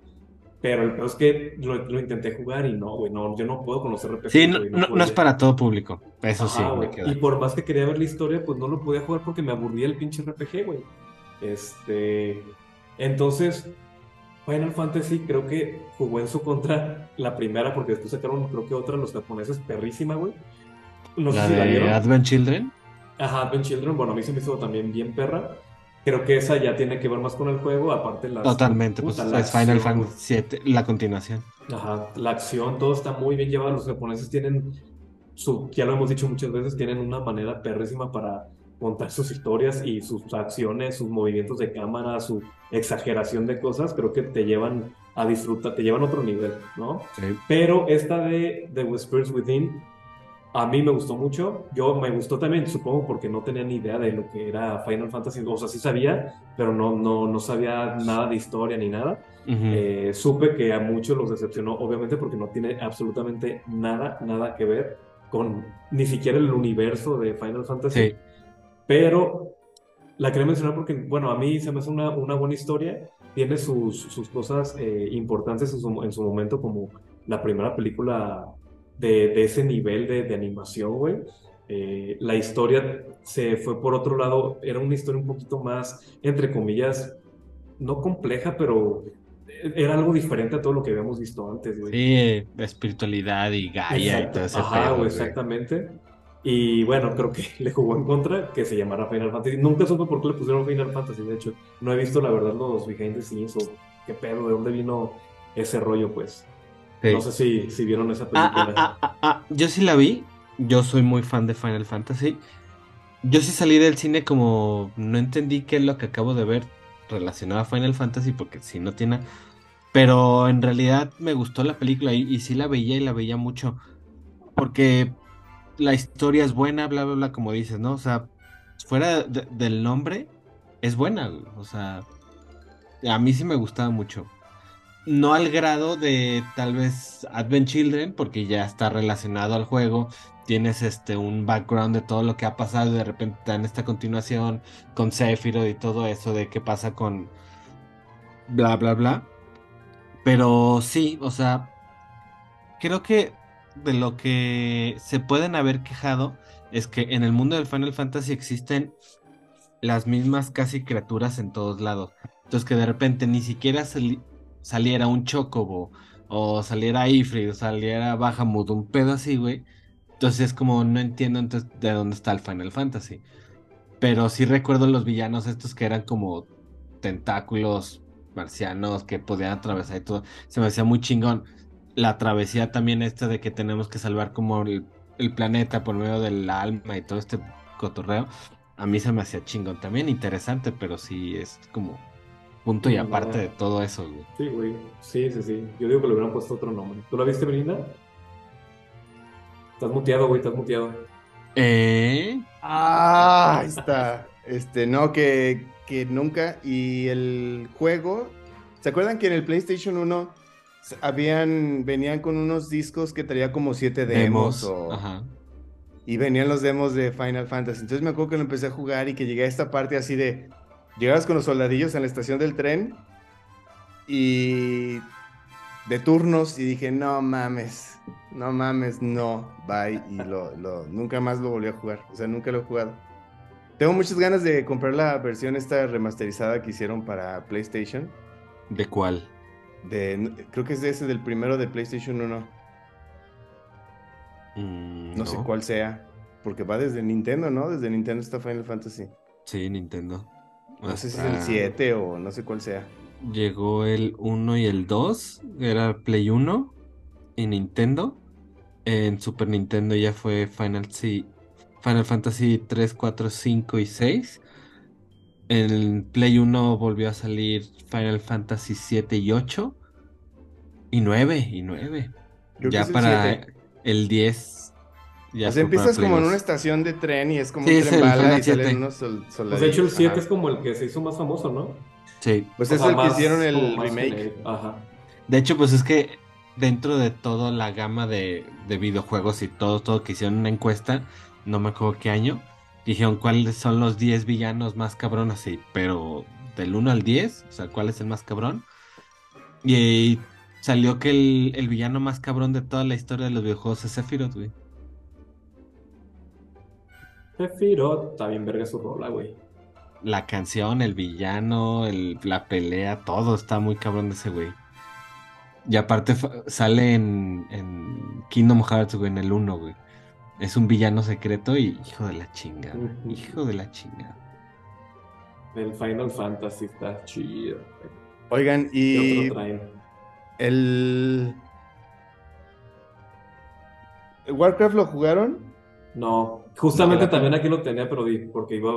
Pero 0.63 0.83
el 0.83 0.93
peor 0.95 1.07
es 1.09 1.15
que 1.15 1.57
lo, 1.59 1.75
lo 1.75 2.01
intenté 2.01 2.33
jugar 2.35 2.65
y 2.65 2.73
no, 2.73 2.97
güey, 2.97 3.13
no, 3.13 3.37
yo 3.37 3.45
no 3.45 3.63
puedo 3.63 3.83
con 3.83 3.93
los 3.93 4.03
RPGs, 4.09 4.33
Sí, 4.33 4.47
no, 4.47 4.61
no- 4.61 4.79
no 4.79 4.89
podía. 4.89 5.05
es 5.05 5.13
para 5.13 5.37
todo 5.37 5.55
público. 5.55 6.01
Eso 6.23 6.49
sí, 6.49 6.63
Ajá, 6.63 6.71
me 6.71 6.77
güey. 6.77 6.91
queda. 6.91 7.13
Y 7.13 7.17
por 7.17 7.39
más 7.39 7.53
que 7.55 7.63
quería 7.65 7.85
ver 7.85 7.99
la 7.99 8.05
historia, 8.05 8.43
pues 8.43 8.59
no 8.59 8.67
lo 8.67 8.81
podía 8.81 9.03
jugar 9.03 9.21
porque 9.23 9.43
me 9.43 9.53
aburría 9.53 9.85
el 9.85 9.97
pinche 9.99 10.23
RPG, 10.23 10.65
güey. 10.65 10.79
Este. 11.43 12.43
Entonces, 12.97 13.69
Final 14.47 14.73
Fantasy 14.73 15.21
creo 15.21 15.47
que 15.47 15.81
jugó 15.97 16.21
en 16.21 16.29
su 16.29 16.43
contra 16.43 17.11
la 17.17 17.37
primera, 17.37 17.75
porque 17.75 17.93
después 17.93 18.11
sacaron, 18.11 18.49
creo 18.49 18.67
que 18.67 18.75
otra, 18.75 18.97
los 18.97 19.13
japoneses, 19.13 19.59
perrísima, 19.59 20.15
güey. 20.15 20.35
No 21.17 21.33
sé 21.33 21.39
La 21.39 21.49
si 21.49 21.57
la 21.57 21.65
vieron. 21.65 21.89
Advent 21.89 22.25
Children. 22.25 22.73
Ajá, 23.19 23.43
Advent 23.43 23.65
Children, 23.65 23.97
bueno, 23.97 24.13
a 24.13 24.17
mí 24.17 24.23
se 24.23 24.33
me 24.33 24.41
hizo 24.41 24.57
también 24.59 24.93
bien 24.93 25.15
perra. 25.15 25.57
Creo 26.05 26.25
que 26.25 26.37
esa 26.37 26.59
ya 26.59 26.77
tiene 26.77 27.01
que 27.01 27.09
ver 27.09 27.19
más 27.19 27.35
con 27.35 27.49
el 27.49 27.59
juego, 27.59 27.91
aparte 27.91 28.29
la 28.29 28.43
Totalmente, 28.43 29.03
pues 29.03 29.17
puta, 29.17 29.29
la 29.29 29.41
es 29.41 29.51
Final 29.51 29.81
Fantasy 29.81 30.35
VII, 30.35 30.73
la 30.73 30.85
continuación. 30.85 31.43
Ajá, 31.73 32.09
la 32.17 32.31
acción, 32.31 32.79
todo 32.79 32.93
está 32.93 33.13
muy 33.13 33.37
bien 33.37 33.49
llevado. 33.49 33.71
Los 33.71 33.87
japoneses 33.87 34.29
tienen 34.29 34.73
su, 35.35 35.71
ya 35.71 35.87
lo 35.87 35.95
hemos 35.95 36.11
dicho 36.11 36.29
muchas 36.29 36.53
veces, 36.53 36.77
tienen 36.77 36.99
una 36.99 37.21
manera 37.21 37.63
perrísima 37.63 38.13
para 38.13 38.49
contar 38.85 39.11
sus 39.11 39.31
historias 39.31 39.83
y 39.83 40.03
sus 40.03 40.23
acciones, 40.35 40.99
sus 40.99 41.09
movimientos 41.09 41.57
de 41.57 41.73
cámara, 41.73 42.21
su 42.21 42.43
exageración 42.71 43.47
de 43.47 43.59
cosas, 43.59 43.95
creo 43.95 44.13
que 44.13 44.21
te 44.21 44.45
llevan 44.45 44.95
a 45.15 45.25
disfrutar, 45.25 45.75
te 45.75 45.83
llevan 45.83 46.03
a 46.03 46.05
otro 46.05 46.23
nivel, 46.23 46.53
¿no? 46.77 47.01
Sí. 47.17 47.35
Pero 47.49 47.89
esta 47.89 48.19
de 48.19 48.69
The 48.75 48.85
Whispers 48.85 49.31
Within, 49.31 49.83
a 50.53 50.67
mí 50.67 50.83
me 50.83 50.91
gustó 50.91 51.17
mucho. 51.17 51.65
Yo 51.75 51.95
me 51.95 52.11
gustó 52.11 52.39
también, 52.39 52.67
supongo, 52.67 53.07
porque 53.07 53.27
no 53.27 53.41
tenía 53.41 53.65
ni 53.65 53.77
idea 53.77 53.99
de 53.99 54.13
lo 54.13 54.31
que 54.31 54.51
era 54.51 54.81
Final 54.81 55.09
Fantasy. 55.09 55.43
O 55.47 55.57
sea, 55.57 55.67
sí 55.67 55.79
sabía, 55.79 56.43
pero 56.55 56.75
no, 56.75 56.95
no, 56.95 57.27
no 57.27 57.41
sabía 57.41 57.97
nada 57.97 58.27
de 58.27 58.37
historia 58.37 58.77
ni 58.77 58.91
nada. 58.91 59.19
Eh, 59.47 60.11
supe 60.13 60.57
que 60.57 60.75
a 60.75 60.79
muchos 60.79 61.17
los 61.17 61.31
decepcionó, 61.31 61.73
obviamente 61.73 62.19
porque 62.19 62.37
no 62.37 62.49
tiene 62.49 62.79
absolutamente 62.83 63.63
nada, 63.67 64.19
nada 64.21 64.57
que 64.57 64.67
ver 64.67 64.99
con 65.31 65.65
ni 65.91 66.05
siquiera 66.05 66.37
el 66.37 66.53
universo 66.53 67.17
de 67.17 67.33
Final 67.33 67.65
Fantasy. 67.65 68.11
Sí. 68.11 68.17
Pero 68.87 69.51
la 70.19 70.31
quería 70.31 70.47
mencionar 70.47 70.75
porque, 70.75 70.95
bueno, 70.95 71.31
a 71.31 71.39
mí 71.39 71.59
se 71.61 71.73
me 71.73 71.81
hace 71.81 71.91
una, 71.91 72.11
una 72.11 72.35
buena 72.35 72.55
historia. 72.55 73.09
Tiene 73.35 73.57
sus, 73.57 74.03
sus 74.03 74.29
cosas 74.29 74.77
eh, 74.79 75.09
importantes 75.13 75.73
en 75.75 75.81
su, 75.81 76.03
en 76.03 76.13
su 76.13 76.23
momento, 76.23 76.61
como 76.61 76.89
la 77.27 77.43
primera 77.43 77.75
película 77.75 78.47
de, 78.99 79.29
de 79.29 79.45
ese 79.45 79.65
nivel 79.65 80.07
de, 80.07 80.23
de 80.23 80.35
animación, 80.35 80.93
güey. 80.99 81.17
Eh, 81.69 82.17
la 82.21 82.35
historia 82.35 83.05
se 83.23 83.57
fue 83.57 83.81
por 83.81 83.95
otro 83.95 84.17
lado, 84.17 84.59
era 84.63 84.79
una 84.79 84.95
historia 84.95 85.21
un 85.21 85.27
poquito 85.27 85.59
más, 85.59 86.17
entre 86.23 86.51
comillas, 86.53 87.17
no 87.79 88.01
compleja, 88.03 88.57
pero 88.57 89.05
era 89.75 89.95
algo 89.95 90.13
diferente 90.13 90.57
a 90.57 90.63
todo 90.63 90.75
lo 90.75 90.83
que 90.83 90.91
habíamos 90.91 91.19
visto 91.19 91.51
antes, 91.51 91.81
güey. 91.81 91.93
Sí, 91.93 92.47
espiritualidad 92.59 93.51
y 93.53 93.71
Gaia 93.71 94.19
Exacto. 94.19 94.29
y 94.29 94.33
todo 94.33 94.45
ese 94.45 94.59
Ajá, 94.59 94.85
pedo, 94.85 94.97
güey, 94.97 95.07
exactamente. 95.07 95.89
Y 96.45 96.85
bueno, 96.85 97.15
creo 97.17 97.33
que 97.33 97.45
le 97.61 97.73
jugó 97.73 97.97
en 97.97 98.05
contra 98.05 98.53
que 98.53 98.65
se 98.67 98.77
llamara 98.77 99.09
Final 99.09 99.33
Fantasy. 99.33 99.57
Nunca 99.59 99.87
supe 99.87 100.07
por 100.07 100.23
qué 100.23 100.29
le 100.29 100.35
pusieron 100.35 100.67
Final 100.67 100.93
Fantasy, 100.93 101.23
de 101.25 101.35
hecho. 101.35 101.55
No 101.81 101.93
he 101.93 101.97
visto, 101.97 102.21
la 102.21 102.31
verdad, 102.31 102.55
los 102.55 102.87
behind 102.87 103.17
the 103.17 103.23
scenes 103.23 103.57
o 103.57 103.61
qué 104.07 104.15
pedo, 104.15 104.47
de 104.47 104.53
dónde 104.53 104.73
vino 104.73 105.13
ese 105.57 105.81
rollo, 105.81 106.13
pues. 106.15 106.51
Sí. 107.03 107.13
No 107.13 107.21
sé 107.23 107.33
si, 107.33 107.71
si 107.71 107.85
vieron 107.87 108.11
esa 108.13 108.29
Ah, 108.35 108.53
película. 108.53 108.75
ah, 108.77 108.99
ah, 109.01 109.01
ah, 109.03 109.19
ah, 109.23 109.47
Yo 109.51 109.69
sí 109.69 109.83
la 109.83 109.97
vi. 109.97 110.31
Yo 110.59 110.83
soy 110.85 111.03
muy 111.03 111.23
fan 111.23 111.47
de 111.47 111.55
Final 111.55 111.87
Fantasy. 111.87 112.39
Yo 113.23 113.41
sí 113.41 113.53
salí 113.53 113.79
del 113.79 113.97
cine 113.99 114.25
como 114.25 114.93
no 114.97 115.19
entendí 115.19 115.63
qué 115.65 115.77
es 115.79 115.85
lo 115.85 115.99
que 115.99 116.07
acabo 116.07 116.35
de 116.35 116.45
ver 116.45 116.65
relacionado 117.09 117.61
a 117.63 117.65
Final 117.65 117.95
Fantasy 117.95 118.33
porque 118.33 118.61
si 118.63 118.81
no 118.81 118.95
tiene. 118.95 119.21
Pero 119.93 120.49
en 120.49 120.63
realidad 120.63 121.13
me 121.19 121.35
gustó 121.35 121.65
la 121.65 121.79
película 121.79 122.13
y, 122.15 122.23
y 122.23 122.41
sí 122.41 122.55
la 122.55 122.67
veía 122.69 122.97
y 122.97 123.01
la 123.01 123.13
veía 123.13 123.37
mucho. 123.37 123.79
Porque 124.55 125.15
la 125.79 125.95
historia 125.95 126.45
es 126.45 126.53
buena, 126.53 126.87
bla, 126.89 127.05
bla, 127.05 127.15
bla, 127.15 127.33
como 127.33 127.53
dices, 127.53 127.79
¿no? 127.79 127.93
O 127.93 127.99
sea, 127.99 128.27
fuera 128.87 129.23
de- 129.25 129.47
del 129.51 129.83
nombre, 129.83 130.29
es 130.83 130.97
buena. 130.97 131.31
O 131.57 131.65
sea, 131.65 132.03
a 133.09 133.19
mí 133.19 133.33
sí 133.33 133.45
me 133.45 133.55
gustaba 133.57 133.91
mucho. 133.91 134.27
No 135.07 135.35
al 135.35 135.51
grado 135.51 135.97
de 135.97 136.43
tal 136.57 136.75
vez 136.75 137.27
Advent 137.33 137.69
Children, 137.69 138.15
porque 138.15 138.47
ya 138.47 138.65
está 138.65 138.89
relacionado 138.91 139.55
al 139.55 139.65
juego. 139.65 140.09
Tienes 140.47 140.83
este 140.83 141.17
un 141.17 141.47
background 141.47 141.95
de 141.95 142.03
todo 142.03 142.23
lo 142.23 142.37
que 142.37 142.47
ha 142.47 142.57
pasado 142.57 142.91
y 142.91 142.95
de 142.99 143.05
repente 143.05 143.39
te 143.45 143.53
dan 143.53 143.65
esta 143.65 143.85
continuación 143.85 144.63
con 144.95 145.13
Sephiroth 145.13 145.67
y 145.69 145.75
todo 145.75 146.07
eso 146.07 146.33
de 146.35 146.49
qué 146.49 146.61
pasa 146.61 146.95
con 146.95 147.29
bla 148.49 148.77
bla 148.77 148.95
bla. 148.95 149.25
Pero 150.25 150.81
sí, 150.83 151.19
o 151.21 151.31
sea, 151.31 151.71
creo 152.81 153.03
que 153.03 153.33
de 153.75 153.95
lo 153.95 154.17
que 154.17 154.97
se 154.99 155.21
pueden 155.21 155.55
haber 155.55 155.83
quejado 155.83 156.37
es 156.73 156.87
que 156.87 157.09
en 157.11 157.23
el 157.23 157.33
mundo 157.33 157.57
del 157.57 157.67
Final 157.67 157.93
Fantasy 157.93 158.33
existen 158.33 158.93
las 159.83 160.07
mismas 160.07 160.51
casi 160.51 160.85
criaturas 160.85 161.39
en 161.39 161.53
todos 161.53 161.81
lados. 161.81 162.11
Entonces 162.45 162.65
que 162.69 162.77
de 162.77 162.87
repente 162.87 163.27
ni 163.27 163.43
siquiera 163.43 163.85
sali- 163.85 164.21
saliera 164.63 165.07
un 165.07 165.25
Chocobo 165.25 165.91
o 166.29 166.63
saliera 166.63 167.09
Ifrit 167.09 167.51
o 167.51 167.55
saliera 167.55 168.17
Bahamut, 168.17 168.71
un 168.71 168.91
pedo 168.91 169.13
así, 169.13 169.37
güey. 169.37 169.65
Entonces 170.13 170.41
es 170.41 170.55
como 170.55 170.85
no 170.85 171.01
entiendo 171.01 171.39
entonces 171.39 171.69
de 171.81 171.91
dónde 171.93 172.17
está 172.17 172.33
el 172.33 172.41
Final 172.41 172.73
Fantasy. 172.73 173.23
Pero 174.01 174.29
sí 174.29 174.45
recuerdo 174.45 174.87
los 174.87 175.05
villanos 175.05 175.47
estos 175.47 175.75
que 175.75 175.85
eran 175.87 176.03
como 176.03 176.47
tentáculos 177.01 178.03
marcianos 178.35 179.05
que 179.05 179.19
podían 179.19 179.53
atravesar 179.53 179.99
y 179.99 180.01
todo. 180.01 180.25
Se 180.49 180.61
me 180.61 180.67
hacía 180.67 180.85
muy 180.85 181.01
chingón. 181.01 181.45
La 181.95 182.19
travesía 182.19 182.73
también 182.73 183.03
esta 183.03 183.29
de 183.29 183.41
que 183.41 183.51
tenemos 183.51 183.89
que 183.89 183.99
salvar 183.99 184.33
como 184.33 184.63
el, 184.63 184.85
el 185.19 185.35
planeta 185.35 185.85
por 185.85 185.95
medio 185.95 186.21
del 186.21 186.49
alma 186.51 186.97
y 186.97 187.03
todo 187.03 187.19
este 187.19 187.39
cotorreo. 187.79 188.27
A 188.77 188.87
mí 188.87 188.99
se 188.99 189.13
me 189.13 189.23
hacía 189.23 189.45
chingón 189.45 189.81
también, 189.81 190.09
interesante, 190.09 190.73
pero 190.73 190.99
sí 190.99 191.37
es 191.37 191.61
como 191.71 191.97
punto 192.65 192.91
y 192.91 192.97
aparte 192.97 193.39
de 193.39 193.49
todo 193.49 193.83
eso, 193.83 194.09
güey. 194.11 194.25
Sí, 194.39 194.49
güey. 194.49 194.73
Sí, 195.01 195.31
sí, 195.31 195.43
sí. 195.43 195.69
Yo 195.79 195.87
digo 195.87 196.01
que 196.01 196.09
le 196.09 196.15
hubieran 196.15 196.33
puesto 196.33 196.55
otro 196.55 196.73
nombre. 196.73 196.99
¿Tú 197.11 197.17
la 197.17 197.25
viste, 197.25 197.45
Belinda? 197.45 197.79
Estás 199.75 199.91
muteado, 199.91 200.27
güey, 200.29 200.41
estás 200.41 200.55
muteado. 200.55 200.93
¿Eh? 201.57 202.41
Ah, 202.63 203.59
ahí 203.61 203.69
está. 203.69 204.27
Este, 204.47 204.87
no, 204.87 205.13
que, 205.13 205.67
que 205.87 206.07
nunca. 206.07 206.59
Y 206.65 207.09
el 207.09 207.69
juego. 207.79 208.29
¿Se 208.81 208.89
acuerdan 208.89 209.19
que 209.19 209.27
en 209.29 209.35
el 209.35 209.45
PlayStation 209.45 209.97
1 209.97 210.31
s- 210.35 210.44
habían, 211.01 211.85
venían 211.85 212.21
con 212.21 212.37
unos 212.37 212.69
discos 212.71 213.13
que 213.13 213.25
traía 213.25 213.53
como 213.53 213.75
siete 213.75 214.07
demos? 214.07 214.63
Demos. 214.63 214.65
o- 214.65 214.93
Ajá. 214.93 215.23
y 216.07 216.17
venían 216.19 216.49
los 216.49 216.61
demos 216.63 216.95
de 216.95 217.13
Final 217.13 217.47
Fantasy. 217.47 217.81
Entonces 217.81 218.03
me 218.03 218.11
acuerdo 218.11 218.31
que 218.31 218.37
lo 218.37 218.43
empecé 218.43 218.67
a 218.67 218.71
jugar 218.71 219.09
y 219.09 219.15
que 219.15 219.25
llegué 219.27 219.45
a 219.45 219.47
esta 219.47 219.71
parte 219.71 219.97
así 219.97 220.15
de, 220.17 220.51
llegabas 220.99 221.25
con 221.27 221.37
los 221.37 221.47
soldadillos 221.47 221.95
en 221.95 222.03
la 222.03 222.07
estación 222.07 222.39
del 222.39 222.55
tren 222.57 222.95
y 224.07 224.99
de 225.89 225.99
turnos 226.05 226.59
y 226.59 226.65
dije, 226.65 226.91
no 226.91 227.23
mames, 227.23 227.99
no 228.33 228.53
mames, 228.53 229.01
no, 229.01 229.51
bye. 229.67 230.03
Y 230.11 230.17
lo, 230.17 230.55
lo, 230.57 230.87
nunca 230.89 231.21
más 231.21 231.39
lo 231.41 231.51
volví 231.51 231.69
a 231.69 231.73
jugar, 231.73 232.01
o 232.13 232.17
sea, 232.17 232.27
nunca 232.27 232.53
lo 232.53 232.59
he 232.61 232.63
jugado. 232.65 232.93
Tengo 233.79 233.93
muchas 233.93 234.19
ganas 234.19 234.43
de 234.45 234.65
comprar 234.65 234.95
la 234.95 235.19
versión 235.19 235.57
esta 235.57 235.87
remasterizada 235.87 236.63
que 236.63 236.71
hicieron 236.71 237.05
para 237.05 237.45
PlayStation. 237.47 238.11
¿De 238.71 238.87
cuál? 238.87 239.27
De, 239.89 240.47
creo 240.51 240.65
que 240.65 240.73
es 240.73 240.81
de 240.81 240.89
ese 240.91 241.07
del 241.07 241.21
primero 241.21 241.57
de 241.57 241.69
PlayStation 241.69 242.21
1. 242.21 242.49
Mm, 244.57 245.17
no, 245.17 245.27
sé 245.27 245.37
cuál 245.45 245.63
sea. 245.63 246.07
Porque 246.43 246.63
va 246.63 246.79
desde 246.79 247.03
Nintendo, 247.03 247.51
¿no? 247.51 247.71
Desde 247.71 247.91
Nintendo 247.91 248.23
está 248.23 248.41
Final 248.41 248.65
Fantasy. 248.65 249.09
Sí, 249.45 249.69
Nintendo. 249.71 250.29
No 250.83 250.97
sé 250.97 251.11
si 251.11 251.19
es 251.19 251.25
el 251.25 251.43
7 251.43 251.95
o 251.95 252.19
no 252.19 252.31
sé 252.31 252.45
cuál 252.45 252.61
sea. 252.61 252.87
Llegó 253.33 253.87
el 253.87 254.15
1 254.19 254.59
y 254.59 254.67
el 254.67 254.87
2. 254.87 255.43
Era 255.61 255.97
Play 255.99 256.29
1 256.31 256.75
y 257.37 257.47
Nintendo. 257.47 258.19
En 258.85 259.21
Super 259.21 259.49
Nintendo 259.49 259.95
ya 259.95 260.13
fue 260.13 260.47
Final, 260.47 260.87
Final 260.93 262.05
Fantasy 262.05 262.59
3, 262.59 262.93
4, 262.93 263.31
5 263.31 263.79
y 263.79 263.87
6. 263.87 264.41
En 265.49 266.05
Play 266.05 266.39
1 266.39 266.79
volvió 266.79 267.09
a 267.09 267.15
salir 267.15 267.65
Final 267.89 268.21
Fantasy 268.21 268.75
7 268.75 269.17
y 269.17 269.33
8. 269.33 269.75
Y 270.91 271.01
9, 271.01 271.49
y 271.53 271.63
9. 271.63 272.11
ya 272.71 272.87
para 272.87 273.47
el 273.85 274.09
10. 274.09 274.73
Ya 275.35 275.49
o 275.49 275.53
sea, 275.53 275.63
empiezas 275.63 275.99
como 275.99 276.19
en 276.19 276.25
una 276.25 276.37
estación 276.37 276.85
de 276.85 276.93
tren 276.93 277.33
y 277.33 277.39
es 277.39 277.51
como 277.51 277.67
un 277.67 277.83
tren 277.83 278.01
bala 278.01 278.39
y 278.39 278.43
salen 278.43 278.77
unos 278.77 278.95
soldados. 278.95 279.35
Pues 279.37 279.61
de 279.61 279.67
hecho, 279.67 279.83
el 279.83 279.91
7 279.91 280.21
es 280.21 280.27
como 280.27 280.49
el 280.49 280.61
que 280.61 280.75
se 280.75 280.85
hizo 280.85 281.01
más 281.01 281.17
famoso, 281.17 281.51
¿no? 281.51 281.75
Sí. 282.21 282.47
Pues 282.57 282.71
es 282.71 282.81
el 282.81 282.97
que 282.97 283.07
hicieron 283.09 283.43
el 283.43 283.77
remake. 283.77 284.35
Ajá. 284.45 284.77
De 285.27 285.39
hecho, 285.39 285.57
pues 285.57 285.73
es 285.73 285.83
que 285.83 286.19
dentro 286.57 286.97
de 286.99 287.11
toda 287.11 287.51
la 287.51 287.73
gama 287.73 288.07
de, 288.07 288.47
de, 288.69 288.79
videojuegos 288.79 289.43
y 289.43 289.49
todo, 289.49 289.81
todo 289.81 290.05
que 290.05 290.13
hicieron 290.13 290.39
una 290.39 290.49
encuesta, 290.49 291.03
no 291.45 291.59
me 291.59 291.71
acuerdo 291.71 291.99
qué 291.99 292.11
año, 292.11 292.41
dijeron 292.87 293.17
cuáles 293.17 293.57
son 293.57 293.81
los 293.81 293.99
10 293.99 294.25
villanos 294.25 294.77
más 294.77 294.97
cabrones, 294.97 295.41
sí, 295.41 295.61
pero 295.73 296.25
del 296.57 296.75
1 296.75 296.91
al 296.91 297.03
10, 297.03 297.47
o 297.49 297.53
sea, 297.53 297.69
cuál 297.69 297.89
es 297.89 298.01
el 298.01 298.07
más 298.07 298.23
cabrón. 298.23 298.65
Y 299.65 300.19
Salió 300.65 300.99
que 300.99 301.11
el, 301.11 301.69
villano 301.69 302.01
más 302.01 302.21
cabrón 302.21 302.55
de 302.55 302.63
toda 302.63 302.85
la 302.85 302.95
historia 302.95 303.27
de 303.27 303.33
los 303.33 303.43
videojuegos 303.43 303.85
es 303.85 303.93
Sephiroth, 303.93 304.33
güey. 304.33 304.51
Sephiroth, 307.37 308.13
está 308.13 308.29
bien 308.29 308.47
verga 308.47 308.65
su 308.65 308.79
rola, 308.79 309.11
güey. 309.11 309.37
La 310.03 310.25
canción, 310.25 310.81
el 310.81 310.95
villano, 310.95 311.85
la 312.23 312.49
pelea, 312.49 313.05
todo 313.05 313.35
está 313.35 313.61
muy 313.61 313.77
cabrón 313.77 314.09
de 314.09 314.15
ese 314.15 314.31
güey. 314.31 314.55
Y 315.69 315.77
aparte 315.77 316.17
sale 316.47 316.95
en, 316.95 317.47
en 317.51 318.25
Kingdom 318.31 318.63
Hearts, 318.63 318.95
güey, 318.95 319.11
en 319.11 319.19
el 319.19 319.33
1, 319.33 319.59
güey. 319.59 319.75
Es 320.45 320.59
un 320.59 320.69
villano 320.69 321.03
secreto 321.03 321.57
y 321.57 321.79
hijo 321.87 322.07
de 322.07 322.13
la 322.13 322.31
chingada. 322.33 322.77
hijo 323.09 323.47
de 323.47 323.55
la 323.55 323.71
chingada. 323.71 324.15
El 325.57 325.73
Final 325.73 326.11
Fantasy 326.11 326.67
está 326.67 327.03
chido. 327.07 327.61
Oigan, 328.29 328.69
y. 328.71 329.31
El... 330.39 331.35
¿Warcraft 334.29 334.75
lo 334.75 334.85
jugaron? 334.85 335.39
No, 335.95 336.45
justamente 336.59 337.07
también 337.07 337.33
aquí 337.33 337.49
lo 337.49 337.63
tenía, 337.63 337.89
pero 337.89 338.05
vi, 338.05 338.19
porque 338.19 338.57
iba... 338.57 338.75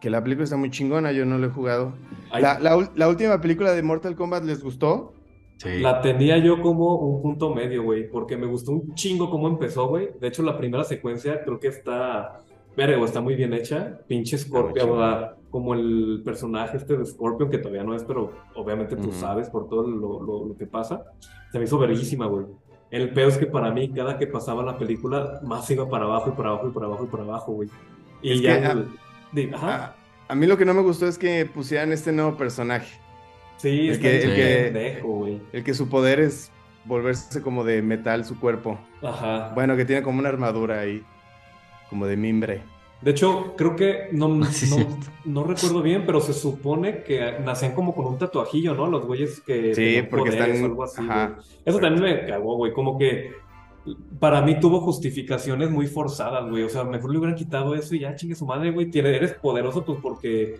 Que 0.00 0.10
la 0.10 0.24
película 0.24 0.42
está 0.42 0.56
muy 0.56 0.72
chingona, 0.72 1.12
yo 1.12 1.24
no 1.24 1.38
lo 1.38 1.46
he 1.46 1.50
jugado. 1.50 1.94
La, 2.32 3.06
última 3.06 3.40
película 3.40 3.70
de 3.70 3.82
Mortal 3.84 4.16
Kombat 4.16 4.42
les 4.42 4.60
gustó? 4.60 5.14
Sí. 5.56 5.80
La 5.80 6.00
tenía 6.00 6.38
yo 6.38 6.60
como 6.60 6.96
un 6.96 7.22
punto 7.22 7.54
medio, 7.54 7.84
güey, 7.84 8.08
porque 8.10 8.36
me 8.36 8.46
gustó 8.46 8.72
un 8.72 8.94
chingo 8.94 9.30
cómo 9.30 9.48
empezó, 9.48 9.88
güey. 9.88 10.10
De 10.20 10.28
hecho, 10.28 10.42
la 10.42 10.58
primera 10.58 10.84
secuencia 10.84 11.42
creo 11.44 11.60
que 11.60 11.68
está 11.68 12.44
Vergo, 12.76 13.04
está 13.04 13.20
muy 13.20 13.34
bien 13.34 13.52
hecha. 13.54 14.00
Pinche 14.08 14.36
Scorpion, 14.36 15.28
como 15.50 15.74
el 15.74 16.22
personaje 16.24 16.76
este 16.76 16.96
de 16.96 17.06
Scorpion, 17.06 17.50
que 17.50 17.58
todavía 17.58 17.84
no 17.84 17.94
es, 17.94 18.02
pero 18.02 18.32
obviamente 18.54 18.96
tú 18.96 19.12
sabes 19.12 19.48
por 19.48 19.68
todo 19.68 19.86
lo, 19.86 20.56
que 20.58 20.66
pasa. 20.66 21.04
Se 21.52 21.58
me 21.58 21.64
hizo 21.64 21.78
verguísima, 21.78 22.26
güey. 22.26 22.46
El 22.90 23.12
peor 23.12 23.28
es 23.28 23.38
que 23.38 23.46
para 23.46 23.70
mí, 23.70 23.90
cada 23.90 24.18
que 24.18 24.26
pasaba 24.26 24.62
la 24.62 24.78
película, 24.78 25.40
más 25.42 25.68
iba 25.70 25.88
para 25.88 26.04
abajo 26.04 26.30
y 26.30 26.32
para 26.32 26.50
abajo 26.50 26.68
y 26.68 26.70
para 26.72 26.86
abajo 26.86 27.04
y 27.04 27.08
para 27.08 27.22
abajo, 27.22 27.52
güey. 27.52 27.68
Y 28.22 28.40
ya. 28.40 28.76
a, 29.54 29.94
a, 30.28 30.34
mí 30.34 30.46
lo 30.46 30.56
que 30.56 30.64
no 30.64 30.74
me 30.74 30.82
gustó 30.82 31.06
es 31.06 31.18
que 31.18 31.46
pusieran 31.46 31.92
este 31.92 32.12
nuevo 32.12 32.36
personaje. 32.36 33.00
Sí, 33.56 33.88
el 33.88 34.00
que, 34.00 34.22
el 34.22 34.34
que, 34.72 35.00
güey. 35.02 35.40
El 35.52 35.64
que 35.64 35.74
su 35.74 35.88
poder 35.88 36.20
es 36.20 36.50
volverse 36.84 37.40
como 37.42 37.64
de 37.64 37.82
metal 37.82 38.24
su 38.24 38.38
cuerpo. 38.38 38.78
Ajá. 39.02 39.52
Bueno, 39.54 39.76
que 39.76 39.84
tiene 39.84 40.02
como 40.02 40.18
una 40.18 40.28
armadura 40.28 40.80
ahí 40.80 41.02
como 41.88 42.06
de 42.06 42.16
mimbre. 42.16 42.62
De 43.00 43.10
hecho, 43.10 43.54
creo 43.56 43.76
que 43.76 44.08
no, 44.12 44.28
no, 45.24 45.44
recuerdo 45.44 45.82
bien, 45.82 46.04
pero 46.06 46.20
se 46.20 46.32
supone 46.32 47.02
que 47.02 47.38
nacían 47.44 47.72
como 47.72 47.94
con 47.94 48.06
un 48.06 48.18
tatuajillo, 48.18 48.74
¿no? 48.74 48.86
Los 48.86 49.04
güeyes 49.04 49.40
que. 49.40 49.74
Sí, 49.74 50.06
porque 50.08 50.30
están. 50.30 50.50
algo 50.52 50.84
así, 50.84 51.02
Eso 51.64 51.78
también 51.78 52.02
me 52.02 52.26
cagó, 52.26 52.56
güey. 52.56 52.72
Como 52.72 52.98
que 52.98 53.32
para 54.18 54.40
mí 54.40 54.58
tuvo 54.58 54.80
justificaciones 54.80 55.70
muy 55.70 55.86
forzadas, 55.86 56.48
güey. 56.48 56.62
O 56.62 56.68
sea, 56.70 56.84
mejor 56.84 57.10
le 57.10 57.18
hubieran 57.18 57.36
quitado 57.36 57.74
eso 57.74 57.94
y 57.94 58.00
ya 58.00 58.16
chingue 58.16 58.34
su 58.34 58.46
madre, 58.46 58.70
güey. 58.70 58.90
Eres 58.94 59.34
poderoso, 59.34 59.84
pues 59.84 59.98
porque 60.02 60.56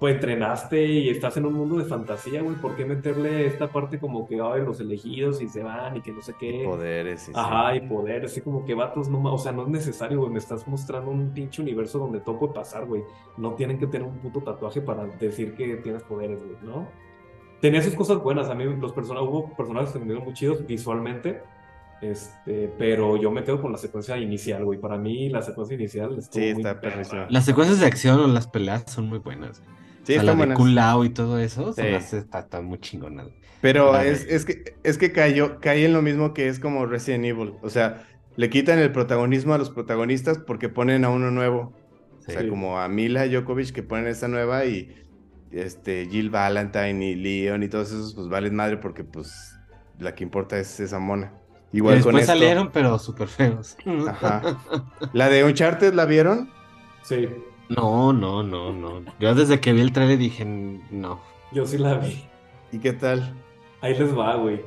pues 0.00 0.16
entrenaste 0.16 0.84
y 0.84 1.10
estás 1.10 1.36
en 1.36 1.46
un 1.46 1.54
mundo 1.54 1.76
de 1.76 1.84
fantasía, 1.84 2.42
güey, 2.42 2.56
¿por 2.56 2.74
qué 2.74 2.84
meterle 2.84 3.46
esta 3.46 3.68
parte 3.68 4.00
como 4.00 4.26
que, 4.26 4.40
ay, 4.40 4.62
los 4.64 4.80
elegidos 4.80 5.40
y 5.40 5.48
se 5.48 5.62
van 5.62 5.96
y 5.96 6.00
que 6.00 6.10
no 6.10 6.20
sé 6.22 6.34
qué? 6.40 6.64
Poderes. 6.64 7.22
Sí, 7.22 7.32
Ajá, 7.34 7.76
y 7.76 7.80
poderes, 7.80 8.32
así 8.32 8.40
como 8.40 8.64
que 8.64 8.74
vatos, 8.74 9.08
no, 9.08 9.22
o 9.32 9.38
sea, 9.38 9.52
no 9.52 9.62
es 9.62 9.68
necesario, 9.68 10.18
güey, 10.18 10.32
me 10.32 10.38
estás 10.38 10.66
mostrando 10.66 11.12
un 11.12 11.32
pinche 11.32 11.62
universo 11.62 12.00
donde 12.00 12.20
todo 12.20 12.38
puede 12.38 12.52
pasar, 12.52 12.84
güey. 12.84 13.02
No 13.36 13.54
tienen 13.54 13.78
que 13.78 13.86
tener 13.86 14.08
un 14.08 14.18
puto 14.18 14.40
tatuaje 14.40 14.80
para 14.80 15.06
decir 15.06 15.54
que 15.54 15.76
tienes 15.76 16.02
poderes, 16.02 16.38
güey, 16.38 16.56
¿no? 16.62 16.88
Tenía 17.60 17.80
sus 17.82 17.94
cosas 17.94 18.20
buenas, 18.22 18.48
a 18.48 18.54
mí 18.56 18.64
los 18.64 18.92
personajes, 18.92 19.28
hubo 19.28 19.54
personajes 19.54 19.92
que 19.92 19.98
me 20.00 20.06
dieron 20.06 20.24
muy 20.24 20.32
chidos 20.32 20.66
visualmente, 20.66 21.42
este, 22.00 22.72
pero 22.78 23.16
yo 23.16 23.30
me 23.30 23.44
quedo 23.44 23.60
con 23.60 23.72
la 23.72 23.78
secuencia 23.78 24.16
inicial, 24.16 24.64
güey. 24.64 24.80
Para 24.80 24.96
mí 24.96 25.28
la 25.28 25.42
secuencia 25.42 25.74
inicial 25.74 26.16
sí, 26.30 26.44
está 26.44 26.80
Las 27.28 27.44
secuencias 27.44 27.80
de 27.80 27.86
acción 27.86 28.20
o 28.20 28.26
las 28.26 28.46
peleas 28.46 28.84
son 28.90 29.08
muy 29.08 29.18
buenas. 29.18 29.62
Sí, 30.02 30.16
o 30.16 30.22
sea, 30.22 30.34
la 30.34 30.46
de 30.46 30.70
Lao 30.70 31.04
y 31.04 31.10
todo 31.10 31.38
eso, 31.38 31.72
sí. 31.74 31.82
está, 31.82 32.60
muy 32.62 32.78
chingona. 32.78 33.26
Pero 33.60 33.98
es, 33.98 34.24
es, 34.24 34.46
que, 34.46 34.76
es 34.82 34.96
que 34.96 35.12
cayó, 35.12 35.60
cae 35.60 35.84
en 35.84 35.92
lo 35.92 36.00
mismo 36.00 36.32
que 36.32 36.48
es 36.48 36.58
como 36.58 36.86
Resident 36.86 37.26
Evil. 37.26 37.52
O 37.60 37.68
sea, 37.68 38.06
le 38.36 38.48
quitan 38.48 38.78
el 38.78 38.92
protagonismo 38.92 39.52
a 39.52 39.58
los 39.58 39.68
protagonistas 39.68 40.38
porque 40.38 40.70
ponen 40.70 41.04
a 41.04 41.10
uno 41.10 41.30
nuevo. 41.30 41.74
O 42.18 42.22
sea, 42.22 42.48
como 42.48 42.78
a 42.78 42.88
Mila 42.88 43.26
Jokovic 43.30 43.72
que 43.72 43.82
ponen 43.82 44.06
esta 44.06 44.28
nueva 44.28 44.64
y 44.64 44.94
este 45.50 46.06
Jill 46.10 46.30
Valentine 46.30 47.04
y 47.04 47.14
Leon 47.16 47.62
y 47.62 47.68
todos 47.68 47.88
esos, 47.88 48.14
pues 48.14 48.28
valen 48.28 48.54
madre 48.54 48.76
porque 48.76 49.04
pues 49.04 49.54
la 49.98 50.14
que 50.14 50.24
importa 50.24 50.58
es 50.58 50.80
esa 50.80 50.98
mona. 50.98 51.32
Igual 51.72 51.96
Después 51.96 52.26
salieron, 52.26 52.70
pero 52.72 52.98
súper 52.98 53.28
feos. 53.28 53.76
Ajá. 54.08 54.58
¿La 55.12 55.28
de 55.28 55.44
Uncharted 55.44 55.94
la 55.94 56.04
vieron? 56.04 56.50
Sí. 57.02 57.28
No, 57.68 58.12
no, 58.12 58.42
no, 58.42 58.72
no. 58.72 59.02
Yo 59.20 59.34
desde 59.34 59.60
que 59.60 59.72
vi 59.72 59.80
el 59.80 59.92
trailer 59.92 60.18
dije, 60.18 60.44
no. 60.44 61.20
Yo 61.52 61.64
sí 61.66 61.78
la 61.78 61.94
vi. 61.94 62.24
¿Y 62.72 62.78
qué 62.78 62.92
tal? 62.92 63.34
Ahí 63.80 63.96
les 63.96 64.16
va, 64.16 64.34
güey. 64.36 64.60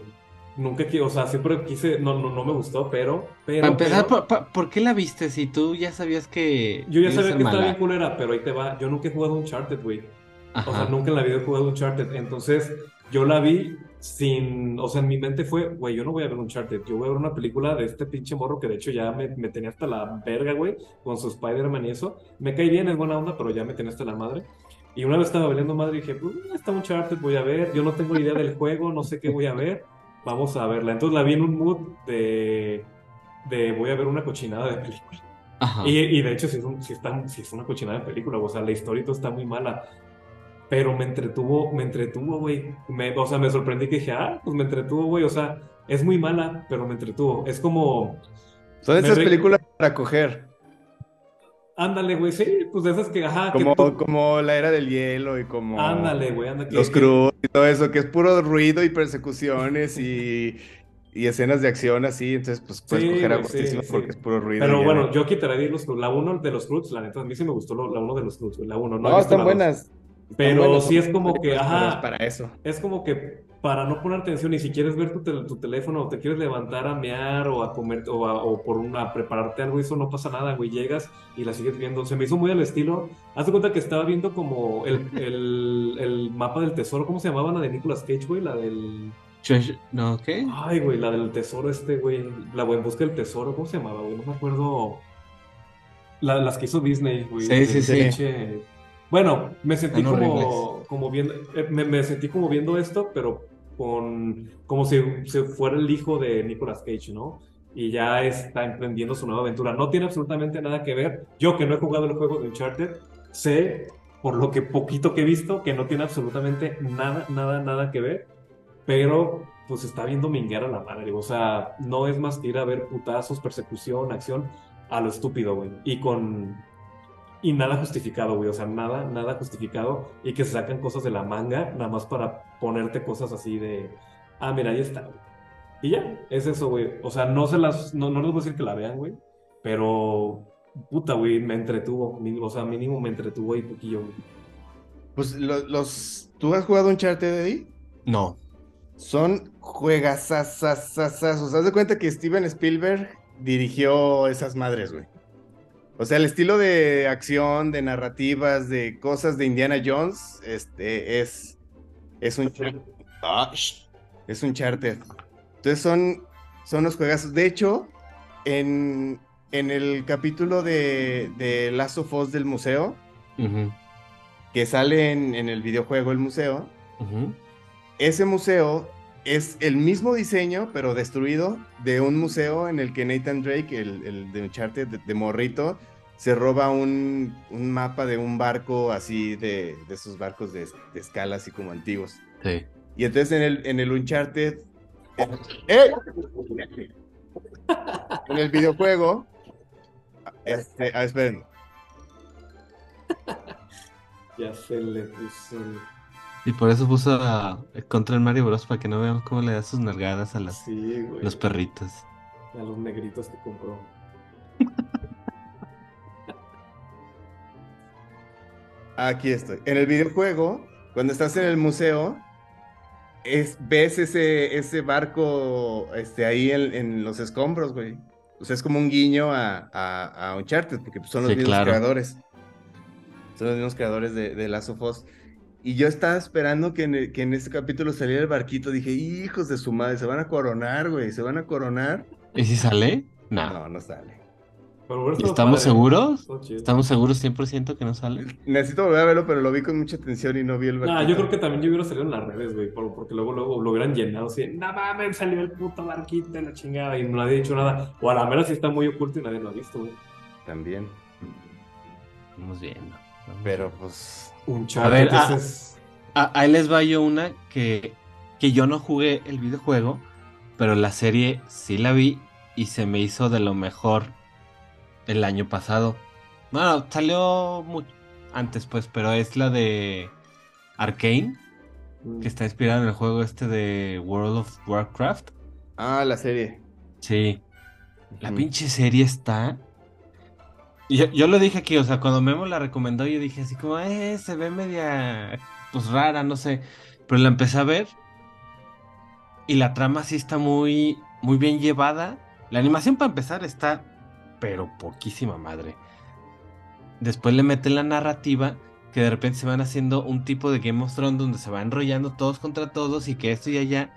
Nunca 0.55 0.85
quiero, 0.85 1.07
o 1.07 1.09
sea, 1.09 1.25
siempre 1.27 1.63
quise, 1.65 1.99
no, 1.99 2.19
no, 2.19 2.29
no 2.29 2.45
me 2.45 2.53
gustó, 2.53 2.89
pero, 2.89 3.27
pero. 3.45 3.61
Para 3.61 3.71
empezar, 3.71 4.07
¿por, 4.53 4.69
qué 4.69 4.81
la 4.81 4.93
viste 4.93 5.29
si 5.29 5.47
tú 5.47 5.75
ya 5.75 5.91
sabías 5.91 6.27
que. 6.27 6.85
Yo 6.89 7.01
ya 7.01 7.11
sabía 7.11 7.35
que 7.35 7.43
estaba 7.43 7.63
bien 7.63 7.75
culera, 7.75 8.15
pero 8.15 8.33
ahí 8.33 8.39
te 8.39 8.51
va. 8.51 8.77
Yo 8.79 8.89
nunca 8.89 9.07
he 9.07 9.11
jugado 9.11 9.33
Uncharted, 9.33 9.81
güey. 9.81 10.03
O 10.53 10.71
sea, 10.71 10.85
nunca 10.85 11.09
en 11.09 11.15
la 11.15 11.23
vida 11.23 11.37
he 11.37 11.43
jugado 11.43 11.67
Uncharted. 11.67 12.13
Entonces, 12.13 12.71
yo 13.13 13.25
la 13.25 13.39
vi 13.39 13.77
sin, 13.99 14.77
o 14.79 14.87
sea, 14.89 15.01
en 15.01 15.07
mi 15.07 15.17
mente 15.19 15.45
fue, 15.45 15.69
güey, 15.75 15.95
yo 15.95 16.03
no 16.03 16.11
voy 16.11 16.23
a 16.23 16.27
ver 16.27 16.33
un 16.33 16.41
Uncharted, 16.41 16.81
yo 16.85 16.97
voy 16.97 17.07
a 17.07 17.11
ver 17.11 17.17
una 17.17 17.33
película 17.33 17.75
de 17.75 17.85
este 17.85 18.07
pinche 18.07 18.35
morro 18.35 18.59
que 18.59 18.67
de 18.67 18.75
hecho 18.75 18.91
ya 18.91 19.11
me, 19.11 19.29
me 19.29 19.49
tenía 19.49 19.69
hasta 19.69 19.85
la 19.85 20.21
verga, 20.25 20.51
güey, 20.53 20.75
con 21.03 21.17
su 21.17 21.27
Spider-Man 21.29 21.85
y 21.85 21.91
eso. 21.91 22.17
Me 22.39 22.55
cae 22.55 22.69
bien, 22.69 22.89
es 22.89 22.97
buena 22.97 23.17
onda, 23.17 23.37
pero 23.37 23.51
ya 23.51 23.63
me 23.63 23.75
tenía 23.75 23.91
hasta 23.91 24.03
la 24.03 24.15
madre. 24.15 24.43
Y 24.95 25.05
una 25.05 25.17
vez 25.17 25.27
estaba 25.27 25.47
valiendo 25.47 25.75
madre 25.75 25.99
y 25.99 26.01
dije, 26.01 26.15
pues, 26.15 26.35
está 26.53 26.71
Uncharted, 26.71 27.17
voy 27.19 27.35
a 27.35 27.43
ver, 27.43 27.71
yo 27.73 27.83
no 27.83 27.91
tengo 27.91 28.19
idea 28.19 28.33
del 28.33 28.55
juego, 28.55 28.91
no 28.91 29.03
sé 29.03 29.19
qué 29.19 29.29
voy 29.29 29.45
a 29.45 29.53
ver, 29.53 29.85
vamos 30.25 30.57
a 30.57 30.65
verla. 30.65 30.91
Entonces 30.93 31.13
la 31.13 31.23
vi 31.23 31.33
en 31.33 31.43
un 31.43 31.57
mood 31.57 31.77
de, 32.07 32.83
de 33.49 33.71
voy 33.73 33.91
a 33.91 33.95
ver 33.95 34.07
una 34.07 34.23
cochinada 34.23 34.75
de 34.75 34.81
película. 34.81 35.21
Y, 35.85 35.97
y, 35.97 36.21
de 36.21 36.33
hecho, 36.33 36.49
si 36.49 36.57
es, 36.57 36.63
un, 36.63 36.83
si, 36.83 36.91
está, 36.91 37.25
si 37.29 37.41
es 37.41 37.53
una 37.53 37.63
cochinada 37.63 37.99
de 37.99 38.05
película, 38.05 38.37
o 38.37 38.49
sea, 38.49 38.61
la 38.61 38.71
historia 38.71 39.05
está 39.07 39.29
muy 39.29 39.45
mala 39.45 39.83
pero 40.73 40.97
me 40.97 41.03
entretuvo, 41.05 41.71
me 41.71 41.83
entretuvo, 41.83 42.39
güey. 42.39 42.73
o 43.15 43.27
sea, 43.27 43.37
me 43.37 43.47
sorprendí 43.51 43.87
que 43.87 43.97
dije, 43.99 44.11
ah, 44.11 44.41
pues 44.43 44.55
me 44.55 44.63
entretuvo, 44.63 45.05
güey. 45.05 45.23
O 45.23 45.29
sea, 45.29 45.61
es 45.87 46.03
muy 46.03 46.17
mala, 46.17 46.65
pero 46.67 46.87
me 46.87 46.93
entretuvo. 46.95 47.43
Es 47.45 47.59
como, 47.59 48.17
Son 48.81 48.95
Me 48.95 49.01
esas 49.01 49.19
re- 49.19 49.25
películas 49.25 49.59
para 49.77 49.93
coger. 49.93 50.47
Ándale, 51.77 52.15
güey, 52.15 52.31
sí, 52.31 52.65
pues 52.71 52.83
de 52.85 52.91
esas 52.91 53.09
que, 53.09 53.23
ajá, 53.23 53.51
que 53.53 53.59
Como, 53.63 53.75
tú- 53.75 53.95
como 53.97 54.41
la 54.41 54.55
era 54.55 54.71
del 54.71 54.89
hielo 54.89 55.37
y 55.39 55.43
como 55.45 55.79
Ándale, 55.79 56.31
güey, 56.31 56.49
anda 56.49 56.67
que- 56.67 56.73
los 56.73 56.89
que- 56.89 56.99
cruz 56.99 57.31
y 57.43 57.47
todo 57.49 57.67
eso, 57.67 57.91
que 57.91 57.99
es 57.99 58.05
puro 58.05 58.41
ruido 58.41 58.83
y 58.83 58.89
persecuciones 58.89 59.99
y, 59.99 60.57
y 61.13 61.27
escenas 61.27 61.61
de 61.61 61.67
acción 61.67 62.03
así. 62.05 62.33
Entonces, 62.33 62.63
pues 62.65 62.81
puedes 62.81 63.05
Sí, 63.05 63.11
coger 63.11 63.33
a 63.33 63.35
sí, 63.37 63.41
gustísimo 63.43 63.83
sí. 63.83 63.89
porque 63.91 64.09
es 64.09 64.15
puro 64.17 64.39
ruido. 64.39 64.65
Pero 64.65 64.83
bueno, 64.83 65.11
yo 65.11 65.23
quitaría 65.27 65.69
los 65.69 65.85
Cruz. 65.85 65.99
La 65.99 66.09
1 66.09 66.39
de 66.39 66.49
los 66.51 66.65
Cruz, 66.65 66.91
la 66.91 67.01
neta, 67.01 67.21
a 67.21 67.25
mí 67.25 67.35
sí 67.35 67.43
me 67.43 67.51
gustó 67.51 67.75
lo- 67.75 67.93
la 67.93 67.99
1 67.99 68.15
de 68.15 68.23
los 68.23 68.39
Cruz, 68.39 68.57
la 68.57 68.75
1. 68.75 68.97
No, 68.97 69.09
No, 69.09 69.19
están 69.19 69.37
dos. 69.45 69.87
Pero 70.37 70.81
sí 70.81 70.97
es 70.97 71.09
como 71.09 71.33
que, 71.41 71.55
ajá. 71.55 71.89
es 71.89 71.95
para 71.97 72.17
eso. 72.17 72.49
Es 72.63 72.79
como 72.79 73.03
que 73.03 73.43
para 73.61 73.85
no 73.85 74.01
poner 74.01 74.19
atención 74.19 74.53
y 74.53 74.59
si 74.59 74.71
quieres 74.71 74.95
ver 74.97 75.13
tu, 75.13 75.21
tel- 75.23 75.47
tu 75.47 75.55
teléfono 75.55 76.01
o 76.03 76.09
te 76.09 76.19
quieres 76.19 76.37
levantar 76.37 76.85
a 76.85 76.95
mear 76.95 77.47
o 77.47 77.63
a 77.63 77.71
comer 77.71 78.03
o, 78.09 78.25
a- 78.27 78.43
o 78.43 78.61
por 78.61 78.77
una, 78.77 79.03
a 79.03 79.13
prepararte 79.13 79.61
algo, 79.61 79.79
eso 79.79 79.95
no 79.95 80.09
pasa 80.09 80.29
nada, 80.29 80.55
güey. 80.55 80.69
Llegas 80.69 81.09
y 81.37 81.45
la 81.45 81.53
sigues 81.53 81.77
viendo. 81.77 82.05
Se 82.05 82.15
me 82.17 82.25
hizo 82.25 82.35
muy 82.35 82.51
al 82.51 82.59
estilo. 82.61 83.09
Haz 83.35 83.45
de 83.45 83.51
cuenta 83.53 83.71
que 83.71 83.79
estaba 83.79 84.03
viendo 84.03 84.33
como 84.33 84.85
el, 84.85 85.07
el, 85.17 85.95
el 85.99 86.31
mapa 86.31 86.59
del 86.59 86.73
tesoro. 86.73 87.05
¿Cómo 87.05 87.19
se 87.21 87.29
llamaba 87.29 87.53
la 87.53 87.61
de 87.61 87.69
Nicolas 87.69 88.01
Cage, 88.01 88.25
güey? 88.27 88.41
La 88.41 88.55
del. 88.55 89.11
No, 89.93 90.17
¿qué? 90.17 90.45
Ay, 90.53 90.79
güey, 90.79 90.97
la 90.97 91.11
del 91.11 91.31
tesoro 91.31 91.69
este, 91.69 91.97
güey. 91.97 92.25
La 92.53 92.63
en 92.63 92.83
busca 92.83 93.05
del 93.05 93.15
tesoro. 93.15 93.55
¿Cómo 93.55 93.65
se 93.67 93.77
llamaba, 93.77 94.01
güey? 94.01 94.17
No 94.17 94.23
me 94.25 94.33
acuerdo. 94.33 94.97
La- 96.21 96.39
las 96.41 96.57
que 96.57 96.65
hizo 96.65 96.79
Disney, 96.79 97.27
güey. 97.29 97.45
Sí, 97.45 97.65
sí, 97.65 97.81
sí. 97.81 97.93
pinche- 97.93 98.61
Bueno, 99.13 99.51
me 99.61 99.77
sentí 99.77 100.01
Están 100.01 100.19
como, 100.19 100.83
como 100.87 101.11
viendo, 101.11 101.35
eh, 101.53 101.67
me, 101.69 101.85
me 101.85 102.03
sentí 102.03 102.29
como 102.29 102.49
viendo 102.49 102.79
esto, 102.79 103.11
pero 103.13 103.45
con 103.77 104.49
como 104.65 104.85
si, 104.85 105.03
si 105.27 105.43
fuera 105.43 105.77
el 105.77 105.87
hijo 105.87 106.17
de 106.17 106.43
Nicolas 106.43 106.81
Cage, 106.81 107.13
¿no? 107.13 107.39
Y 107.75 107.91
ya 107.91 108.23
está 108.23 108.65
emprendiendo 108.65 109.13
su 109.13 109.27
nueva 109.27 109.43
aventura. 109.43 109.73
No 109.73 109.91
tiene 109.91 110.07
absolutamente 110.07 110.63
nada 110.63 110.83
que 110.83 110.95
ver. 110.95 111.27
Yo 111.37 111.57
que 111.57 111.67
no 111.67 111.75
he 111.75 111.77
jugado 111.77 112.07
el 112.07 112.13
juego 112.13 112.39
de 112.39 112.47
Uncharted, 112.47 112.95
sé, 113.29 113.85
por 114.23 114.33
lo 114.33 114.49
que 114.49 114.63
poquito 114.63 115.13
que 115.13 115.21
he 115.21 115.25
visto, 115.25 115.61
que 115.61 115.75
no 115.75 115.85
tiene 115.85 116.05
absolutamente 116.05 116.79
nada, 116.81 117.27
nada, 117.29 117.61
nada 117.61 117.91
que 117.91 118.01
ver. 118.01 118.27
Pero 118.87 119.43
pues 119.67 119.83
está 119.83 120.05
viendo 120.05 120.27
minguear 120.27 120.63
a 120.63 120.69
la 120.69 120.79
madre. 120.79 121.11
O 121.11 121.21
sea, 121.21 121.75
no 121.77 122.07
es 122.07 122.17
más 122.17 122.39
que 122.39 122.47
ir 122.47 122.57
a 122.57 122.65
ver 122.65 122.87
putazos, 122.87 123.39
persecución, 123.39 124.11
acción 124.11 124.49
a 124.89 124.99
lo 125.01 125.09
estúpido, 125.09 125.53
güey. 125.53 125.69
Y 125.83 125.99
con. 125.99 126.55
Y 127.43 127.53
nada 127.53 127.77
justificado, 127.77 128.35
güey. 128.37 128.49
O 128.49 128.53
sea, 128.53 128.65
nada, 128.65 129.03
nada 129.03 129.35
justificado. 129.35 130.09
Y 130.23 130.33
que 130.33 130.45
se 130.45 130.53
sacan 130.53 130.79
cosas 130.79 131.03
de 131.03 131.11
la 131.11 131.21
manga, 131.23 131.71
nada 131.77 131.89
más 131.89 132.05
para 132.07 132.57
ponerte 132.59 133.03
cosas 133.03 133.31
así 133.33 133.59
de. 133.59 133.91
Ah, 134.39 134.51
mira, 134.53 134.71
ahí 134.71 134.79
está, 134.79 135.01
güey. 135.01 135.17
Y 135.81 135.89
ya, 135.91 136.25
es 136.29 136.47
eso, 136.47 136.69
güey. 136.69 136.93
O 137.03 137.11
sea, 137.11 137.25
no 137.25 137.45
se 137.45 137.57
las. 137.57 137.93
No, 137.93 138.09
no 138.09 138.21
les 138.21 138.31
voy 138.31 138.39
a 138.41 138.43
decir 138.43 138.55
que 138.55 138.63
la 138.63 138.73
vean, 138.73 138.97
güey. 138.97 139.13
Pero. 139.61 140.45
Puta, 140.89 141.13
güey, 141.13 141.39
me 141.39 141.53
entretuvo. 141.53 142.19
O 142.41 142.49
sea, 142.49 142.63
mínimo 142.65 142.99
me 142.99 143.09
entretuvo 143.09 143.53
ahí 143.53 143.61
poquillo, 143.61 143.99
güey. 143.99 144.13
Pues 145.13 145.35
lo- 145.35 145.67
los. 145.67 146.31
¿Tú 146.39 146.53
has 146.55 146.65
jugado 146.65 146.89
Uncharted, 146.89 147.41
Eddie? 147.45 147.67
No. 148.05 148.37
Son 148.95 149.51
juegasasasasazos. 149.59 151.53
Haz 151.53 151.65
de 151.65 151.71
cuenta 151.71 151.97
que 151.99 152.09
Steven 152.09 152.43
Spielberg 152.45 153.09
dirigió 153.41 154.27
esas 154.27 154.55
madres, 154.55 154.91
güey. 154.93 155.05
O 155.97 156.05
sea, 156.05 156.17
el 156.17 156.25
estilo 156.25 156.57
de 156.57 157.07
acción, 157.07 157.71
de 157.71 157.81
narrativas, 157.81 158.67
de 158.67 158.99
cosas 158.99 159.37
de 159.37 159.45
Indiana 159.45 159.81
Jones, 159.83 160.39
este, 160.43 161.21
es, 161.21 161.57
es 162.19 162.37
un, 162.39 162.51
es 164.27 164.43
un 164.43 164.53
charter. 164.53 164.97
Entonces 165.57 165.79
son, 165.79 166.23
son 166.65 166.83
los 166.83 166.95
juegazos. 166.95 167.33
De 167.33 167.45
hecho, 167.45 167.87
en, 168.45 169.19
en 169.51 169.69
el 169.69 170.03
capítulo 170.05 170.63
de, 170.63 171.31
de 171.37 171.71
Last 171.71 171.99
of 171.99 172.11
Us 172.11 172.31
del 172.31 172.45
museo, 172.45 172.95
que 174.53 174.65
sale 174.65 175.11
en, 175.11 175.35
en 175.35 175.47
el 175.47 175.61
videojuego 175.61 176.11
El 176.11 176.17
Museo, 176.17 176.67
ese 177.99 178.25
museo 178.25 178.89
es 179.25 179.57
el 179.59 179.77
mismo 179.77 180.13
diseño, 180.13 180.69
pero 180.73 180.93
destruido, 180.93 181.57
de 181.83 182.01
un 182.01 182.17
museo 182.17 182.67
en 182.69 182.79
el 182.79 182.93
que 182.93 183.05
Nathan 183.05 183.41
Drake, 183.41 183.79
el, 183.79 184.05
el 184.05 184.31
de 184.31 184.41
Uncharted, 184.41 184.87
de, 184.87 184.97
de 184.97 185.13
morrito, 185.13 185.79
se 186.17 186.35
roba 186.35 186.69
un, 186.69 187.35
un 187.49 187.71
mapa 187.71 188.05
de 188.05 188.17
un 188.17 188.37
barco 188.37 188.91
así, 188.91 189.35
de, 189.35 189.75
de 189.87 189.93
esos 189.95 190.17
barcos 190.17 190.53
de, 190.53 190.67
de 190.93 190.99
escala, 190.99 191.37
así 191.37 191.51
como 191.51 191.71
antiguos. 191.71 192.15
Sí. 192.43 192.65
Y 192.95 193.05
entonces 193.05 193.31
en 193.31 193.41
el, 193.41 193.65
en 193.65 193.79
el 193.79 193.91
Uncharted... 193.91 194.59
¡Eh! 195.67 195.91
En 198.29 198.37
el 198.37 198.49
videojuego... 198.49 199.25
Este, 200.45 200.91
ah, 200.93 201.03
esperen. 201.05 201.43
Ya 204.37 204.53
se 204.53 204.79
le 204.79 205.03
puso. 205.03 205.57
Y 206.45 206.51
por 206.53 206.69
eso 206.69 206.87
puso 206.87 207.13
a, 207.21 207.65
contra 207.87 208.15
el 208.15 208.21
Mario 208.21 208.45
Bros. 208.45 208.65
para 208.65 208.79
que 208.79 208.87
no 208.89 208.99
veamos 208.99 209.23
cómo 209.23 209.41
le 209.41 209.53
da 209.53 209.63
sus 209.63 209.79
nalgadas 209.79 210.35
a 210.35 210.39
las, 210.39 210.57
Sí, 210.65 211.01
güey. 211.03 211.23
los 211.23 211.35
perritos. 211.35 211.91
A 212.53 212.57
los 212.63 212.77
negritos 212.77 213.29
que 213.29 213.37
compró. 213.43 213.79
Aquí 218.95 219.31
estoy. 219.31 219.59
En 219.65 219.77
el 219.77 219.87
videojuego, 219.87 220.65
cuando 220.93 221.13
estás 221.13 221.35
en 221.37 221.45
el 221.45 221.57
museo, 221.57 222.17
es, 223.23 223.57
ves 223.59 223.97
ese, 223.97 224.57
ese 224.57 224.81
barco 224.81 225.89
este, 225.95 226.25
ahí 226.25 226.51
en, 226.51 226.73
en 226.73 227.03
los 227.03 227.19
escombros, 227.19 227.73
güey. 227.73 227.97
O 228.39 228.45
sea, 228.45 228.53
es 228.55 228.61
como 228.63 228.77
un 228.79 228.89
guiño 228.89 229.31
a, 229.33 229.69
a, 229.73 230.31
a 230.31 230.35
Uncharted, 230.37 230.79
porque 230.81 230.99
son 231.07 231.23
los 231.23 231.31
Sí, 231.31 231.37
mismos 231.37 231.49
claro. 231.55 231.71
creadores. 231.71 232.17
Son 233.35 233.47
los 233.47 233.55
mismos 233.55 233.75
creadores 233.75 234.13
de, 234.13 234.35
de 234.35 234.47
Last 234.47 234.69
of 234.69 234.81
Us. 234.81 235.05
Y 235.63 235.75
yo 235.75 235.87
estaba 235.87 236.17
esperando 236.17 236.73
que 236.73 236.83
en, 236.83 236.95
el- 236.95 237.11
que 237.13 237.21
en 237.21 237.33
este 237.33 237.49
capítulo 237.49 237.93
saliera 237.93 238.21
el 238.21 238.27
barquito. 238.27 238.69
Dije, 238.71 238.91
hijos 238.91 239.47
de 239.47 239.57
su 239.57 239.71
madre, 239.71 239.97
se 239.97 240.05
van 240.05 240.19
a 240.19 240.27
coronar, 240.27 240.89
güey, 240.89 241.11
se 241.11 241.21
van 241.21 241.37
a 241.37 241.43
coronar. 241.45 242.05
¿Y 242.35 242.43
si 242.43 242.55
sale? 242.57 243.05
No. 243.29 243.51
No, 243.53 243.69
no 243.69 243.79
sale. 243.79 244.21
Pero 244.85 245.13
¿Estamos 245.13 245.61
padre. 245.61 245.71
seguros? 245.71 246.27
¿Estamos 246.51 246.85
seguros 246.87 247.23
100% 247.23 247.77
que 247.77 247.85
no 247.85 247.93
sale? 247.93 248.25
Necesito 248.45 248.83
volver 248.83 248.99
a 248.99 249.05
verlo, 249.05 249.25
pero 249.25 249.39
lo 249.39 249.49
vi 249.53 249.61
con 249.61 249.79
mucha 249.79 249.95
atención 249.95 250.35
y 250.37 250.43
no 250.43 250.59
vi 250.59 250.67
el 250.67 250.79
barquito. 250.79 250.99
Nah, 251.01 251.07
yo 251.07 251.15
creo 251.15 251.29
que 251.29 251.37
también 251.37 251.61
yo 251.63 251.69
hubiera 251.69 251.85
salido 251.85 252.03
en 252.03 252.11
las 252.11 252.25
redes, 252.27 252.53
güey, 252.53 252.69
por- 252.73 252.93
porque 252.93 253.13
luego, 253.15 253.31
luego 253.31 253.61
lo 253.61 253.71
hubieran 253.71 253.95
llenado 253.95 254.25
así, 254.27 254.45
no 254.47 254.73
mames, 254.73 255.15
salió 255.15 255.39
el 255.39 255.51
puto 255.51 255.85
barquito 255.85 256.29
de 256.31 256.41
la 256.41 256.53
chingada 256.53 256.99
y 256.99 257.03
no 257.03 257.17
nadie 257.17 257.37
ha 257.37 257.41
dicho 257.41 257.55
nada. 257.55 257.93
O 258.01 258.09
a 258.09 258.13
la 258.13 258.25
mera 258.25 258.43
sí 258.43 258.51
está 258.51 258.67
muy 258.69 258.87
oculto 258.87 259.19
y 259.19 259.23
nadie 259.23 259.39
lo 259.39 259.49
ha 259.49 259.53
visto, 259.53 259.79
güey. 259.79 259.93
También. 260.45 260.85
Vamos 262.37 262.59
viendo. 262.59 262.81
vamos 263.27 263.41
Pero 263.43 263.71
pues... 263.79 264.32
Un 264.45 264.67
A 264.77 264.89
ver, 264.89 265.09
ah, 265.11 265.33
es- 265.35 265.77
Ah, 266.15 266.31
ahí 266.35 266.51
les 266.51 266.71
va 266.71 266.83
yo 266.83 267.01
una 267.01 267.31
que, 267.49 267.93
que 268.39 268.51
yo 268.51 268.67
no 268.67 268.79
jugué 268.79 269.21
el 269.25 269.39
videojuego, 269.39 269.99
pero 270.57 270.75
la 270.75 270.91
serie 270.91 271.41
sí 271.47 271.77
la 271.77 271.91
vi 271.91 272.19
y 272.55 272.67
se 272.67 272.85
me 272.85 272.99
hizo 272.99 273.29
de 273.29 273.39
lo 273.39 273.53
mejor 273.55 274.05
el 275.07 275.23
año 275.23 275.49
pasado. 275.49 275.95
Bueno, 276.51 276.85
salió 276.89 277.65
antes 278.33 278.67
pues, 278.67 278.87
pero 278.87 279.11
es 279.11 279.35
la 279.35 279.49
de 279.49 280.07
Arcane, 280.77 281.35
que 282.21 282.27
está 282.27 282.43
inspirada 282.43 282.81
en 282.81 282.87
el 282.89 282.93
juego 282.93 283.23
este 283.23 283.47
de 283.47 283.99
World 284.03 284.37
of 284.37 284.59
Warcraft. 284.67 285.31
Ah, 285.77 286.03
la 286.05 286.17
serie. 286.17 286.61
Sí, 286.99 287.41
la 288.19 288.31
pinche 288.31 288.69
serie 288.69 289.03
está... 289.03 289.57
Yo, 290.89 291.05
yo 291.11 291.27
lo 291.27 291.39
dije 291.39 291.59
aquí, 291.59 291.77
o 291.77 291.83
sea, 291.83 291.99
cuando 291.99 292.21
Memo 292.21 292.45
la 292.45 292.59
recomendó, 292.59 293.05
yo 293.07 293.19
dije 293.19 293.41
así 293.41 293.55
como, 293.55 293.79
eh, 293.79 294.17
se 294.17 294.35
ve 294.35 294.49
media, 294.51 295.39
pues 295.71 295.87
rara, 295.87 296.23
no 296.23 296.35
sé. 296.35 296.61
Pero 297.07 297.21
la 297.21 297.29
empecé 297.29 297.57
a 297.57 297.63
ver 297.63 297.87
y 299.47 299.55
la 299.55 299.73
trama 299.73 300.03
sí 300.03 300.15
está 300.15 300.37
muy, 300.37 300.97
muy 301.21 301.37
bien 301.37 301.59
llevada. 301.59 302.17
La 302.49 302.59
animación 302.59 302.95
para 302.95 303.09
empezar 303.09 303.43
está, 303.43 303.83
pero 304.39 304.69
poquísima 304.77 305.37
madre. 305.37 305.75
Después 306.99 307.35
le 307.35 307.43
meten 307.43 307.75
la 307.75 307.83
narrativa 307.83 308.55
que 308.93 309.01
de 309.01 309.09
repente 309.09 309.39
se 309.39 309.47
van 309.47 309.59
haciendo 309.59 310.03
un 310.03 310.23
tipo 310.23 310.51
de 310.51 310.59
Game 310.59 310.83
of 310.83 310.93
Thrones 310.93 311.17
donde 311.17 311.39
se 311.39 311.49
va 311.49 311.61
enrollando 311.61 312.13
todos 312.13 312.39
contra 312.39 312.71
todos 312.71 313.07
y 313.07 313.15
que 313.15 313.31
esto 313.31 313.49
y 313.49 313.57
allá. 313.57 313.91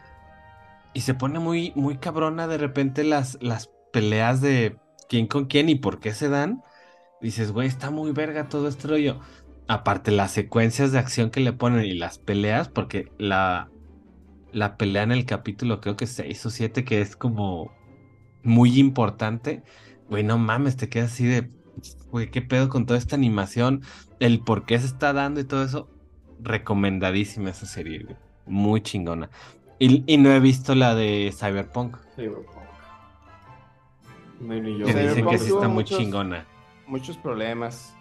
Y 0.95 1.03
se 1.03 1.15
pone 1.15 1.39
muy, 1.39 1.73
muy 1.77 1.99
cabrona 1.99 2.47
de 2.47 2.59
repente 2.59 3.05
las, 3.05 3.39
las 3.43 3.71
peleas 3.93 4.41
de 4.41 4.79
quién 5.09 5.27
con 5.27 5.45
quién 5.47 5.69
y 5.69 5.75
por 5.77 6.01
qué 6.01 6.13
se 6.13 6.29
dan. 6.29 6.63
Dices, 7.27 7.51
güey, 7.51 7.67
está 7.67 7.91
muy 7.91 8.13
verga 8.13 8.49
todo 8.49 8.69
este 8.69 8.87
rollo. 8.87 9.19
Aparte, 9.67 10.13
las 10.13 10.31
secuencias 10.31 10.93
de 10.93 11.01
acción 11.01 11.31
que 11.31 11.41
le 11.41 11.53
ponen 11.53 11.85
y 11.85 11.95
las 11.95 12.19
peleas, 12.19 12.69
porque 12.69 13.11
la, 13.19 13.69
la 14.53 14.77
pelea 14.77 15.03
en 15.03 15.11
el 15.11 15.25
capítulo, 15.27 15.81
creo 15.81 15.97
que 15.97 16.07
6 16.07 16.47
o 16.47 16.51
7, 16.51 16.85
que 16.85 17.01
es 17.01 17.17
como 17.17 17.73
muy 18.45 18.79
importante. 18.79 19.65
Güey, 20.09 20.23
no 20.23 20.39
mames, 20.39 20.77
te 20.77 20.89
quedas 20.89 21.15
así 21.15 21.27
de, 21.27 21.51
güey, 22.13 22.31
qué 22.31 22.43
pedo 22.43 22.69
con 22.69 22.87
toda 22.87 22.97
esta 22.97 23.17
animación, 23.17 23.83
el 24.21 24.39
por 24.39 24.65
qué 24.65 24.79
se 24.79 24.87
está 24.87 25.13
dando 25.13 25.41
y 25.41 25.45
todo 25.45 25.65
eso. 25.65 25.89
Recomendadísima 26.39 27.51
esa 27.51 27.67
serie, 27.67 28.05
güey. 28.05 28.17
Muy 28.47 28.83
chingona. 28.83 29.31
Y, 29.81 30.05
y 30.07 30.17
no 30.19 30.31
he 30.31 30.39
visto 30.39 30.77
la 30.77 30.95
de 30.95 31.35
Cyberpunk. 31.37 31.97
Ni 34.41 34.79
yo. 34.79 34.87
Que 34.87 34.93
dicen 34.95 35.09
Cyberpunk 35.15 35.31
que 35.33 35.39
sí 35.39 35.47
está 35.53 35.67
muy 35.67 35.75
muchos- 35.83 35.99
chingona. 35.99 36.47
Muchos 36.87 37.17
problemas. 37.17 37.95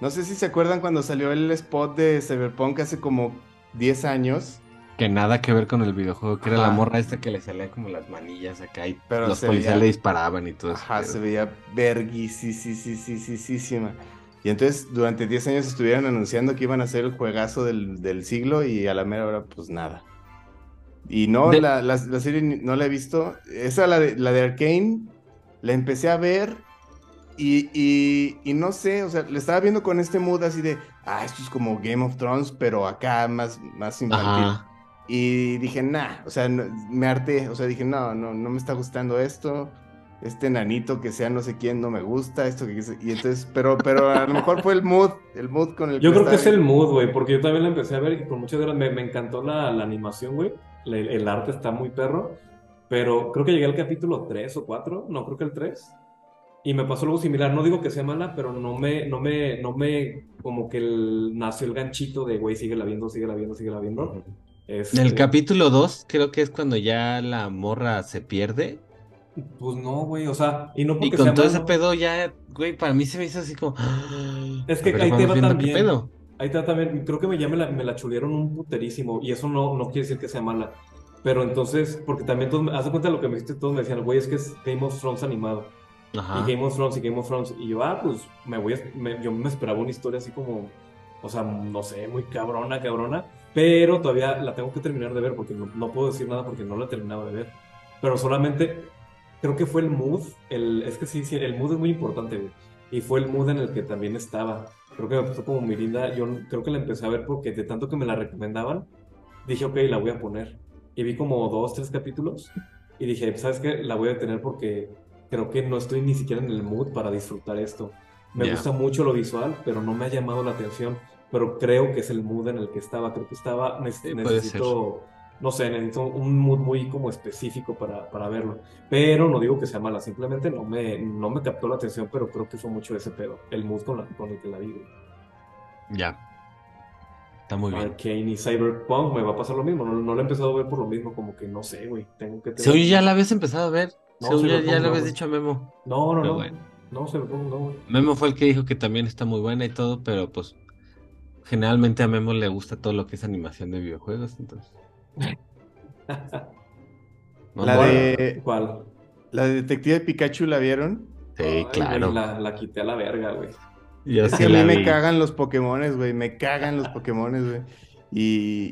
No 0.00 0.10
sé 0.10 0.24
si 0.24 0.34
se 0.34 0.46
acuerdan 0.46 0.80
cuando 0.80 1.02
salió 1.02 1.32
el 1.32 1.50
spot 1.52 1.96
de 1.96 2.20
Cyberpunk 2.20 2.80
hace 2.80 3.00
como 3.00 3.34
10 3.74 4.04
años. 4.04 4.58
Que 4.98 5.08
nada 5.10 5.42
que 5.42 5.52
ver 5.52 5.66
con 5.66 5.82
el 5.82 5.92
videojuego, 5.92 6.38
que 6.38 6.48
era 6.48 6.58
la 6.58 6.70
morra 6.70 6.98
esta 6.98 7.20
que 7.20 7.30
le 7.30 7.40
salían 7.42 7.68
como 7.68 7.90
las 7.90 8.08
manillas 8.08 8.62
acá 8.62 8.86
y 8.86 8.98
Pero 9.08 9.26
los 9.28 9.40
policías 9.40 9.74
veía- 9.74 9.80
le 9.80 9.86
disparaban 9.86 10.48
y 10.48 10.52
todo 10.54 10.72
eso. 10.72 10.80
Ajá, 10.82 11.02
se 11.04 11.18
veía 11.18 11.52
verguisísima. 11.74 13.92
Y 14.42 14.50
entonces 14.50 14.88
durante 14.92 15.26
10 15.26 15.46
años 15.48 15.66
estuvieron 15.66 16.06
anunciando 16.06 16.54
que 16.54 16.64
iban 16.64 16.80
a 16.80 16.84
hacer 16.84 17.04
el 17.04 17.12
juegazo 17.16 17.64
del, 17.64 18.00
del 18.00 18.24
siglo 18.24 18.64
y 18.64 18.86
a 18.86 18.94
la 18.94 19.04
mera 19.04 19.26
hora 19.26 19.44
pues 19.44 19.68
nada. 19.70 20.02
Y 21.08 21.28
no, 21.28 21.50
De- 21.50 21.60
la, 21.60 21.82
la- 21.82 21.96
la 21.96 22.20
serie 22.20 22.42
no 22.42 22.76
la 22.76 22.86
he 22.86 22.88
visto. 22.88 23.36
Esa, 23.52 23.86
la 23.86 23.98
de, 24.00 24.16
la 24.16 24.32
de 24.32 24.42
Arkane, 24.42 25.00
la 25.62 25.72
empecé 25.72 26.10
a 26.10 26.16
ver 26.16 26.56
y, 27.38 27.68
y, 27.74 28.38
y 28.44 28.54
no 28.54 28.72
sé, 28.72 29.02
o 29.02 29.10
sea, 29.10 29.22
le 29.22 29.38
estaba 29.38 29.60
viendo 29.60 29.82
con 29.82 30.00
este 30.00 30.18
mood 30.18 30.42
así 30.42 30.62
de, 30.62 30.78
ah, 31.04 31.24
esto 31.24 31.42
es 31.42 31.50
como 31.50 31.78
Game 31.82 32.04
of 32.04 32.16
Thrones, 32.16 32.50
pero 32.52 32.86
acá 32.86 33.28
más, 33.28 33.60
más 33.74 34.00
infantil. 34.02 34.28
Ajá. 34.44 34.66
Y 35.08 35.58
dije, 35.58 35.82
nah, 35.82 36.16
o 36.26 36.30
sea, 36.30 36.48
no- 36.48 36.64
me 36.90 37.06
harté, 37.06 37.48
o 37.48 37.54
sea, 37.54 37.66
dije, 37.66 37.84
no, 37.84 38.14
no, 38.14 38.34
no 38.34 38.50
me 38.50 38.56
está 38.58 38.72
gustando 38.72 39.20
esto, 39.20 39.70
este 40.22 40.48
nanito 40.50 41.00
que 41.00 41.12
sea 41.12 41.28
no 41.30 41.42
sé 41.42 41.58
quién 41.58 41.80
no 41.80 41.90
me 41.90 42.00
gusta, 42.00 42.46
esto 42.46 42.66
que 42.66 42.72
y 42.72 43.10
entonces, 43.12 43.46
pero, 43.54 43.76
pero 43.78 44.10
a 44.10 44.26
lo 44.26 44.32
mejor 44.34 44.62
fue 44.62 44.72
el 44.72 44.82
mood, 44.82 45.10
el 45.34 45.48
mood 45.48 45.74
con 45.74 45.90
el 45.90 46.00
Yo 46.00 46.12
creo 46.12 46.24
que 46.24 46.34
es 46.36 46.46
el 46.46 46.58
mood, 46.60 46.90
güey, 46.90 47.12
porque 47.12 47.34
yo 47.34 47.40
también 47.40 47.62
la 47.62 47.68
empecé 47.68 47.94
a 47.94 48.00
ver 48.00 48.14
y 48.14 48.24
con 48.26 48.40
muchas 48.40 48.58
ganas 48.58 48.74
me, 48.74 48.90
me 48.90 49.02
encantó 49.02 49.42
la, 49.42 49.70
la 49.70 49.84
animación, 49.84 50.34
güey. 50.34 50.54
La- 50.86 50.96
El, 50.98 51.28
arte 51.28 51.50
está 51.50 51.70
muy 51.70 51.90
perro, 51.90 52.34
pero 52.88 53.30
creo 53.30 53.44
que 53.44 53.52
llegué 53.52 53.66
al 53.66 53.76
capítulo 53.76 54.22
3 54.28 54.56
o 54.56 54.64
4, 54.66 55.06
no, 55.08 55.24
creo 55.24 55.36
que 55.36 55.44
el 55.44 55.52
3. 55.52 55.92
Y 56.66 56.74
me 56.74 56.84
pasó 56.84 57.04
algo 57.04 57.16
similar, 57.16 57.54
no 57.54 57.62
digo 57.62 57.80
que 57.80 57.90
sea 57.90 58.02
mala, 58.02 58.34
pero 58.34 58.52
no 58.52 58.76
me, 58.76 59.06
no 59.06 59.20
me, 59.20 59.62
no 59.62 59.76
me, 59.76 60.26
como 60.42 60.68
que 60.68 60.78
el, 60.78 61.38
nació 61.38 61.68
el 61.68 61.74
ganchito 61.74 62.24
de, 62.24 62.38
güey, 62.38 62.56
síguela 62.56 62.84
viendo, 62.84 63.08
síguela 63.08 63.36
viendo, 63.36 63.54
síguela 63.54 63.78
viendo. 63.78 64.24
Este, 64.66 65.00
En 65.00 65.06
el 65.06 65.14
capítulo 65.14 65.70
2 65.70 66.06
creo 66.08 66.32
que 66.32 66.42
es 66.42 66.50
cuando 66.50 66.76
ya 66.76 67.22
la 67.22 67.50
morra 67.50 68.02
se 68.02 68.20
pierde. 68.20 68.80
Pues 69.60 69.76
no, 69.76 70.06
güey, 70.06 70.26
o 70.26 70.34
sea, 70.34 70.72
y 70.74 70.84
no 70.84 70.98
Y 71.00 71.10
porque 71.10 71.18
con 71.18 71.22
sea 71.22 71.34
todo 71.34 71.46
ese 71.46 71.60
malo. 71.60 71.66
pedo 71.66 71.94
ya, 71.94 72.34
güey, 72.48 72.76
para 72.76 72.94
mí 72.94 73.06
se 73.06 73.18
me 73.18 73.26
hizo 73.26 73.38
así 73.38 73.54
como... 73.54 73.76
Es 74.66 74.82
que 74.82 74.90
ver, 74.90 75.02
ahí 75.02 75.12
te 75.12 75.24
va 75.26 75.38
también. 75.38 75.72
pedo. 75.72 76.10
Ahí 76.38 76.48
está 76.48 76.64
también, 76.64 77.04
creo 77.06 77.20
que 77.20 77.28
me, 77.28 77.38
ya 77.38 77.48
me 77.48 77.56
la, 77.56 77.70
me 77.70 77.84
la 77.84 77.94
chulearon 77.94 78.34
un 78.34 78.56
puterísimo 78.56 79.20
y 79.22 79.30
eso 79.30 79.48
no, 79.48 79.76
no 79.78 79.84
quiere 79.86 80.00
decir 80.00 80.18
que 80.18 80.28
sea 80.28 80.42
mala. 80.42 80.72
Pero 81.22 81.44
entonces, 81.44 82.02
porque 82.04 82.24
también 82.24 82.50
todos, 82.50 82.74
haz 82.74 82.86
de 82.86 82.90
cuenta 82.90 83.08
de 83.08 83.14
lo 83.14 83.20
que 83.20 83.28
me 83.28 83.34
dijiste, 83.36 83.54
todos 83.54 83.72
me 83.72 83.82
decían, 83.82 84.02
güey, 84.02 84.18
es 84.18 84.26
que 84.26 84.34
es 84.34 84.56
Game 84.64 84.84
of 84.84 84.98
Thrones 85.00 85.22
animado. 85.22 85.66
Ajá. 86.16 86.44
Y 86.46 86.52
Game 86.52 86.64
of 86.64 86.74
Thrones 86.74 86.96
y 86.96 87.00
Game 87.00 87.18
of 87.18 87.26
Thrones. 87.26 87.54
Y 87.58 87.68
yo, 87.68 87.82
ah, 87.82 88.00
pues 88.02 88.26
me 88.44 88.58
voy 88.58 88.74
a, 88.74 88.80
me- 88.94 89.22
yo 89.22 89.32
me 89.32 89.48
esperaba 89.48 89.78
una 89.78 89.90
historia 89.90 90.18
así 90.18 90.30
como, 90.30 90.68
o 91.22 91.28
sea, 91.28 91.42
no 91.42 91.82
sé, 91.82 92.08
muy 92.08 92.24
cabrona, 92.24 92.80
cabrona. 92.80 93.24
Pero 93.54 94.00
todavía 94.00 94.36
la 94.38 94.54
tengo 94.54 94.72
que 94.72 94.80
terminar 94.80 95.14
de 95.14 95.20
ver 95.20 95.34
porque 95.34 95.54
no, 95.54 95.66
no 95.74 95.90
puedo 95.92 96.08
decir 96.12 96.28
nada 96.28 96.44
porque 96.44 96.62
no 96.62 96.76
la 96.76 96.84
he 96.84 96.88
terminado 96.88 97.26
de 97.26 97.32
ver. 97.32 97.52
Pero 98.02 98.18
solamente 98.18 98.84
creo 99.40 99.56
que 99.56 99.66
fue 99.66 99.80
el 99.82 99.90
mood, 99.90 100.22
el, 100.50 100.82
es 100.82 100.98
que 100.98 101.06
sí, 101.06 101.24
sí, 101.24 101.36
el 101.36 101.56
mood 101.58 101.72
es 101.72 101.78
muy 101.78 101.90
importante. 101.90 102.50
Y 102.90 103.00
fue 103.00 103.20
el 103.20 103.28
mood 103.28 103.48
en 103.50 103.58
el 103.58 103.72
que 103.72 103.82
también 103.82 104.14
estaba. 104.14 104.66
Creo 104.96 105.08
que 105.08 105.16
me 105.16 105.22
puso 105.24 105.44
como 105.44 105.60
Mirinda, 105.60 106.14
yo 106.14 106.26
creo 106.48 106.62
que 106.62 106.70
la 106.70 106.78
empecé 106.78 107.04
a 107.04 107.08
ver 107.08 107.26
porque 107.26 107.52
de 107.52 107.64
tanto 107.64 107.88
que 107.88 107.96
me 107.96 108.06
la 108.06 108.14
recomendaban, 108.14 108.86
dije, 109.46 109.64
ok, 109.64 109.76
la 109.88 109.98
voy 109.98 110.10
a 110.10 110.20
poner. 110.20 110.58
Y 110.94 111.02
vi 111.02 111.16
como 111.16 111.48
dos, 111.48 111.74
tres 111.74 111.90
capítulos 111.90 112.50
y 112.98 113.06
dije, 113.06 113.36
¿sabes 113.36 113.58
qué? 113.60 113.82
La 113.82 113.94
voy 113.96 114.08
a 114.08 114.12
detener 114.14 114.40
porque 114.40 114.88
creo 115.30 115.50
que 115.50 115.62
no 115.62 115.76
estoy 115.76 116.00
ni 116.02 116.14
siquiera 116.14 116.42
en 116.42 116.50
el 116.50 116.62
mood 116.62 116.92
para 116.92 117.10
disfrutar 117.10 117.58
esto. 117.58 117.90
Me 118.34 118.44
gusta 118.54 118.72
mucho 118.72 119.04
lo 119.04 119.12
visual, 119.12 119.56
pero 119.64 119.80
no 119.82 119.94
me 119.94 120.04
ha 120.04 120.08
llamado 120.08 120.42
la 120.42 120.50
atención. 120.52 120.98
Pero 121.30 121.58
creo 121.58 121.92
que 121.92 122.00
es 122.00 122.10
el 122.10 122.22
mood 122.22 122.48
en 122.48 122.58
el 122.58 122.70
que 122.70 122.78
estaba. 122.78 123.12
Creo 123.12 123.26
que 123.28 123.34
estaba, 123.34 123.78
Sí, 123.90 124.14
necesito, 124.14 125.02
no 125.40 125.50
sé, 125.50 125.68
necesito 125.70 126.02
un 126.06 126.38
mood 126.38 126.58
muy 126.58 126.88
como 126.88 127.10
específico 127.10 127.74
para, 127.74 128.10
para 128.10 128.28
verlo. 128.28 128.58
Pero 128.88 129.28
no 129.28 129.40
digo 129.40 129.58
que 129.58 129.66
sea 129.66 129.80
mala, 129.80 130.00
simplemente 130.00 130.50
no 130.50 130.62
me, 130.64 130.98
no 130.98 131.28
me 131.30 131.42
captó 131.42 131.66
la 131.68 131.74
atención, 131.76 132.08
pero 132.12 132.30
creo 132.30 132.48
que 132.48 132.56
fue 132.58 132.70
mucho 132.70 132.94
ese 132.94 133.10
pedo, 133.10 133.38
el 133.50 133.64
mood 133.64 133.82
con, 133.82 133.98
la- 133.98 134.06
con 134.16 134.30
el 134.30 134.40
que 134.40 134.48
la 134.48 134.58
vi. 134.58 134.66
güey. 134.70 134.84
Ya. 135.90 136.18
Está 137.42 137.56
muy 137.56 137.70
bien. 137.72 137.82
Arcane 137.84 138.30
y 138.30 138.36
Cyberpunk 138.36 139.14
me 139.14 139.22
va 139.22 139.32
a 139.32 139.36
pasar 139.36 139.56
lo 139.56 139.62
mismo. 139.64 139.84
No, 139.84 139.92
no 139.94 140.14
lo 140.14 140.20
he 140.20 140.22
empezado 140.22 140.52
a 140.52 140.56
ver 140.56 140.68
por 140.68 140.78
lo 140.80 140.86
mismo, 140.86 141.14
como 141.14 141.36
que 141.36 141.46
no 141.46 141.62
sé, 141.62 141.86
güey. 141.86 142.06
Tengo 142.18 142.42
que 142.42 142.50
tener- 142.50 142.64
Según 142.64 142.80
yo 142.80 142.86
ya 142.86 143.02
la 143.02 143.12
habías 143.12 143.30
empezado 143.32 143.66
a 143.68 143.70
ver. 143.70 143.92
No, 144.20 144.28
Según 144.28 144.46
yo 144.46 144.60
ya 144.60 144.74
le 144.74 144.80
no, 144.80 144.88
habías 144.88 145.04
dicho 145.04 145.24
a 145.26 145.28
Memo. 145.28 145.72
No, 145.84 146.14
no, 146.14 146.20
Pero 146.22 146.32
no. 146.32 146.34
bueno. 146.34 146.58
No, 146.90 147.06
Cyberpunk 147.06 147.42
no, 147.50 147.58
güey. 147.58 147.76
Memo 147.88 148.14
fue 148.16 148.28
el 148.28 148.34
que 148.34 148.44
dijo 148.46 148.64
que 148.64 148.74
también 148.76 149.06
está 149.06 149.24
muy 149.24 149.40
buena 149.40 149.64
y 149.64 149.68
todo, 149.70 150.02
pero 150.04 150.30
pues 150.32 150.54
generalmente 151.44 152.02
a 152.02 152.08
Memo 152.08 152.32
le 152.32 152.48
gusta 152.48 152.76
todo 152.76 152.92
lo 152.92 153.06
que 153.06 153.16
es 153.16 153.24
animación 153.24 153.70
de 153.72 153.80
videojuegos, 153.80 154.36
entonces. 154.38 154.72
No, 157.54 157.64
La 157.64 157.76
no. 157.76 157.82
de- 157.82 158.40
¿Cuál? 158.44 158.84
La 159.32 159.44
de 159.46 159.54
Detective 159.62 160.00
Pikachu, 160.00 160.46
¿la 160.46 160.58
vieron? 160.58 161.06
Sí, 161.36 161.42
Ay, 161.44 161.64
claro. 161.72 162.12
la, 162.12 162.38
la 162.38 162.54
quité 162.54 162.82
a 162.82 162.84
la 162.84 162.94
verga, 162.94 163.32
güey. 163.32 163.48
Yo 164.04 164.24
Es 164.26 164.32
sí 164.32 164.38
que 164.38 164.44
a 164.44 164.48
mí 164.48 164.62
me 164.64 164.84
cagan 164.84 165.18
los 165.18 165.32
Pokémones, 165.32 165.96
güey, 165.96 166.12
me 166.12 166.36
cagan 166.36 166.76
los 166.76 166.88
Pokémones, 166.88 167.44
güey. 167.48 167.62
Y, 168.12 168.70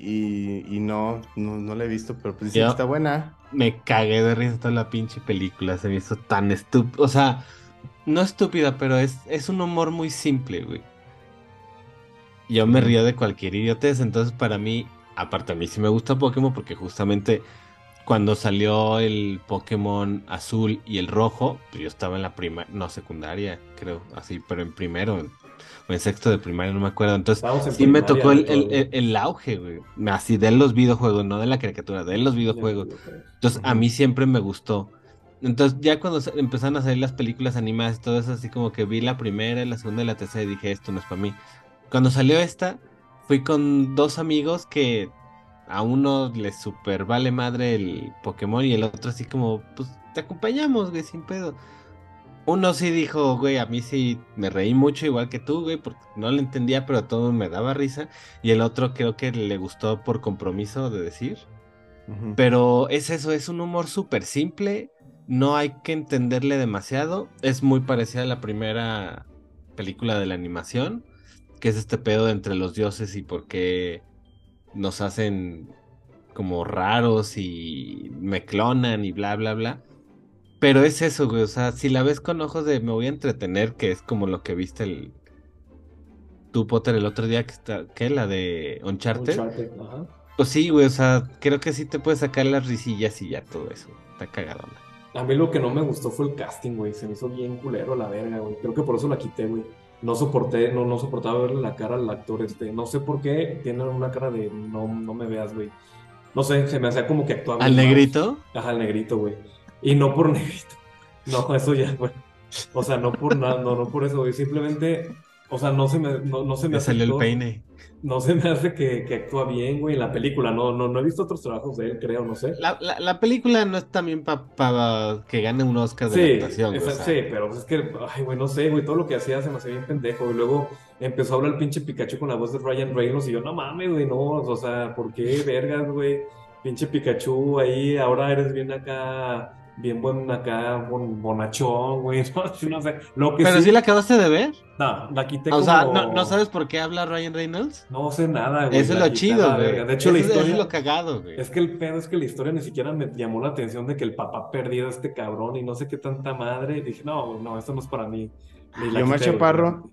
y, 0.68 0.76
y 0.76 0.80
no, 0.80 1.20
no, 1.36 1.56
no 1.58 1.74
la 1.74 1.84
he 1.84 1.88
visto, 1.88 2.16
pero 2.22 2.36
pues 2.36 2.52
que 2.52 2.64
está 2.64 2.84
buena. 2.84 3.36
Me 3.54 3.80
cagué 3.80 4.22
de 4.22 4.34
risa 4.34 4.58
toda 4.58 4.74
la 4.74 4.90
pinche 4.90 5.20
película. 5.20 5.78
Se 5.78 5.88
me 5.88 5.96
hizo 5.96 6.16
tan 6.16 6.50
estúpido. 6.50 7.04
O 7.04 7.08
sea, 7.08 7.44
no 8.06 8.20
estúpida, 8.20 8.76
pero 8.76 8.98
es, 8.98 9.18
es 9.26 9.48
un 9.48 9.60
humor 9.60 9.90
muy 9.90 10.10
simple, 10.10 10.64
güey. 10.64 10.82
Yo 12.48 12.66
me 12.66 12.80
río 12.80 13.04
de 13.04 13.14
cualquier 13.14 13.54
idiotez. 13.54 14.00
Entonces, 14.00 14.32
para 14.32 14.58
mí, 14.58 14.86
aparte 15.16 15.52
a 15.52 15.56
mí 15.56 15.66
sí 15.66 15.80
me 15.80 15.88
gusta 15.88 16.18
Pokémon, 16.18 16.52
porque 16.52 16.74
justamente 16.74 17.42
cuando 18.04 18.34
salió 18.34 18.98
el 18.98 19.40
Pokémon 19.46 20.24
azul 20.28 20.80
y 20.84 20.98
el 20.98 21.08
rojo, 21.08 21.58
pues 21.70 21.82
yo 21.82 21.88
estaba 21.88 22.16
en 22.16 22.22
la 22.22 22.34
primaria, 22.34 22.70
no 22.74 22.88
secundaria, 22.90 23.60
creo, 23.76 24.02
así, 24.14 24.40
pero 24.46 24.62
en 24.62 24.74
primero 24.74 25.18
o 25.88 25.92
en 25.92 26.00
sexto 26.00 26.30
de 26.30 26.38
primaria, 26.38 26.72
no 26.72 26.80
me 26.80 26.88
acuerdo. 26.88 27.14
Entonces, 27.16 27.46
sí 27.66 27.86
me 27.86 28.02
tocó 28.02 28.32
el, 28.32 28.46
el- 28.48 28.68
el- 28.70 28.88
el 28.92 29.16
auge, 29.16 29.56
güey. 29.58 29.80
Así 30.08 30.36
de 30.38 30.50
los 30.50 30.74
videojuegos, 30.74 31.24
no 31.24 31.38
de 31.38 31.46
la 31.46 31.58
caricatura, 31.58 32.04
de 32.04 32.18
los 32.18 32.34
videojuegos. 32.34 32.88
Entonces, 33.34 33.60
a 33.64 33.74
mí 33.74 33.90
siempre 33.90 34.26
me 34.26 34.38
gustó. 34.40 34.92
Entonces, 35.40 35.78
ya 35.80 36.00
cuando 36.00 36.20
empezaron 36.36 36.76
a 36.76 36.82
salir 36.82 36.98
las 36.98 37.12
películas 37.12 37.56
animadas 37.56 37.98
y 37.98 38.00
todo 38.00 38.18
eso, 38.18 38.32
así 38.32 38.48
como 38.50 38.72
que 38.72 38.86
vi 38.86 39.00
la 39.02 39.16
primera, 39.18 39.64
la 39.64 39.76
segunda 39.78 40.02
y 40.02 40.06
la 40.06 40.16
tercera 40.16 40.44
y 40.44 40.46
dije, 40.46 40.70
esto 40.72 40.90
no 40.92 41.00
es 41.00 41.06
para 41.06 41.20
mí. 41.20 41.34
Cuando 41.90 42.10
salió 42.10 42.38
esta, 42.38 42.80
fui 43.26 43.42
con 43.44 43.94
dos 43.94 44.18
amigos 44.18 44.66
que 44.66 45.10
a 45.66 45.82
uno 45.82 46.30
le 46.34 46.52
super 46.52 47.04
vale 47.04 47.30
madre 47.32 47.74
el 47.74 48.12
Pokémon 48.22 48.64
y 48.64 48.72
el 48.74 48.84
otro 48.84 49.10
así 49.10 49.24
como, 49.26 49.62
pues 49.76 49.88
te 50.14 50.20
acompañamos, 50.20 50.90
güey, 50.90 51.02
sin 51.02 51.24
pedo. 51.26 51.56
Uno 52.46 52.74
sí 52.74 52.90
dijo, 52.90 53.38
güey, 53.38 53.56
a 53.56 53.66
mí 53.66 53.80
sí 53.80 54.18
me 54.36 54.50
reí 54.50 54.74
mucho 54.74 55.06
igual 55.06 55.28
que 55.28 55.38
tú, 55.38 55.62
güey, 55.62 55.78
porque 55.78 56.00
no 56.16 56.30
le 56.30 56.40
entendía, 56.40 56.84
pero 56.84 57.04
todo 57.04 57.32
me 57.32 57.48
daba 57.48 57.72
risa. 57.72 58.08
Y 58.42 58.50
el 58.50 58.60
otro 58.60 58.92
creo 58.92 59.16
que 59.16 59.32
le 59.32 59.56
gustó 59.56 60.02
por 60.02 60.20
compromiso 60.20 60.90
de 60.90 61.00
decir. 61.00 61.38
Pero 62.36 62.88
es 62.90 63.08
eso, 63.08 63.32
es 63.32 63.48
un 63.48 63.62
humor 63.62 63.86
súper 63.86 64.24
simple, 64.24 64.90
no 65.26 65.56
hay 65.56 65.76
que 65.82 65.92
entenderle 65.92 66.58
demasiado, 66.58 67.28
es 67.40 67.62
muy 67.62 67.80
parecida 67.80 68.22
a 68.22 68.26
la 68.26 68.42
primera 68.42 69.24
película 69.74 70.18
de 70.18 70.26
la 70.26 70.34
animación, 70.34 71.04
que 71.60 71.70
es 71.70 71.76
este 71.76 71.96
pedo 71.96 72.28
entre 72.28 72.56
los 72.56 72.74
dioses 72.74 73.16
y 73.16 73.22
por 73.22 73.46
qué 73.46 74.02
nos 74.74 75.00
hacen 75.00 75.70
como 76.34 76.64
raros 76.64 77.38
y 77.38 78.10
me 78.20 78.44
clonan 78.44 79.04
y 79.04 79.12
bla, 79.12 79.36
bla, 79.36 79.54
bla. 79.54 79.82
Pero 80.58 80.82
es 80.82 81.02
eso, 81.02 81.28
güey, 81.28 81.42
o 81.42 81.46
sea, 81.46 81.72
si 81.72 81.88
la 81.88 82.02
ves 82.02 82.20
con 82.20 82.40
ojos 82.40 82.64
de 82.64 82.80
me 82.80 82.92
voy 82.92 83.06
a 83.06 83.10
entretener, 83.10 83.74
que 83.74 83.90
es 83.90 84.02
como 84.02 84.26
lo 84.26 84.42
que 84.42 84.54
viste 84.54 84.84
el... 84.84 85.12
Tu 86.52 86.66
Potter 86.66 86.94
el 86.94 87.04
otro 87.04 87.26
día 87.26 87.44
que 87.44 87.52
está, 87.52 87.86
¿qué? 87.94 88.08
La 88.08 88.26
de 88.26 88.80
Uncharted. 88.84 89.38
Uncharted, 89.38 89.70
ajá. 89.80 90.06
Pues 90.36 90.48
sí, 90.48 90.68
güey, 90.68 90.86
o 90.86 90.90
sea, 90.90 91.24
creo 91.40 91.60
que 91.60 91.72
sí 91.72 91.84
te 91.84 91.98
puedes 91.98 92.20
sacar 92.20 92.46
las 92.46 92.66
risillas 92.66 93.20
y 93.22 93.28
ya 93.28 93.44
todo 93.44 93.70
eso. 93.70 93.88
Está 94.12 94.26
cagadona. 94.26 94.72
A 95.14 95.22
mí 95.22 95.36
lo 95.36 95.50
que 95.50 95.60
no 95.60 95.70
me 95.70 95.80
gustó 95.80 96.10
fue 96.10 96.26
el 96.26 96.34
casting, 96.34 96.76
güey. 96.76 96.92
Se 96.92 97.06
me 97.06 97.12
hizo 97.12 97.28
bien 97.28 97.56
culero 97.58 97.94
la 97.94 98.08
verga, 98.08 98.38
güey. 98.38 98.56
Creo 98.60 98.74
que 98.74 98.82
por 98.82 98.96
eso 98.96 99.08
la 99.08 99.16
quité, 99.16 99.46
güey. 99.46 99.62
No 100.02 100.16
soporté, 100.16 100.72
no, 100.72 100.84
no 100.84 100.98
soportaba 100.98 101.40
verle 101.40 101.60
la 101.62 101.76
cara 101.76 101.94
al 101.94 102.10
actor 102.10 102.42
este. 102.42 102.72
No 102.72 102.84
sé 102.84 102.98
por 102.98 103.20
qué 103.20 103.60
tiene 103.62 103.84
una 103.84 104.10
cara 104.10 104.30
de 104.30 104.50
no, 104.50 104.88
no 104.88 105.14
me 105.14 105.26
veas, 105.26 105.54
güey. 105.54 105.70
No 106.34 106.42
sé, 106.42 106.66
se 106.66 106.80
me 106.80 106.88
hacía 106.88 107.06
como 107.06 107.24
que 107.24 107.34
actuaba 107.34 107.64
¿Al 107.64 107.76
negrito? 107.76 108.38
Ajá, 108.54 108.70
al 108.70 108.78
negrito, 108.80 109.18
güey. 109.18 109.36
Y 109.84 109.94
no 109.94 110.12
por 110.14 110.30
negrito. 110.30 110.74
No, 111.26 111.54
eso 111.54 111.74
ya, 111.74 111.92
güey. 111.96 112.10
O 112.72 112.82
sea, 112.82 112.96
no 112.96 113.12
por 113.12 113.36
nada, 113.36 113.60
no, 113.62 113.76
no 113.76 113.88
por 113.88 114.04
eso, 114.04 114.18
güey. 114.18 114.32
Simplemente, 114.32 115.14
O 115.50 115.58
sea, 115.58 115.70
no 115.72 115.86
se 115.88 115.98
me, 116.00 116.18
no, 116.20 116.42
no 116.44 116.56
se 116.56 116.68
me 116.68 116.78
hace 116.78 116.86
salió 116.86 117.04
el 117.04 117.18
peine. 117.18 117.62
No 118.02 118.20
se 118.20 118.34
me 118.34 118.50
hace 118.50 118.74
que, 118.74 119.04
que 119.04 119.14
actúa 119.14 119.44
bien, 119.46 119.80
güey, 119.80 119.94
en 119.94 120.00
la 120.00 120.12
película. 120.12 120.50
No, 120.50 120.72
no, 120.72 120.88
no 120.88 121.00
he 121.00 121.02
visto 121.02 121.22
otros 121.22 121.40
trabajos 121.42 121.76
de 121.78 121.86
él, 121.92 121.98
creo, 122.00 122.24
no 122.24 122.34
sé. 122.34 122.54
La, 122.58 122.76
la, 122.80 122.98
la 123.00 123.18
película 123.20 123.64
no 123.64 123.78
es 123.78 123.86
también 123.86 124.22
para 124.24 125.24
que 125.28 125.40
gane 125.42 125.64
un 125.64 125.76
Oscar 125.76 126.10
de 126.10 126.14
Sí, 126.14 126.28
la 126.40 126.46
actuación. 126.46 126.74
esa- 126.74 126.88
o 126.88 126.94
sea. 126.94 127.04
sí, 127.04 127.12
pero 127.30 127.46
pues 127.48 127.60
es 127.60 127.64
que, 127.66 127.90
ay, 128.14 128.22
güey, 128.24 128.36
no 128.38 128.46
sé, 128.48 128.68
güey, 128.70 128.84
todo 128.84 128.96
lo 128.96 129.06
que 129.06 129.14
hacía 129.16 129.40
se 129.42 129.48
me 129.50 129.56
hacía 129.56 129.72
bien 129.72 129.86
pendejo. 129.86 130.30
Y 130.30 130.34
luego 130.34 130.68
empezó 131.00 131.34
a 131.34 131.36
hablar 131.38 131.52
el 131.52 131.58
pinche 131.58 131.80
Pikachu 131.80 132.18
con 132.18 132.28
la 132.28 132.34
voz 132.34 132.52
de 132.52 132.58
Ryan 132.58 132.94
Reynolds 132.94 133.26
y 133.28 133.32
yo, 133.32 133.40
no 133.40 133.54
mames, 133.54 133.90
güey, 133.90 134.06
no, 134.06 134.16
o 134.18 134.56
sea, 134.56 134.94
¿por 134.94 135.12
qué, 135.14 135.42
vergas, 135.46 135.88
güey? 135.90 136.20
Pinche 136.62 136.86
Pikachu 136.86 137.58
ahí, 137.58 137.96
ahora 137.96 138.30
eres 138.32 138.52
bien 138.52 138.70
acá, 138.72 139.54
bien 139.76 140.00
buen 140.00 140.30
acá, 140.30 140.76
bon- 140.88 141.20
bonachón, 141.20 142.02
güey, 142.02 142.22
no, 142.34 142.44
no 142.70 142.82
sé. 142.82 142.96
Lo 143.16 143.36
que 143.36 143.42
Pero 143.44 143.58
sí, 143.58 143.64
sí 143.64 143.72
la 143.72 143.80
acabaste 143.80 144.16
de 144.16 144.28
ver. 144.28 144.52
no, 144.78 145.10
la 145.10 145.26
quité 145.26 145.50
O 145.52 145.62
sea, 145.62 145.84
¿no, 145.86 146.12
¿no 146.12 146.24
sabes 146.24 146.48
por 146.48 146.68
qué 146.68 146.80
habla 146.80 147.06
Ryan 147.06 147.34
Reynolds? 147.34 147.86
No 147.90 148.10
sé 148.12 148.28
nada, 148.28 148.66
güey. 148.66 148.78
Eso 148.78 148.92
es 148.94 148.98
lo 149.00 149.08
chido, 149.08 149.54
güey. 149.56 149.84
De 149.84 149.94
hecho, 149.94 150.12
la 150.12 150.18
Eso 150.18 150.28
historia... 150.28 150.52
es 150.52 150.58
lo 150.58 150.68
cagado, 150.68 151.22
güey. 151.22 151.40
Es 151.40 151.50
que 151.50 151.58
el 151.58 151.76
pedo 151.78 151.98
es 151.98 152.06
que 152.08 152.16
la 152.16 152.24
historia 152.24 152.52
ni 152.52 152.60
siquiera 152.60 152.92
me 152.92 153.10
llamó 153.16 153.40
la 153.40 153.48
atención 153.48 153.86
de 153.86 153.96
que 153.96 154.04
el 154.04 154.14
papá 154.14 154.50
perdiera 154.50 154.86
a 154.86 154.90
este 154.90 155.12
cabrón 155.12 155.56
y 155.56 155.62
no 155.62 155.74
sé 155.74 155.88
qué 155.88 155.98
tanta 155.98 156.34
madre. 156.34 156.78
Y 156.78 156.80
dije, 156.82 157.02
no, 157.04 157.38
no, 157.40 157.58
esto 157.58 157.74
no 157.74 157.80
es 157.80 157.86
para 157.88 158.06
mí. 158.08 158.30
La 158.92 159.00
¿Y 159.00 159.02
Omar 159.02 159.18
quité. 159.18 159.32
Chaparro? 159.32 159.90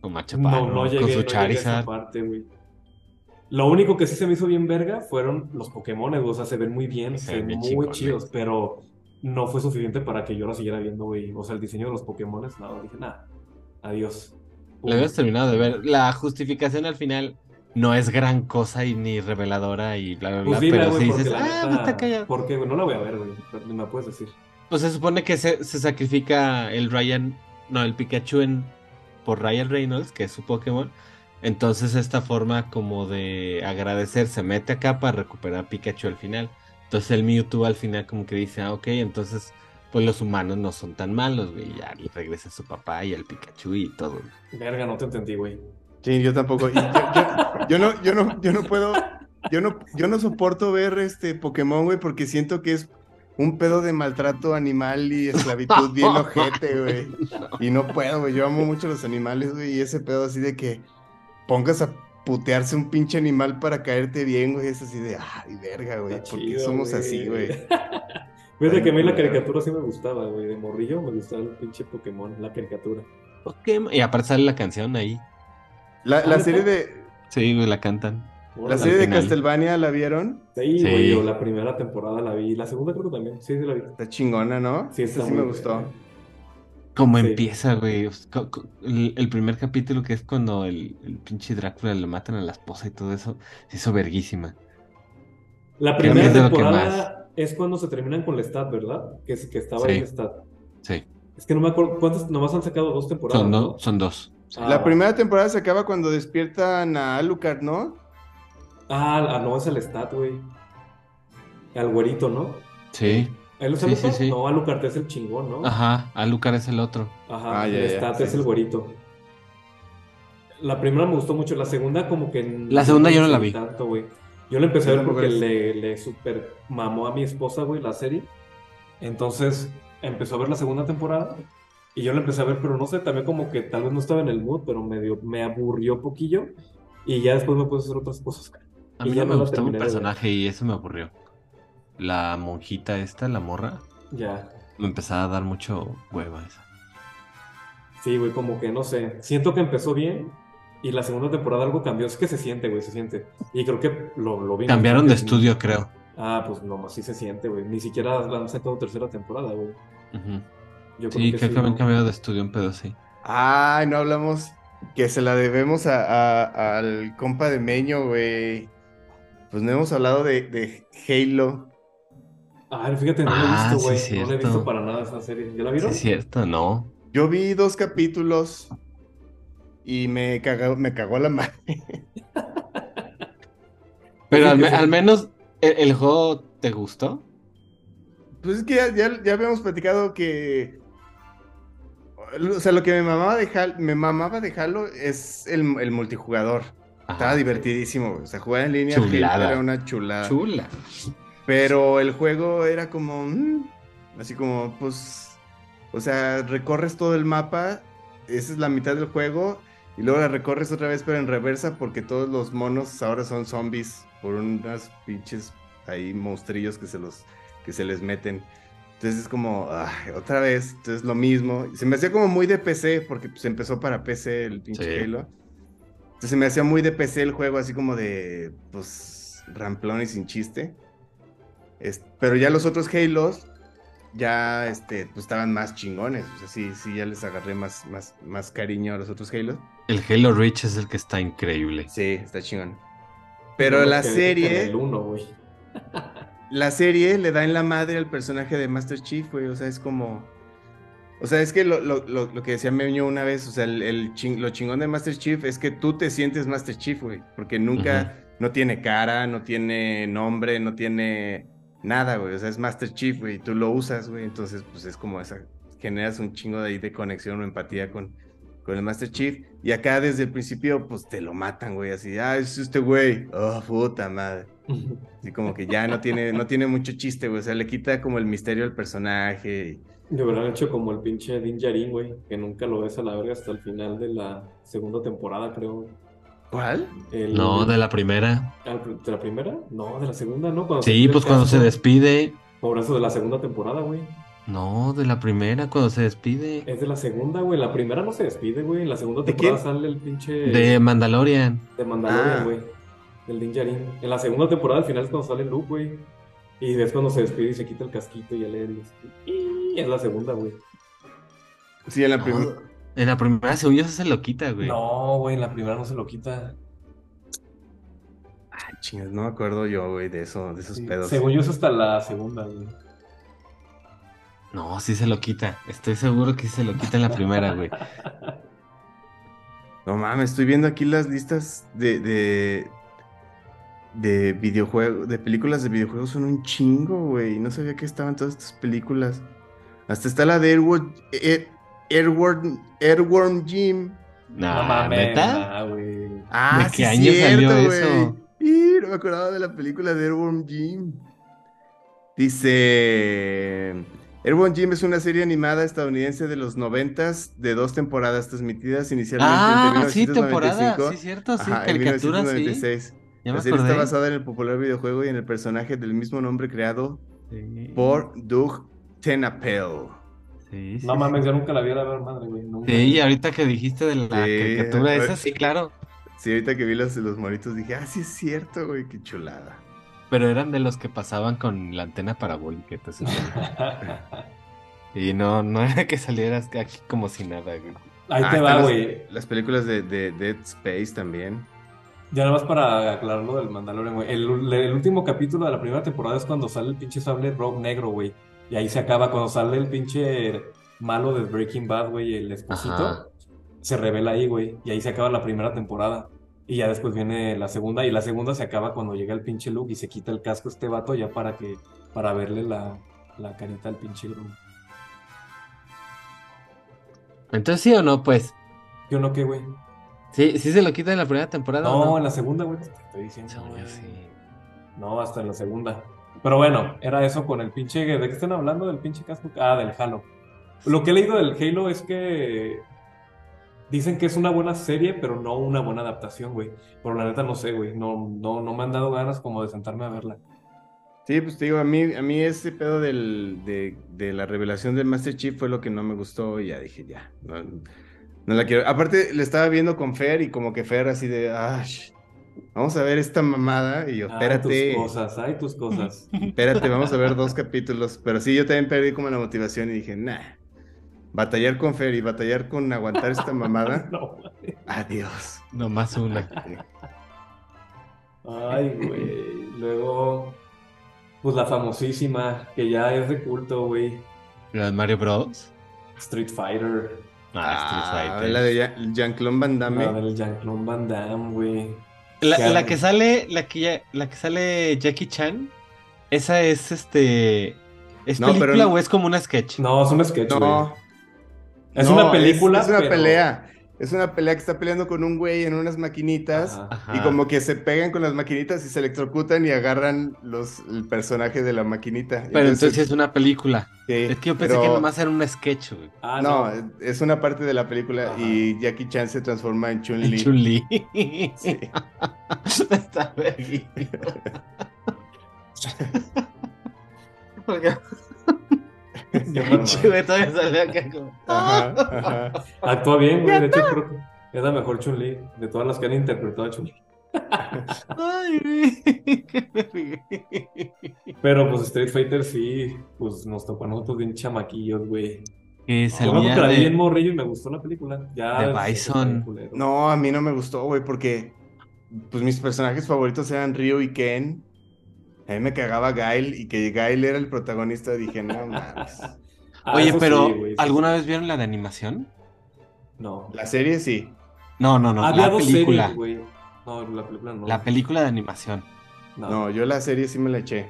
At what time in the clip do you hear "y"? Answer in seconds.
18.84-18.94, 19.98-20.16, 43.04-43.14, 43.76-43.88, 46.68-46.74, 55.12-55.28, 57.60-57.70, 59.76-59.80, 73.92-74.00, 92.88-92.90, 131.94-132.02, 137.06-137.22, 139.06-139.10, 140.30-140.46, 150.82-150.90, 153.52-153.64, 179.84-180.06, 209.96-210.02, 230.02-230.06, 263.36-263.38, 269.62-269.72, 280.10-280.14, 306.58-306.74, 307.50-307.54, 308.34-308.40, 309.24-309.78, 348.40-348.80, 365.04-365.08, 372.76-373.00, 384.94-385.12, 398.50-398.56, 404.64-404.72, 406.46-406.56, 407.86-407.90, 409.72-409.76, 446.38-446.48, 450.22-450.30, 453.90-453.96, 459.70-459.74, 461.94-462.00, 496.96-497.00, 498.66-498.68, 499.46-499.50, 508.20-508.60, 537.12-537.16, 543.80-543.92, 546.34-546.48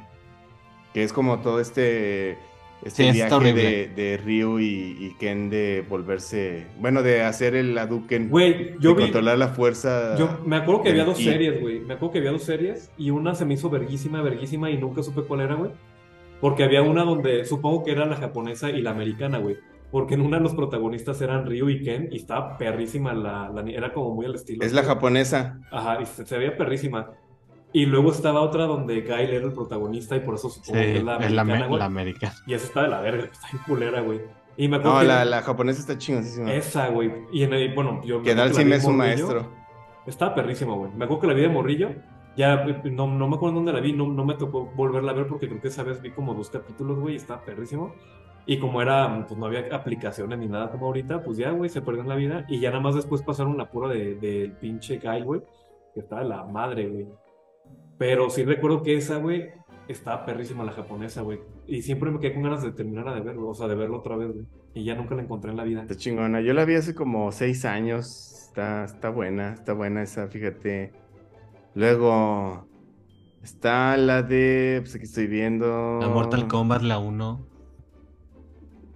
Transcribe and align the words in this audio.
Que 0.93 1.05
es 1.05 1.13
como 1.13 1.39
todo 1.39 1.61
este, 1.61 2.37
este 2.85 3.05
Sí, 3.07 3.13
viaje 3.13 3.35
horrible. 3.35 3.63
de, 3.63 3.89
de 3.89 4.17
Ryu 4.17 4.59
y, 4.59 4.97
y 4.99 5.17
Ken 5.19 5.51
de 5.51 5.85
volverse. 5.89 6.67
Bueno, 6.79 7.03
de 7.03 7.23
hacer 7.23 7.55
el 7.55 7.77
Hadouken. 7.77 8.29
Güey, 8.31 8.75
yo 8.81 8.91
de 8.91 8.97
vi. 8.97 9.03
controlar 9.05 9.39
la 9.39 9.49
fuerza. 9.49 10.17
Yo 10.19 10.39
me 10.47 10.57
acuerdo 10.57 10.83
que 10.83 10.91
había 10.91 11.05
dos 11.05 11.19
ki. 11.19 11.25
series, 11.25 11.61
güey. 11.61 11.81
Me 11.81 11.95
acuerdo 11.95 12.13
que 12.13 12.19
había 12.19 12.33
dos 12.33 12.43
series 12.45 12.91
y 12.97 13.11
una 13.11 13.35
se 13.35 13.45
me 13.45 13.55
hizo 13.55 13.69
verguísima, 13.71 14.23
verguísima 14.23 14.71
y 14.71 14.79
nunca 14.79 15.03
supe 15.03 15.23
cuál 15.23 15.41
era, 15.43 15.55
güey. 15.55 15.73
Porque 16.41 16.65
había 16.65 16.83
una 16.83 17.05
donde 17.05 17.45
supongo 17.45 17.85
que 17.85 17.93
era 17.93 18.07
la 18.07 18.17
japonesa 18.17 18.71
y 18.71 18.81
la 18.81 18.91
americana, 18.93 19.39
güey. 19.39 19.59
Porque 19.91 20.15
en 20.15 20.21
una 20.23 20.39
los 20.39 20.55
protagonistas 20.55 21.21
eran 21.21 21.45
Ryu 21.47 21.69
y 21.69 21.83
Ken 21.83 22.09
y 22.13 22.17
estaba 22.17 22.57
perrísima 22.57 23.13
la, 23.13 23.51
la 23.53 23.63
ni- 23.63 23.75
era 23.75 23.93
como 23.93 24.15
muy 24.15 24.25
al 24.25 24.37
estilo. 24.37 24.65
Es 24.65 24.73
la 24.73 24.85
japonesa. 24.85 25.59
Ajá, 25.71 26.01
y 26.01 26.07
se, 26.07 26.25
se 26.25 26.39
veía 26.39 26.57
perrísima. 26.57 27.11
Y 27.73 27.87
luego 27.87 28.11
estaba 28.11 28.41
otra 28.41 28.65
donde 28.67 29.03
Guile 29.03 29.37
era 29.37 29.47
el 29.47 29.53
protagonista 29.53 30.17
y 30.17 30.21
por 30.21 30.35
eso 30.35 30.51
Sí, 30.51 30.61
supongo 30.61 30.81
que 30.83 30.97
es 30.99 31.05
la 31.05 31.17
es 31.19 31.31
la, 31.33 31.43
americana, 31.43 31.61
me- 31.61 31.69
güey. 31.69 31.79
la 31.79 31.85
americana. 31.85 32.35
Y 32.47 32.55
esa 32.55 32.67
está 32.67 32.83
de 32.83 32.89
la 32.89 33.01
verga, 33.01 33.25
está 33.25 33.47
bien 33.53 33.63
culera, 33.67 34.01
güey. 34.01 34.21
Y 34.57 34.69
me 34.69 34.77
acuerdo 34.77 34.95
No, 34.97 35.01
que 35.03 35.07
la, 35.07 35.25
la 35.25 35.43
japonesa 35.43 35.81
está 35.81 35.97
chingoncísima. 35.97 36.53
esa, 36.53 36.89
güey. 36.89 37.13
Y 37.33 37.45
en 37.45 37.55
el, 37.55 37.73
bueno, 37.75 38.03
yo 38.05 38.19
me 38.19 38.25
Que 38.25 38.35
la 38.35 38.43
Dalsim 38.47 38.69
de 38.69 38.77
es 38.77 38.85
un 38.85 38.97
maestro. 38.97 39.47
Estaba 40.07 40.35
perrísimo, 40.35 40.77
güey. 40.77 40.91
Me 40.97 41.05
acuerdo 41.05 41.21
que 41.23 41.27
la 41.29 41.35
vi 41.35 41.43
de 41.43 41.49
morrillo. 41.49 41.91
Ya 42.37 42.65
no, 42.65 43.07
no 43.07 43.29
me 43.29 43.37
acuerdo 43.37 43.57
dónde 43.57 43.73
la 43.73 43.81
vi, 43.81 43.93
no, 43.93 44.07
no 44.09 44.25
me 44.25 44.35
tocó 44.35 44.67
volverla 44.75 45.13
a 45.13 45.15
ver 45.15 45.27
porque 45.27 45.49
creo 45.49 45.61
que 45.61 45.69
esa 45.69 45.83
vez 45.83 46.01
vi 46.01 46.11
como 46.11 46.33
dos 46.35 46.49
capítulos, 46.51 46.99
güey, 46.99 47.15
y 47.15 47.17
estaba 47.19 47.43
perrísimo. 47.45 47.93
Y 48.47 48.59
como 48.59 48.81
era, 48.83 49.27
pues 49.27 49.39
no 49.39 49.47
había 49.47 49.67
aplicaciones 49.73 50.39
ni 50.39 50.47
nada 50.49 50.71
como 50.71 50.87
ahorita, 50.87 51.23
pues 51.23 51.37
ya, 51.37 51.51
güey, 51.51 51.69
se 51.71 51.83
perdió 51.83 52.03
en 52.03 52.09
la 52.09 52.15
vida. 52.17 52.47
Y 52.49 52.59
ya 52.61 52.71
nada 52.71 52.83
más 52.83 52.95
después 52.95 53.23
pasaron 53.23 53.57
la 53.59 53.71
pura 53.71 53.89
de- 53.89 54.15
del 54.17 54.53
pinche 54.53 54.99
Guy, 54.99 55.23
güey, 55.23 55.43
que 55.95 56.01
estaba 56.01 56.23
de 56.23 56.29
la 56.29 56.45
madre, 56.45 56.89
güey. 56.89 57.07
Pero 58.01 58.31
sí 58.31 58.45
recuerdo 58.45 58.83
que 58.83 58.95
esa, 58.97 59.19
güey, 59.19 59.51
estaba 59.89 60.25
perrísima 60.25 60.65
la 60.65 60.73
japonesa, 60.73 61.21
güey. 61.21 61.39
Y 61.67 61.83
siempre 61.83 62.11
me 62.11 62.19
quedé 62.19 62.33
con 62.33 62.45
ganas 62.45 62.63
de 62.63 62.73
terminar 62.73 63.13
de 63.15 63.21
verlo, 63.21 63.49
o 63.49 63.55
sea, 63.55 63.69
de 63.69 63.75
verlo 63.75 63.99
otra 63.99 64.17
vez, 64.17 64.33
güey. 64.33 64.47
Y 64.73 64.85
ya 64.85 64.95
nunca 64.95 65.15
la 65.15 65.21
encontré 65.23 65.51
en 65.51 65.59
la 65.59 65.65
vida. 65.65 65.83
Está 65.83 65.97
chingona. 65.97 66.41
Yo 66.41 66.55
la 66.55 66.65
vi 66.65 66.77
hace 66.77 66.95
como 66.95 67.31
seis 67.31 67.67
años. 67.67 68.47
Está, 68.49 68.85
está 68.85 69.11
buena, 69.11 69.53
está 69.53 69.75
buena 69.75 70.03
esa, 70.03 70.29
fíjate. 70.29 70.93
Luego 71.75 72.67
está 73.43 73.99
la 73.99 74.23
de. 74.23 74.79
Pues 74.81 74.95
aquí 74.95 75.05
estoy 75.05 75.27
viendo. 75.27 75.99
La 76.01 76.09
Mortal 76.09 76.49
Kombat, 76.49 76.81
la 76.81 76.99
1. 76.99 77.47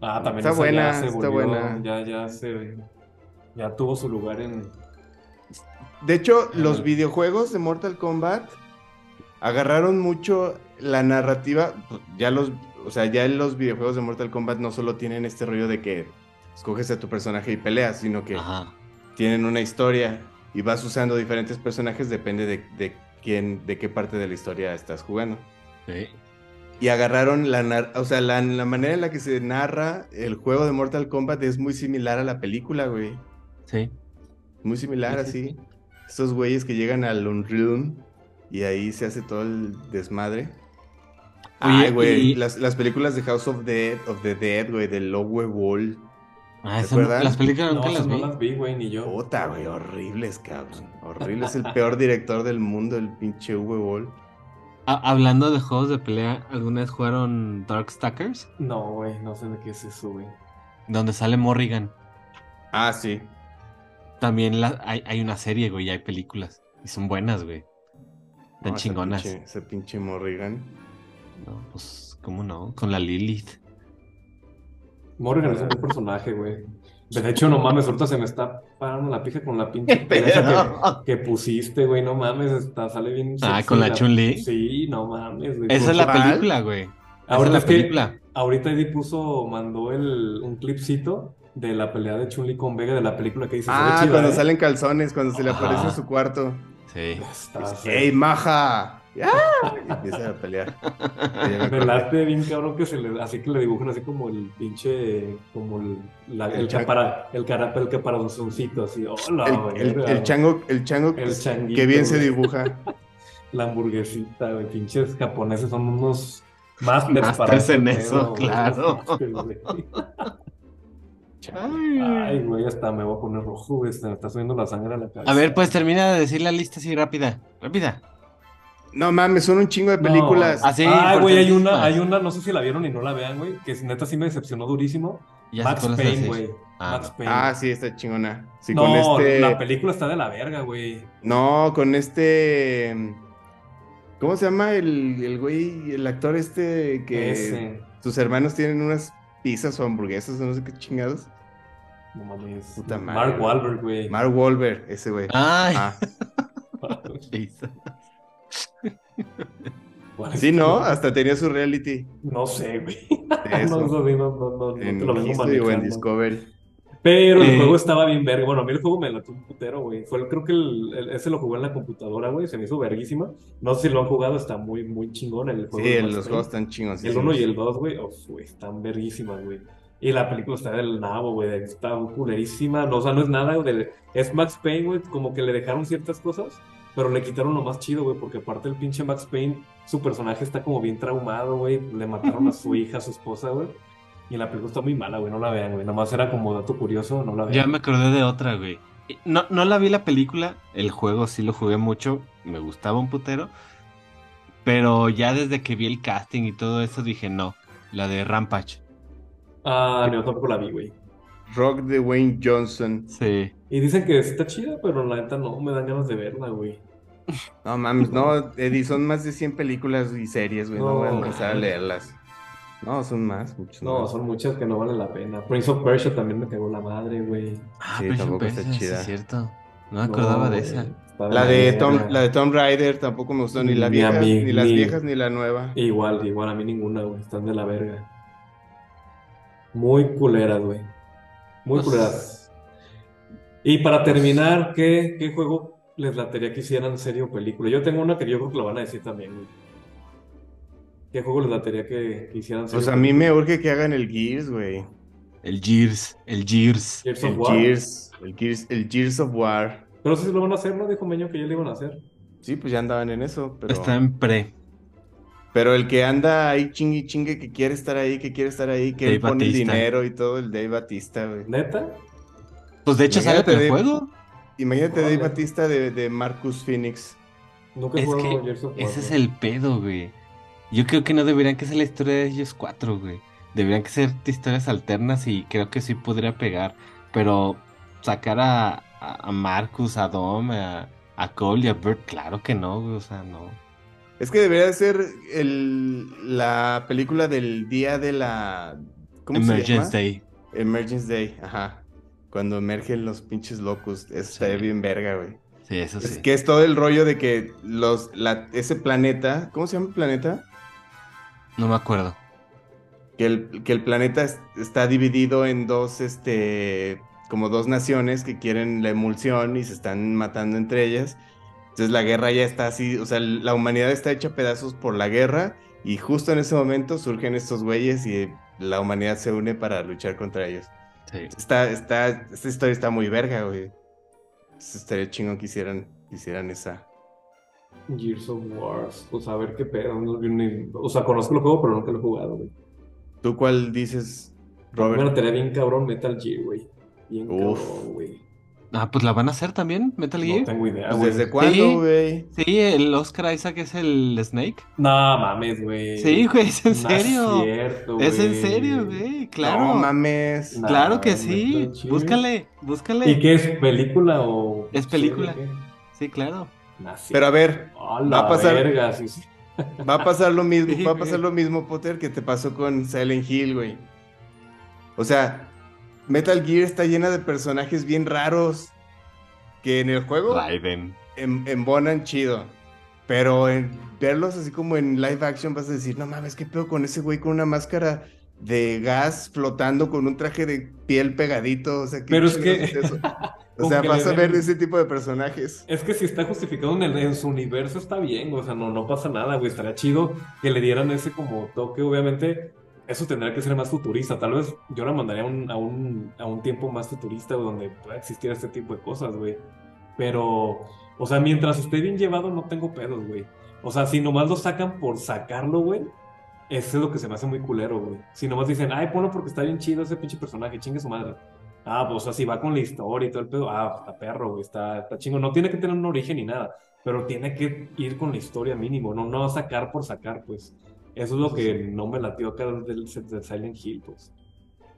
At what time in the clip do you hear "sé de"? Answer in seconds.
59.34-59.58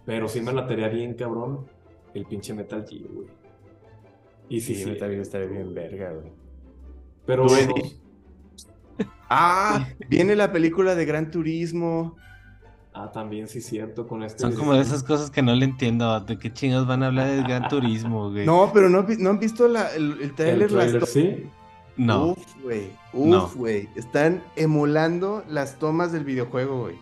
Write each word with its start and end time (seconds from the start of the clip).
Pero 0.05 0.28
sí 0.28 0.40
me 0.40 0.52
latería 0.52 0.88
bien, 0.88 1.14
cabrón, 1.14 1.66
el 2.14 2.24
pinche 2.26 2.55
Metal 2.55 2.84
Gear, 2.88 3.09
güey. 3.12 3.28
Y 4.48 4.60
sí, 4.60 4.74
Sí, 4.76 4.84
sí. 4.84 4.90
Metal 4.90 5.09
Gear 5.10 5.20
estaría 5.22 5.48
bien 5.48 5.74
verga, 5.74 6.12
güey. 6.12 6.32
Pero 7.26 7.47
Eddie. 7.47 7.97
Ah, 9.28 9.88
viene 10.09 10.36
la 10.36 10.52
película 10.52 10.94
de 10.94 11.05
Gran 11.05 11.32
Turismo. 11.32 12.16
Ah, 12.94 13.10
también 13.12 13.48
sí 13.48 13.60
cierto, 13.60 14.06
con 14.06 14.22
este. 14.22 14.38
Son 14.40 14.55
como 14.55 14.72
de 14.74 14.80
esas 14.82 15.02
cosas 15.02 15.30
que 15.32 15.43
no 15.43 15.52
le 15.55 15.64
entiendo. 15.64 16.20
¿De 16.20 16.38
qué 16.38 16.52
chingados 16.52 16.86
van 16.86 17.02
a 17.02 17.09
hablar 17.09 17.28
del 17.28 17.43
Gran 17.43 17.66
Turismo, 17.68 18.30
güey? 18.30 18.47
No, 18.47 18.70
pero 18.72 18.88
no, 18.88 19.01
han 19.01 19.38
visto 19.40 19.66
la- 19.66 19.93
el, 19.97 20.12
el 20.12 20.20
El 20.22 20.34
trailer. 20.36 20.70
las 20.72 20.84
trailer, 20.90 21.06
sí. 21.06 21.44
No. 21.97 22.32
Uf, 22.32 22.62
güey. 22.62 22.90
No. 23.12 23.44
Uf, 23.44 23.56
güey. 23.56 23.89
Están 23.94 24.43
emulando 24.56 25.44
las 25.48 25.78
tomas 25.78 26.12
del 26.12 26.24
videojuego, 26.24 26.82
güey. 26.82 26.97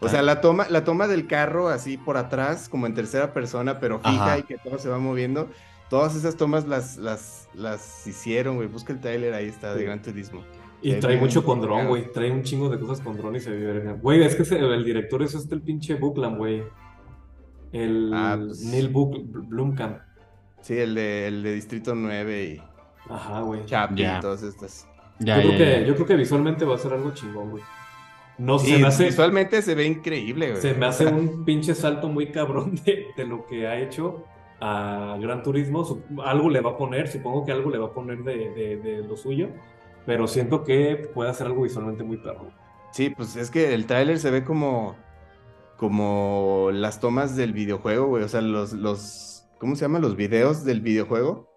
O 0.00 0.08
sea, 0.10 0.20
la 0.22 0.40
toma, 0.42 0.66
la 0.68 0.84
toma 0.84 1.08
del 1.08 1.26
carro 1.26 1.68
así 1.68 1.96
por 1.96 2.16
atrás, 2.18 2.68
como 2.68 2.86
en 2.86 2.94
tercera 2.94 3.32
persona, 3.32 3.80
pero 3.80 3.98
fija 3.98 4.24
Ajá. 4.26 4.38
y 4.38 4.42
que 4.42 4.58
todo 4.58 4.78
se 4.78 4.88
va 4.90 4.98
moviendo. 4.98 5.48
Todas 5.88 6.14
esas 6.14 6.36
tomas 6.36 6.66
las, 6.68 6.98
las, 6.98 7.48
las 7.54 8.06
hicieron, 8.06 8.56
güey. 8.56 8.68
Busca 8.68 8.92
el 8.92 9.00
trailer, 9.00 9.32
ahí 9.34 9.46
está, 9.46 9.74
de. 9.74 9.84
Gran 9.84 10.02
Turismo. 10.02 10.42
Y 10.82 10.94
trae 10.94 11.16
mucho 11.18 11.44
con 11.44 11.60
dron, 11.60 11.88
güey. 11.88 12.10
Trae 12.12 12.30
un 12.30 12.42
chingo 12.42 12.68
de 12.68 12.78
cosas 12.78 13.00
con 13.04 13.16
dron 13.16 13.36
y 13.36 13.40
se 13.40 13.50
ve 13.50 13.64
verga. 13.66 13.92
Güey, 14.00 14.22
es 14.22 14.34
que 14.36 14.44
se- 14.44 14.58
el 14.58 14.84
director 14.84 15.22
es 15.22 15.34
este 15.34 15.54
el 15.54 15.62
pinche 15.62 15.94
Buckland, 15.94 16.36
güey. 16.38 16.62
El 17.72 18.12
Ah, 18.14 18.36
pues. 18.38 18.60
Neil 18.64 18.92
Buck- 18.92 19.22
Blomkamp. 19.48 19.98
Sí, 20.62 20.76
el 20.78 20.94
de, 20.94 21.26
el 21.28 21.42
de 21.42 21.54
Distrito 21.54 21.94
9 21.94 22.44
y 22.44 22.62
Ajá, 23.10 23.40
güey. 23.40 23.64
Chaplin 23.66 23.98
Ya. 24.06 24.18
y 24.18 24.20
todas 24.20 24.42
estas. 24.42 24.86
Ya, 25.18 25.40
yo, 25.42 25.48
creo 25.50 25.58
que, 25.58 25.86
yo 25.86 25.94
creo 25.94 26.06
que 26.06 26.16
visualmente 26.16 26.64
va 26.64 26.76
a 26.76 26.78
ser 26.78 26.92
algo 26.94 27.12
chingón, 27.12 27.50
güey. 27.50 27.62
No 28.38 28.58
Sí, 28.58 28.72
se 28.72 28.78
me 28.78 28.86
hace, 28.86 29.04
visualmente 29.04 29.60
se 29.60 29.74
ve 29.74 29.84
increíble, 29.84 30.50
güey. 30.52 30.62
se 30.62 30.72
me 30.74 30.86
hace 30.86 31.06
un 31.12 31.44
pinche 31.44 31.74
salto 31.74 32.08
muy 32.08 32.30
cabrón 32.30 32.74
de, 32.86 33.08
de 33.16 33.26
lo 33.26 33.44
que 33.46 33.66
ha 33.66 33.78
hecho 33.78 34.24
a 34.60 35.16
Gran 35.20 35.42
Turismo. 35.42 35.84
Algo 36.24 36.48
le 36.48 36.60
va 36.60 36.70
a 36.70 36.76
poner, 36.78 37.08
supongo 37.08 37.44
que 37.44 37.52
algo 37.52 37.70
le 37.70 37.78
va 37.78 37.88
a 37.88 37.92
poner 37.92 38.22
de, 38.24 38.50
de- 38.50 38.76
de 38.78 39.02
lo 39.06 39.16
suyo. 39.16 39.48
Pero 40.06 40.26
siento 40.26 40.64
que 40.64 41.10
puede 41.12 41.28
hacer 41.30 41.46
algo 41.48 41.62
visualmente 41.62 42.02
muy 42.02 42.16
perro. 42.16 42.48
Sí, 42.92 43.10
pues 43.10 43.36
es 43.36 43.50
que 43.50 43.74
el 43.74 43.84
tráiler 43.86 44.18
se 44.18 44.30
ve 44.30 44.42
como 44.44 44.96
como 45.76 46.70
las 46.72 47.00
tomas 47.00 47.36
del 47.36 47.52
videojuego, 47.52 48.06
güey. 48.06 48.22
O 48.24 48.28
sea, 48.28 48.40
los, 48.40 48.72
los, 48.72 49.44
¿cómo 49.58 49.76
se 49.76 49.82
llaman? 49.82 50.02
Los 50.02 50.16
videos 50.16 50.64
del 50.64 50.80
videojuego. 50.80 51.49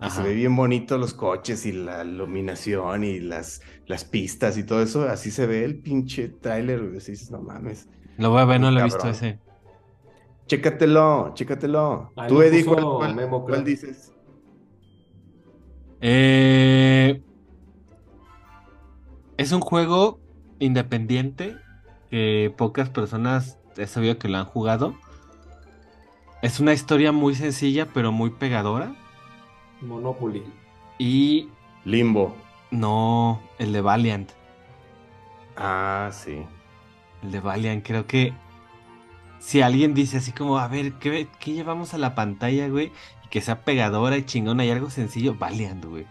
Que 0.00 0.10
se 0.10 0.22
ve 0.22 0.34
bien 0.34 0.54
bonito 0.54 0.98
los 0.98 1.14
coches 1.14 1.64
y 1.64 1.72
la 1.72 2.04
iluminación 2.04 3.04
y 3.04 3.20
las, 3.20 3.62
las 3.86 4.04
pistas 4.04 4.58
y 4.58 4.64
todo 4.64 4.82
eso. 4.82 5.08
Así 5.08 5.30
se 5.30 5.46
ve 5.46 5.64
el 5.64 5.78
pinche 5.80 6.28
tráiler, 6.28 6.80
güey. 6.80 6.94
Dices, 6.94 7.30
no 7.30 7.40
mames. 7.40 7.88
Lo 8.18 8.30
voy 8.30 8.42
a 8.42 8.44
ver, 8.44 8.60
no 8.60 8.70
lo 8.70 8.80
he 8.80 8.84
visto 8.84 9.08
ese. 9.08 9.38
Chécatelo, 10.46 11.32
chécatelo. 11.34 12.12
Ahí 12.16 12.28
Tú, 12.28 12.42
Eddie, 12.42 12.64
¿cuál, 12.64 12.84
cuál- 12.84 13.14
Memo, 13.14 13.44
cuál 13.44 13.64
dices? 13.64 14.12
Eh, 16.00 17.22
es 19.38 19.52
un 19.52 19.60
juego 19.62 20.20
independiente 20.58 21.56
que 22.10 22.52
pocas 22.56 22.90
personas 22.90 23.58
he 23.76 23.86
sabido 23.86 24.18
que 24.18 24.28
lo 24.28 24.38
han 24.38 24.44
jugado. 24.44 24.94
Es 26.42 26.60
una 26.60 26.74
historia 26.74 27.10
muy 27.10 27.34
sencilla 27.34 27.88
pero 27.94 28.12
muy 28.12 28.30
pegadora. 28.30 28.94
Monopoly. 29.84 30.44
Y 30.98 31.48
Limbo. 31.84 32.34
no, 32.70 33.40
el 33.58 33.72
de 33.72 33.80
Valiant. 33.80 34.30
Ah, 35.56 36.10
sí. 36.12 36.42
El 37.22 37.30
de 37.30 37.40
Valiant, 37.40 37.84
creo 37.84 38.06
que 38.06 38.32
si 39.38 39.60
alguien 39.62 39.94
dice 39.94 40.18
así 40.18 40.32
como, 40.32 40.58
a 40.58 40.68
ver, 40.68 40.94
¿qué, 40.94 41.28
qué 41.38 41.52
llevamos 41.52 41.94
a 41.94 41.98
la 41.98 42.14
pantalla, 42.14 42.68
güey? 42.68 42.92
Y 43.24 43.28
que 43.28 43.40
sea 43.40 43.62
pegadora 43.64 44.16
y 44.16 44.24
chingona 44.24 44.64
y 44.64 44.70
algo 44.70 44.90
sencillo, 44.90 45.34
Valiant, 45.34 45.84
güey. 45.84 46.06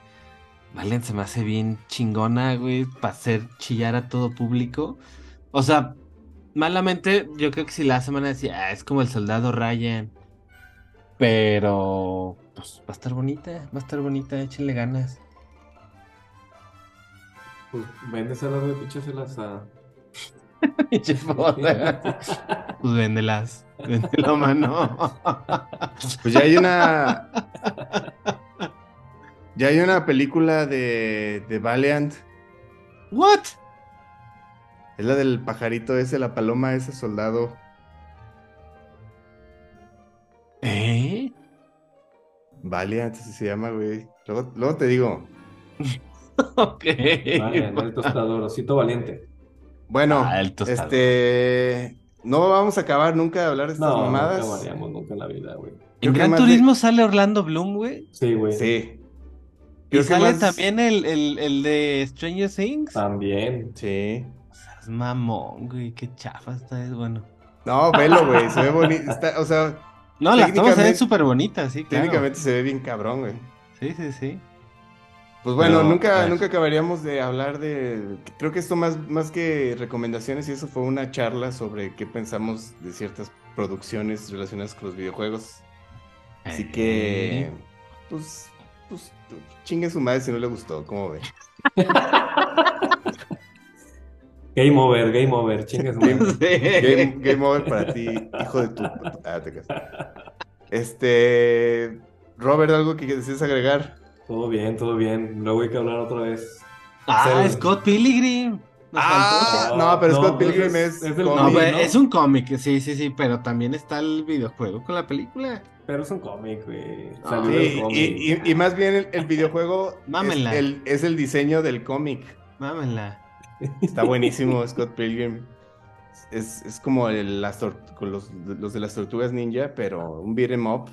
Valiant 0.74 1.04
se 1.04 1.14
me 1.14 1.22
hace 1.24 1.44
bien 1.44 1.80
chingona, 1.88 2.56
güey, 2.56 2.86
para 2.86 3.14
hacer 3.14 3.48
chillar 3.58 3.96
a 3.96 4.08
todo 4.10 4.32
público. 4.32 4.98
O 5.52 5.64
sea, 5.64 5.96
malamente, 6.54 7.28
yo 7.38 7.52
creo 7.52 7.66
que 7.66 7.72
si 7.72 7.84
la 7.84 8.02
semana 8.02 8.30
decía, 8.30 8.68
ah, 8.68 8.72
es 8.72 8.84
como 8.84 9.02
el 9.02 9.08
soldado 9.08 9.52
Ryan. 9.52 10.12
Pero, 11.18 12.38
pues, 12.56 12.82
va 12.82 12.90
a 12.90 12.92
estar 12.92 13.14
bonita, 13.14 13.52
va 13.74 13.80
a 13.80 13.80
estar 13.80 14.00
bonita, 14.00 14.40
échenle 14.40 14.74
ganas. 14.74 15.20
Pues 17.72 17.84
véndeselas, 18.12 18.62
güey, 18.62 18.76
píchaselas 18.76 19.40
a. 19.40 19.64
Pues 22.82 22.96
véndelas, 22.96 23.66
véndelo, 23.86 24.38
mano. 24.38 24.98
Pues 26.22 26.34
ya 26.34 26.42
hay 26.42 26.58
una. 26.58 27.30
Ya 29.56 29.68
hay 29.68 29.80
una 29.80 30.06
película 30.06 30.66
de, 30.66 31.46
de 31.48 31.60
Valiant. 31.60 32.14
What? 33.12 33.42
Es 34.98 35.06
la 35.06 35.16
del 35.16 35.40
pajarito 35.40 35.98
ese, 35.98 36.20
la 36.20 36.34
paloma 36.34 36.74
ese 36.74 36.92
soldado. 36.92 37.56
Valiant, 42.64 43.14
así 43.16 43.32
se 43.34 43.46
llama, 43.46 43.70
güey. 43.72 44.08
Luego, 44.28 44.52
luego 44.56 44.76
te 44.78 44.88
digo. 44.88 45.28
Ok. 46.56 46.86
Vale, 47.40 47.68
el 47.68 47.94
tostador, 47.94 48.42
osito 48.42 48.76
valiente. 48.76 49.28
Bueno, 49.88 50.24
Ah, 50.26 50.42
el 50.42 50.56
tostado. 50.56 50.82
este. 50.84 52.00
No 52.24 52.50
vamos 52.50 52.78
a 52.80 52.82
acabar 52.82 53.16
nunca 53.16 53.42
de 53.42 53.46
hablar 53.48 53.68
de 53.68 53.74
estas 53.74 53.88
No, 53.90 53.98
no 53.98 54.04
mamadas. 54.06 54.40
acabaríamos 54.40 54.90
nunca 54.92 55.14
en 55.14 55.20
la 55.20 55.28
vida, 55.28 55.54
güey. 55.56 55.74
En 56.02 56.12
Gran 56.14 56.32
de- 56.32 56.38
Turismo 56.38 56.74
sale 56.74 57.04
Orlando 57.04 57.44
Bloom, 57.44 57.76
güey. 57.76 58.08
Sí, 58.14 58.34
güey. 58.34 58.54
Sí. 58.54 59.00
Y 59.88 59.90
Creo 59.92 60.04
sale 60.04 60.32
más- 60.32 60.40
también 60.40 60.80
el, 60.80 61.06
el, 61.06 61.38
el 61.38 61.62
de 61.62 62.04
Stranger 62.08 62.50
Things. 62.50 62.94
También. 62.94 63.72
Sí. 63.76 64.26
Es 64.82 64.90
mamón, 64.90 65.68
güey. 65.70 65.92
Qué 65.92 66.10
chafa 66.16 66.56
está. 66.56 66.84
Es 66.84 66.94
bueno. 66.96 67.24
No, 67.66 67.92
velo, 67.92 68.26
güey. 68.26 68.50
Se 68.50 68.62
ve 68.62 68.72
bonito. 68.72 69.12
Está- 69.12 69.40
O 69.40 69.46
sea, 69.46 69.78
No, 70.24 70.36
las 70.36 70.54
tomas 70.54 70.76
se 70.76 70.84
ven 70.84 70.96
súper 70.96 71.24
bonitas, 71.24 71.74
sí, 71.74 71.84
claro. 71.84 72.04
técnicamente 72.04 72.40
se 72.40 72.54
ve 72.54 72.62
bien 72.64 72.80
cabrón, 72.80 73.20
güey. 73.22 73.34
Sí, 73.80 73.94
sí, 73.98 74.12
sí. 74.14 74.40
Pues 75.44 75.58
bueno, 75.58 75.80
Pero, 75.80 75.90
nunca, 75.90 76.28
nunca 76.28 76.46
acabaríamos 76.46 77.04
de 77.04 77.22
hablar 77.22 77.60
de. 77.60 78.18
Creo 78.40 78.54
que 78.54 78.60
esto 78.60 78.78
más, 78.78 78.98
más 79.10 79.30
que 79.30 79.76
recomendaciones 79.78 80.48
y 80.48 80.54
eso 80.54 80.68
fue 80.68 80.84
una 80.84 81.12
charla 81.12 81.52
sobre 81.52 81.94
qué 81.96 82.06
pensamos 82.06 82.72
de 82.80 82.94
ciertas 82.94 83.30
producciones 83.56 84.32
relacionadas 84.32 84.74
con 84.74 84.88
los 84.88 84.96
videojuegos. 84.96 85.58
Así 86.46 86.72
que. 86.72 87.42
Eh, 87.42 87.52
Pues. 88.10 88.50
Pues. 88.88 89.12
Chingue 89.66 89.90
su 89.90 90.00
madre 90.00 90.22
si 90.22 90.32
no 90.32 90.38
le 90.38 90.48
gustó, 90.48 90.86
¿cómo 90.86 91.10
ve? 91.10 91.20
Game 94.56 94.78
over, 94.80 95.12
game 95.12 95.34
over, 95.34 95.66
madre. 95.96 96.36
Game, 96.96 97.16
game 97.20 97.46
over 97.46 97.66
para 97.66 97.92
ti, 97.94 98.08
hijo 98.42 98.62
de 98.62 98.68
tu. 98.70 98.84
Ah, 98.84 99.40
te. 99.44 99.62
Este. 100.70 102.00
Robert, 102.38 102.72
algo 102.72 102.96
que 102.96 103.06
desees 103.06 103.42
agregar. 103.42 103.96
Todo 104.28 104.50
bien, 104.50 104.78
todo 104.78 104.96
bien. 104.96 105.44
Luego 105.44 105.62
hay 105.62 105.70
que 105.70 105.78
hablar 105.78 106.00
otra 106.00 106.22
vez. 106.22 106.60
Ah. 107.08 107.46
Scott 107.50 107.84
Pilgrim. 107.84 108.60
Ah, 108.96 109.68
faltó. 109.70 109.78
no, 109.78 110.00
pero 110.00 110.14
No, 110.14 110.20
Scott 110.22 110.38
Pilgrim 110.38 110.76
es- 110.76 110.76
es. 110.76 111.04
es 111.04 111.18
del 111.18 111.26
No, 111.26 111.36
cómic. 111.36 111.56
pero 111.58 111.72
¿no? 111.78 111.78
es 111.84 111.96
un 111.96 112.10
cómic, 112.10 112.58
sí, 112.58 112.80
sí, 112.80 112.96
sí, 112.96 113.10
pero 113.10 113.40
también 113.40 113.74
está 113.74 114.00
el 114.00 114.24
videojuego 114.24 114.84
con 114.84 114.94
la 114.94 115.08
película. 115.08 115.64
Pero 115.88 116.04
es 116.04 116.12
un 116.12 116.20
cómic, 116.20 116.64
güey. 116.66 117.10
Ah, 117.24 117.30
Salió 117.30 117.46
Sí, 117.52 117.58
del 117.58 117.78
y, 117.78 117.82
cómic. 117.82 117.98
y- 118.46 118.52
y 118.52 118.56
más 118.56 118.76
bien 118.76 118.94
el, 118.96 119.08
el 119.12 119.26
videojuego 119.26 119.90
es 120.04 120.08
Mámenla. 120.10 120.56
el, 120.56 120.82
es 120.86 121.04
el 121.04 121.16
diseño 121.18 121.62
del 121.64 121.84
cómic. 121.84 122.24
Mámenla. 122.60 123.20
Está 123.82 124.04
buenísimo 124.04 124.68
Scott 124.68 124.92
Pilgrim. 124.96 125.46
Es, 126.32 126.62
es 126.64 126.80
como 126.80 127.10
el- 127.10 127.42
las 127.42 127.62
los, 127.62 128.32
los 128.32 128.74
de 128.74 128.80
las 128.80 128.96
tortugas 128.96 129.32
ninja, 129.32 129.74
pero 129.76 130.20
un 130.22 130.36
beat 130.36 130.52
'em 130.52 130.68
up, 130.68 130.90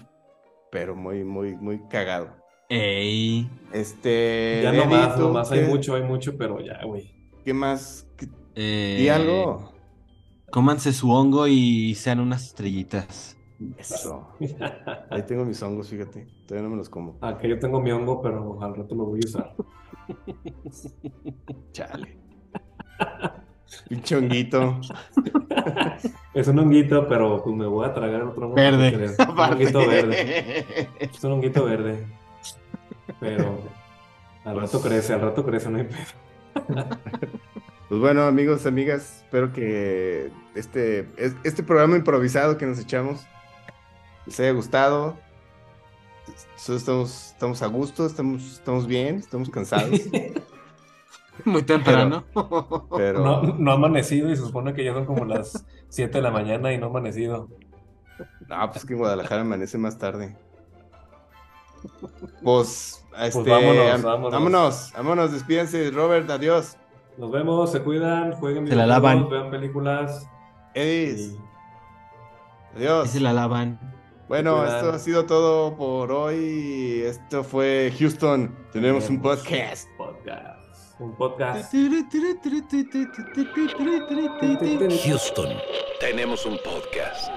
pero 0.70 0.94
muy, 0.94 1.24
muy, 1.24 1.56
muy 1.56 1.80
cagado. 1.88 2.28
Ey. 2.68 3.48
Este. 3.72 4.60
Ya 4.62 4.72
no 4.72 4.82
Eddie, 4.84 4.97
más, 4.97 5.16
¿tú 5.16 5.22
no 5.22 5.32
más. 5.32 5.51
Hay 5.52 5.66
mucho, 5.66 5.94
hay 5.94 6.02
mucho, 6.02 6.36
pero 6.36 6.60
ya, 6.60 6.84
güey. 6.84 7.12
¿Qué 7.44 7.52
más? 7.55 8.06
¿Qué- 8.16 8.28
Eh, 8.55 8.98
¿Y 9.02 9.09
algo? 9.09 9.72
Cómanse 10.51 10.92
su 10.92 11.10
hongo 11.10 11.47
y 11.47 11.94
sean 11.94 12.20
unas 12.20 12.44
estrellitas. 12.44 13.36
Eso. 13.78 14.28
Ahí 15.10 15.22
tengo 15.22 15.44
mis 15.44 15.62
hongos, 15.62 15.88
fíjate. 15.88 16.26
Todavía 16.47 16.64
no 16.68 16.70
me 16.74 16.76
los 16.78 16.88
como. 16.88 17.18
Acá 17.20 17.47
yo 17.47 17.59
tengo 17.59 17.80
mi 17.80 17.90
hongo, 17.92 18.20
pero 18.22 18.60
al 18.62 18.74
rato 18.74 18.94
lo 18.94 19.05
voy 19.06 19.20
a 19.24 19.28
usar. 19.28 19.55
Chale. 21.72 22.18
Pinche 23.89 24.16
honguito. 24.16 24.81
Es 26.35 26.47
un 26.48 26.59
honguito, 26.59 27.09
pero 27.09 27.43
pues 27.43 27.56
me 27.56 27.66
voy 27.66 27.86
a 27.86 27.94
tragar 27.94 28.22
otro. 28.22 28.52
Verde. 28.52 29.14
Un 29.28 29.39
honguito 29.39 29.86
verde. 29.86 30.66
Es 30.98 31.24
un 31.24 31.32
honguito 31.32 31.64
verde. 31.64 32.06
Pero 33.18 33.59
al 34.44 34.55
Pues- 34.55 34.72
rato 34.72 34.81
crece, 34.81 35.12
al 35.12 35.20
rato 35.20 35.44
crece, 35.44 35.68
no 35.70 35.78
hay 35.78 35.85
pedo. 35.85 36.86
Pues 37.89 38.01
bueno, 38.01 38.22
amigos, 38.22 38.66
amigas, 38.66 39.22
espero 39.24 39.52
que 39.52 40.31
este, 40.55 41.09
es- 41.16 41.35
este 41.43 41.62
programa 41.64 41.97
improvisado 41.97 42.56
que 42.56 42.66
nos 42.66 42.78
echamos 42.78 43.27
les 44.27 44.39
haya 44.39 44.52
gustado. 44.52 45.16
Nosotros 46.52 46.77
estamos, 46.82 47.27
estamos 47.32 47.62
a 47.62 47.66
gusto, 47.66 48.06
estamos, 48.06 48.52
estamos 48.52 48.86
bien, 48.86 49.16
estamos 49.16 49.51
cansados, 49.51 50.01
Muy 51.44 51.62
temprano. 51.62 52.24
pero 52.96 53.20
No, 53.24 53.42
no 53.42 53.70
ha 53.70 53.74
amanecido 53.74 54.30
y 54.30 54.36
se 54.36 54.42
supone 54.42 54.74
que 54.74 54.84
ya 54.84 54.92
son 54.94 55.04
como 55.06 55.24
las 55.24 55.64
7 55.88 56.18
de 56.18 56.22
la 56.22 56.30
mañana 56.30 56.72
y 56.72 56.78
no 56.78 56.86
ha 56.86 56.90
amanecido. 56.90 57.48
no, 58.48 58.70
pues 58.70 58.84
que 58.84 58.92
en 58.94 58.98
Guadalajara 58.98 59.42
amanece 59.42 59.78
más 59.78 59.98
tarde. 59.98 60.36
Pues, 62.42 63.04
este, 63.18 63.50
vámonos, 63.50 64.02
vámonos. 64.02 64.32
vámonos, 64.32 64.92
vámonos, 64.94 65.32
despídense, 65.32 65.90
Robert, 65.90 66.28
adiós. 66.30 66.76
Nos 67.16 67.30
vemos, 67.30 67.72
se 67.72 67.80
cuidan, 67.82 68.32
jueguen 68.32 68.66
Se 68.68 68.76
la 68.76 68.84
videojuegos, 68.84 69.14
lavan. 69.22 69.30
vean 69.30 69.50
películas. 69.50 70.28
Edis, 70.74 71.32
y- 71.32 72.76
adiós. 72.76 73.06
Y 73.06 73.08
se 73.12 73.20
la 73.20 73.32
lavan. 73.32 73.78
Bueno, 74.28 74.64
esto 74.64 74.92
ha 74.92 74.98
sido 74.98 75.24
todo 75.26 75.74
por 75.76 76.12
hoy. 76.12 77.02
Esto 77.04 77.42
fue 77.42 77.92
Houston. 77.98 78.54
Tenemos 78.72 79.08
un 79.10 79.20
Tenemos 79.20 79.38
podcast. 79.40 79.88
Podcast 79.96 80.59
un 81.01 81.14
podcast. 81.14 81.70
Houston, 85.05 85.48
tenemos 85.98 86.44
un 86.47 86.59
podcast. 86.62 87.31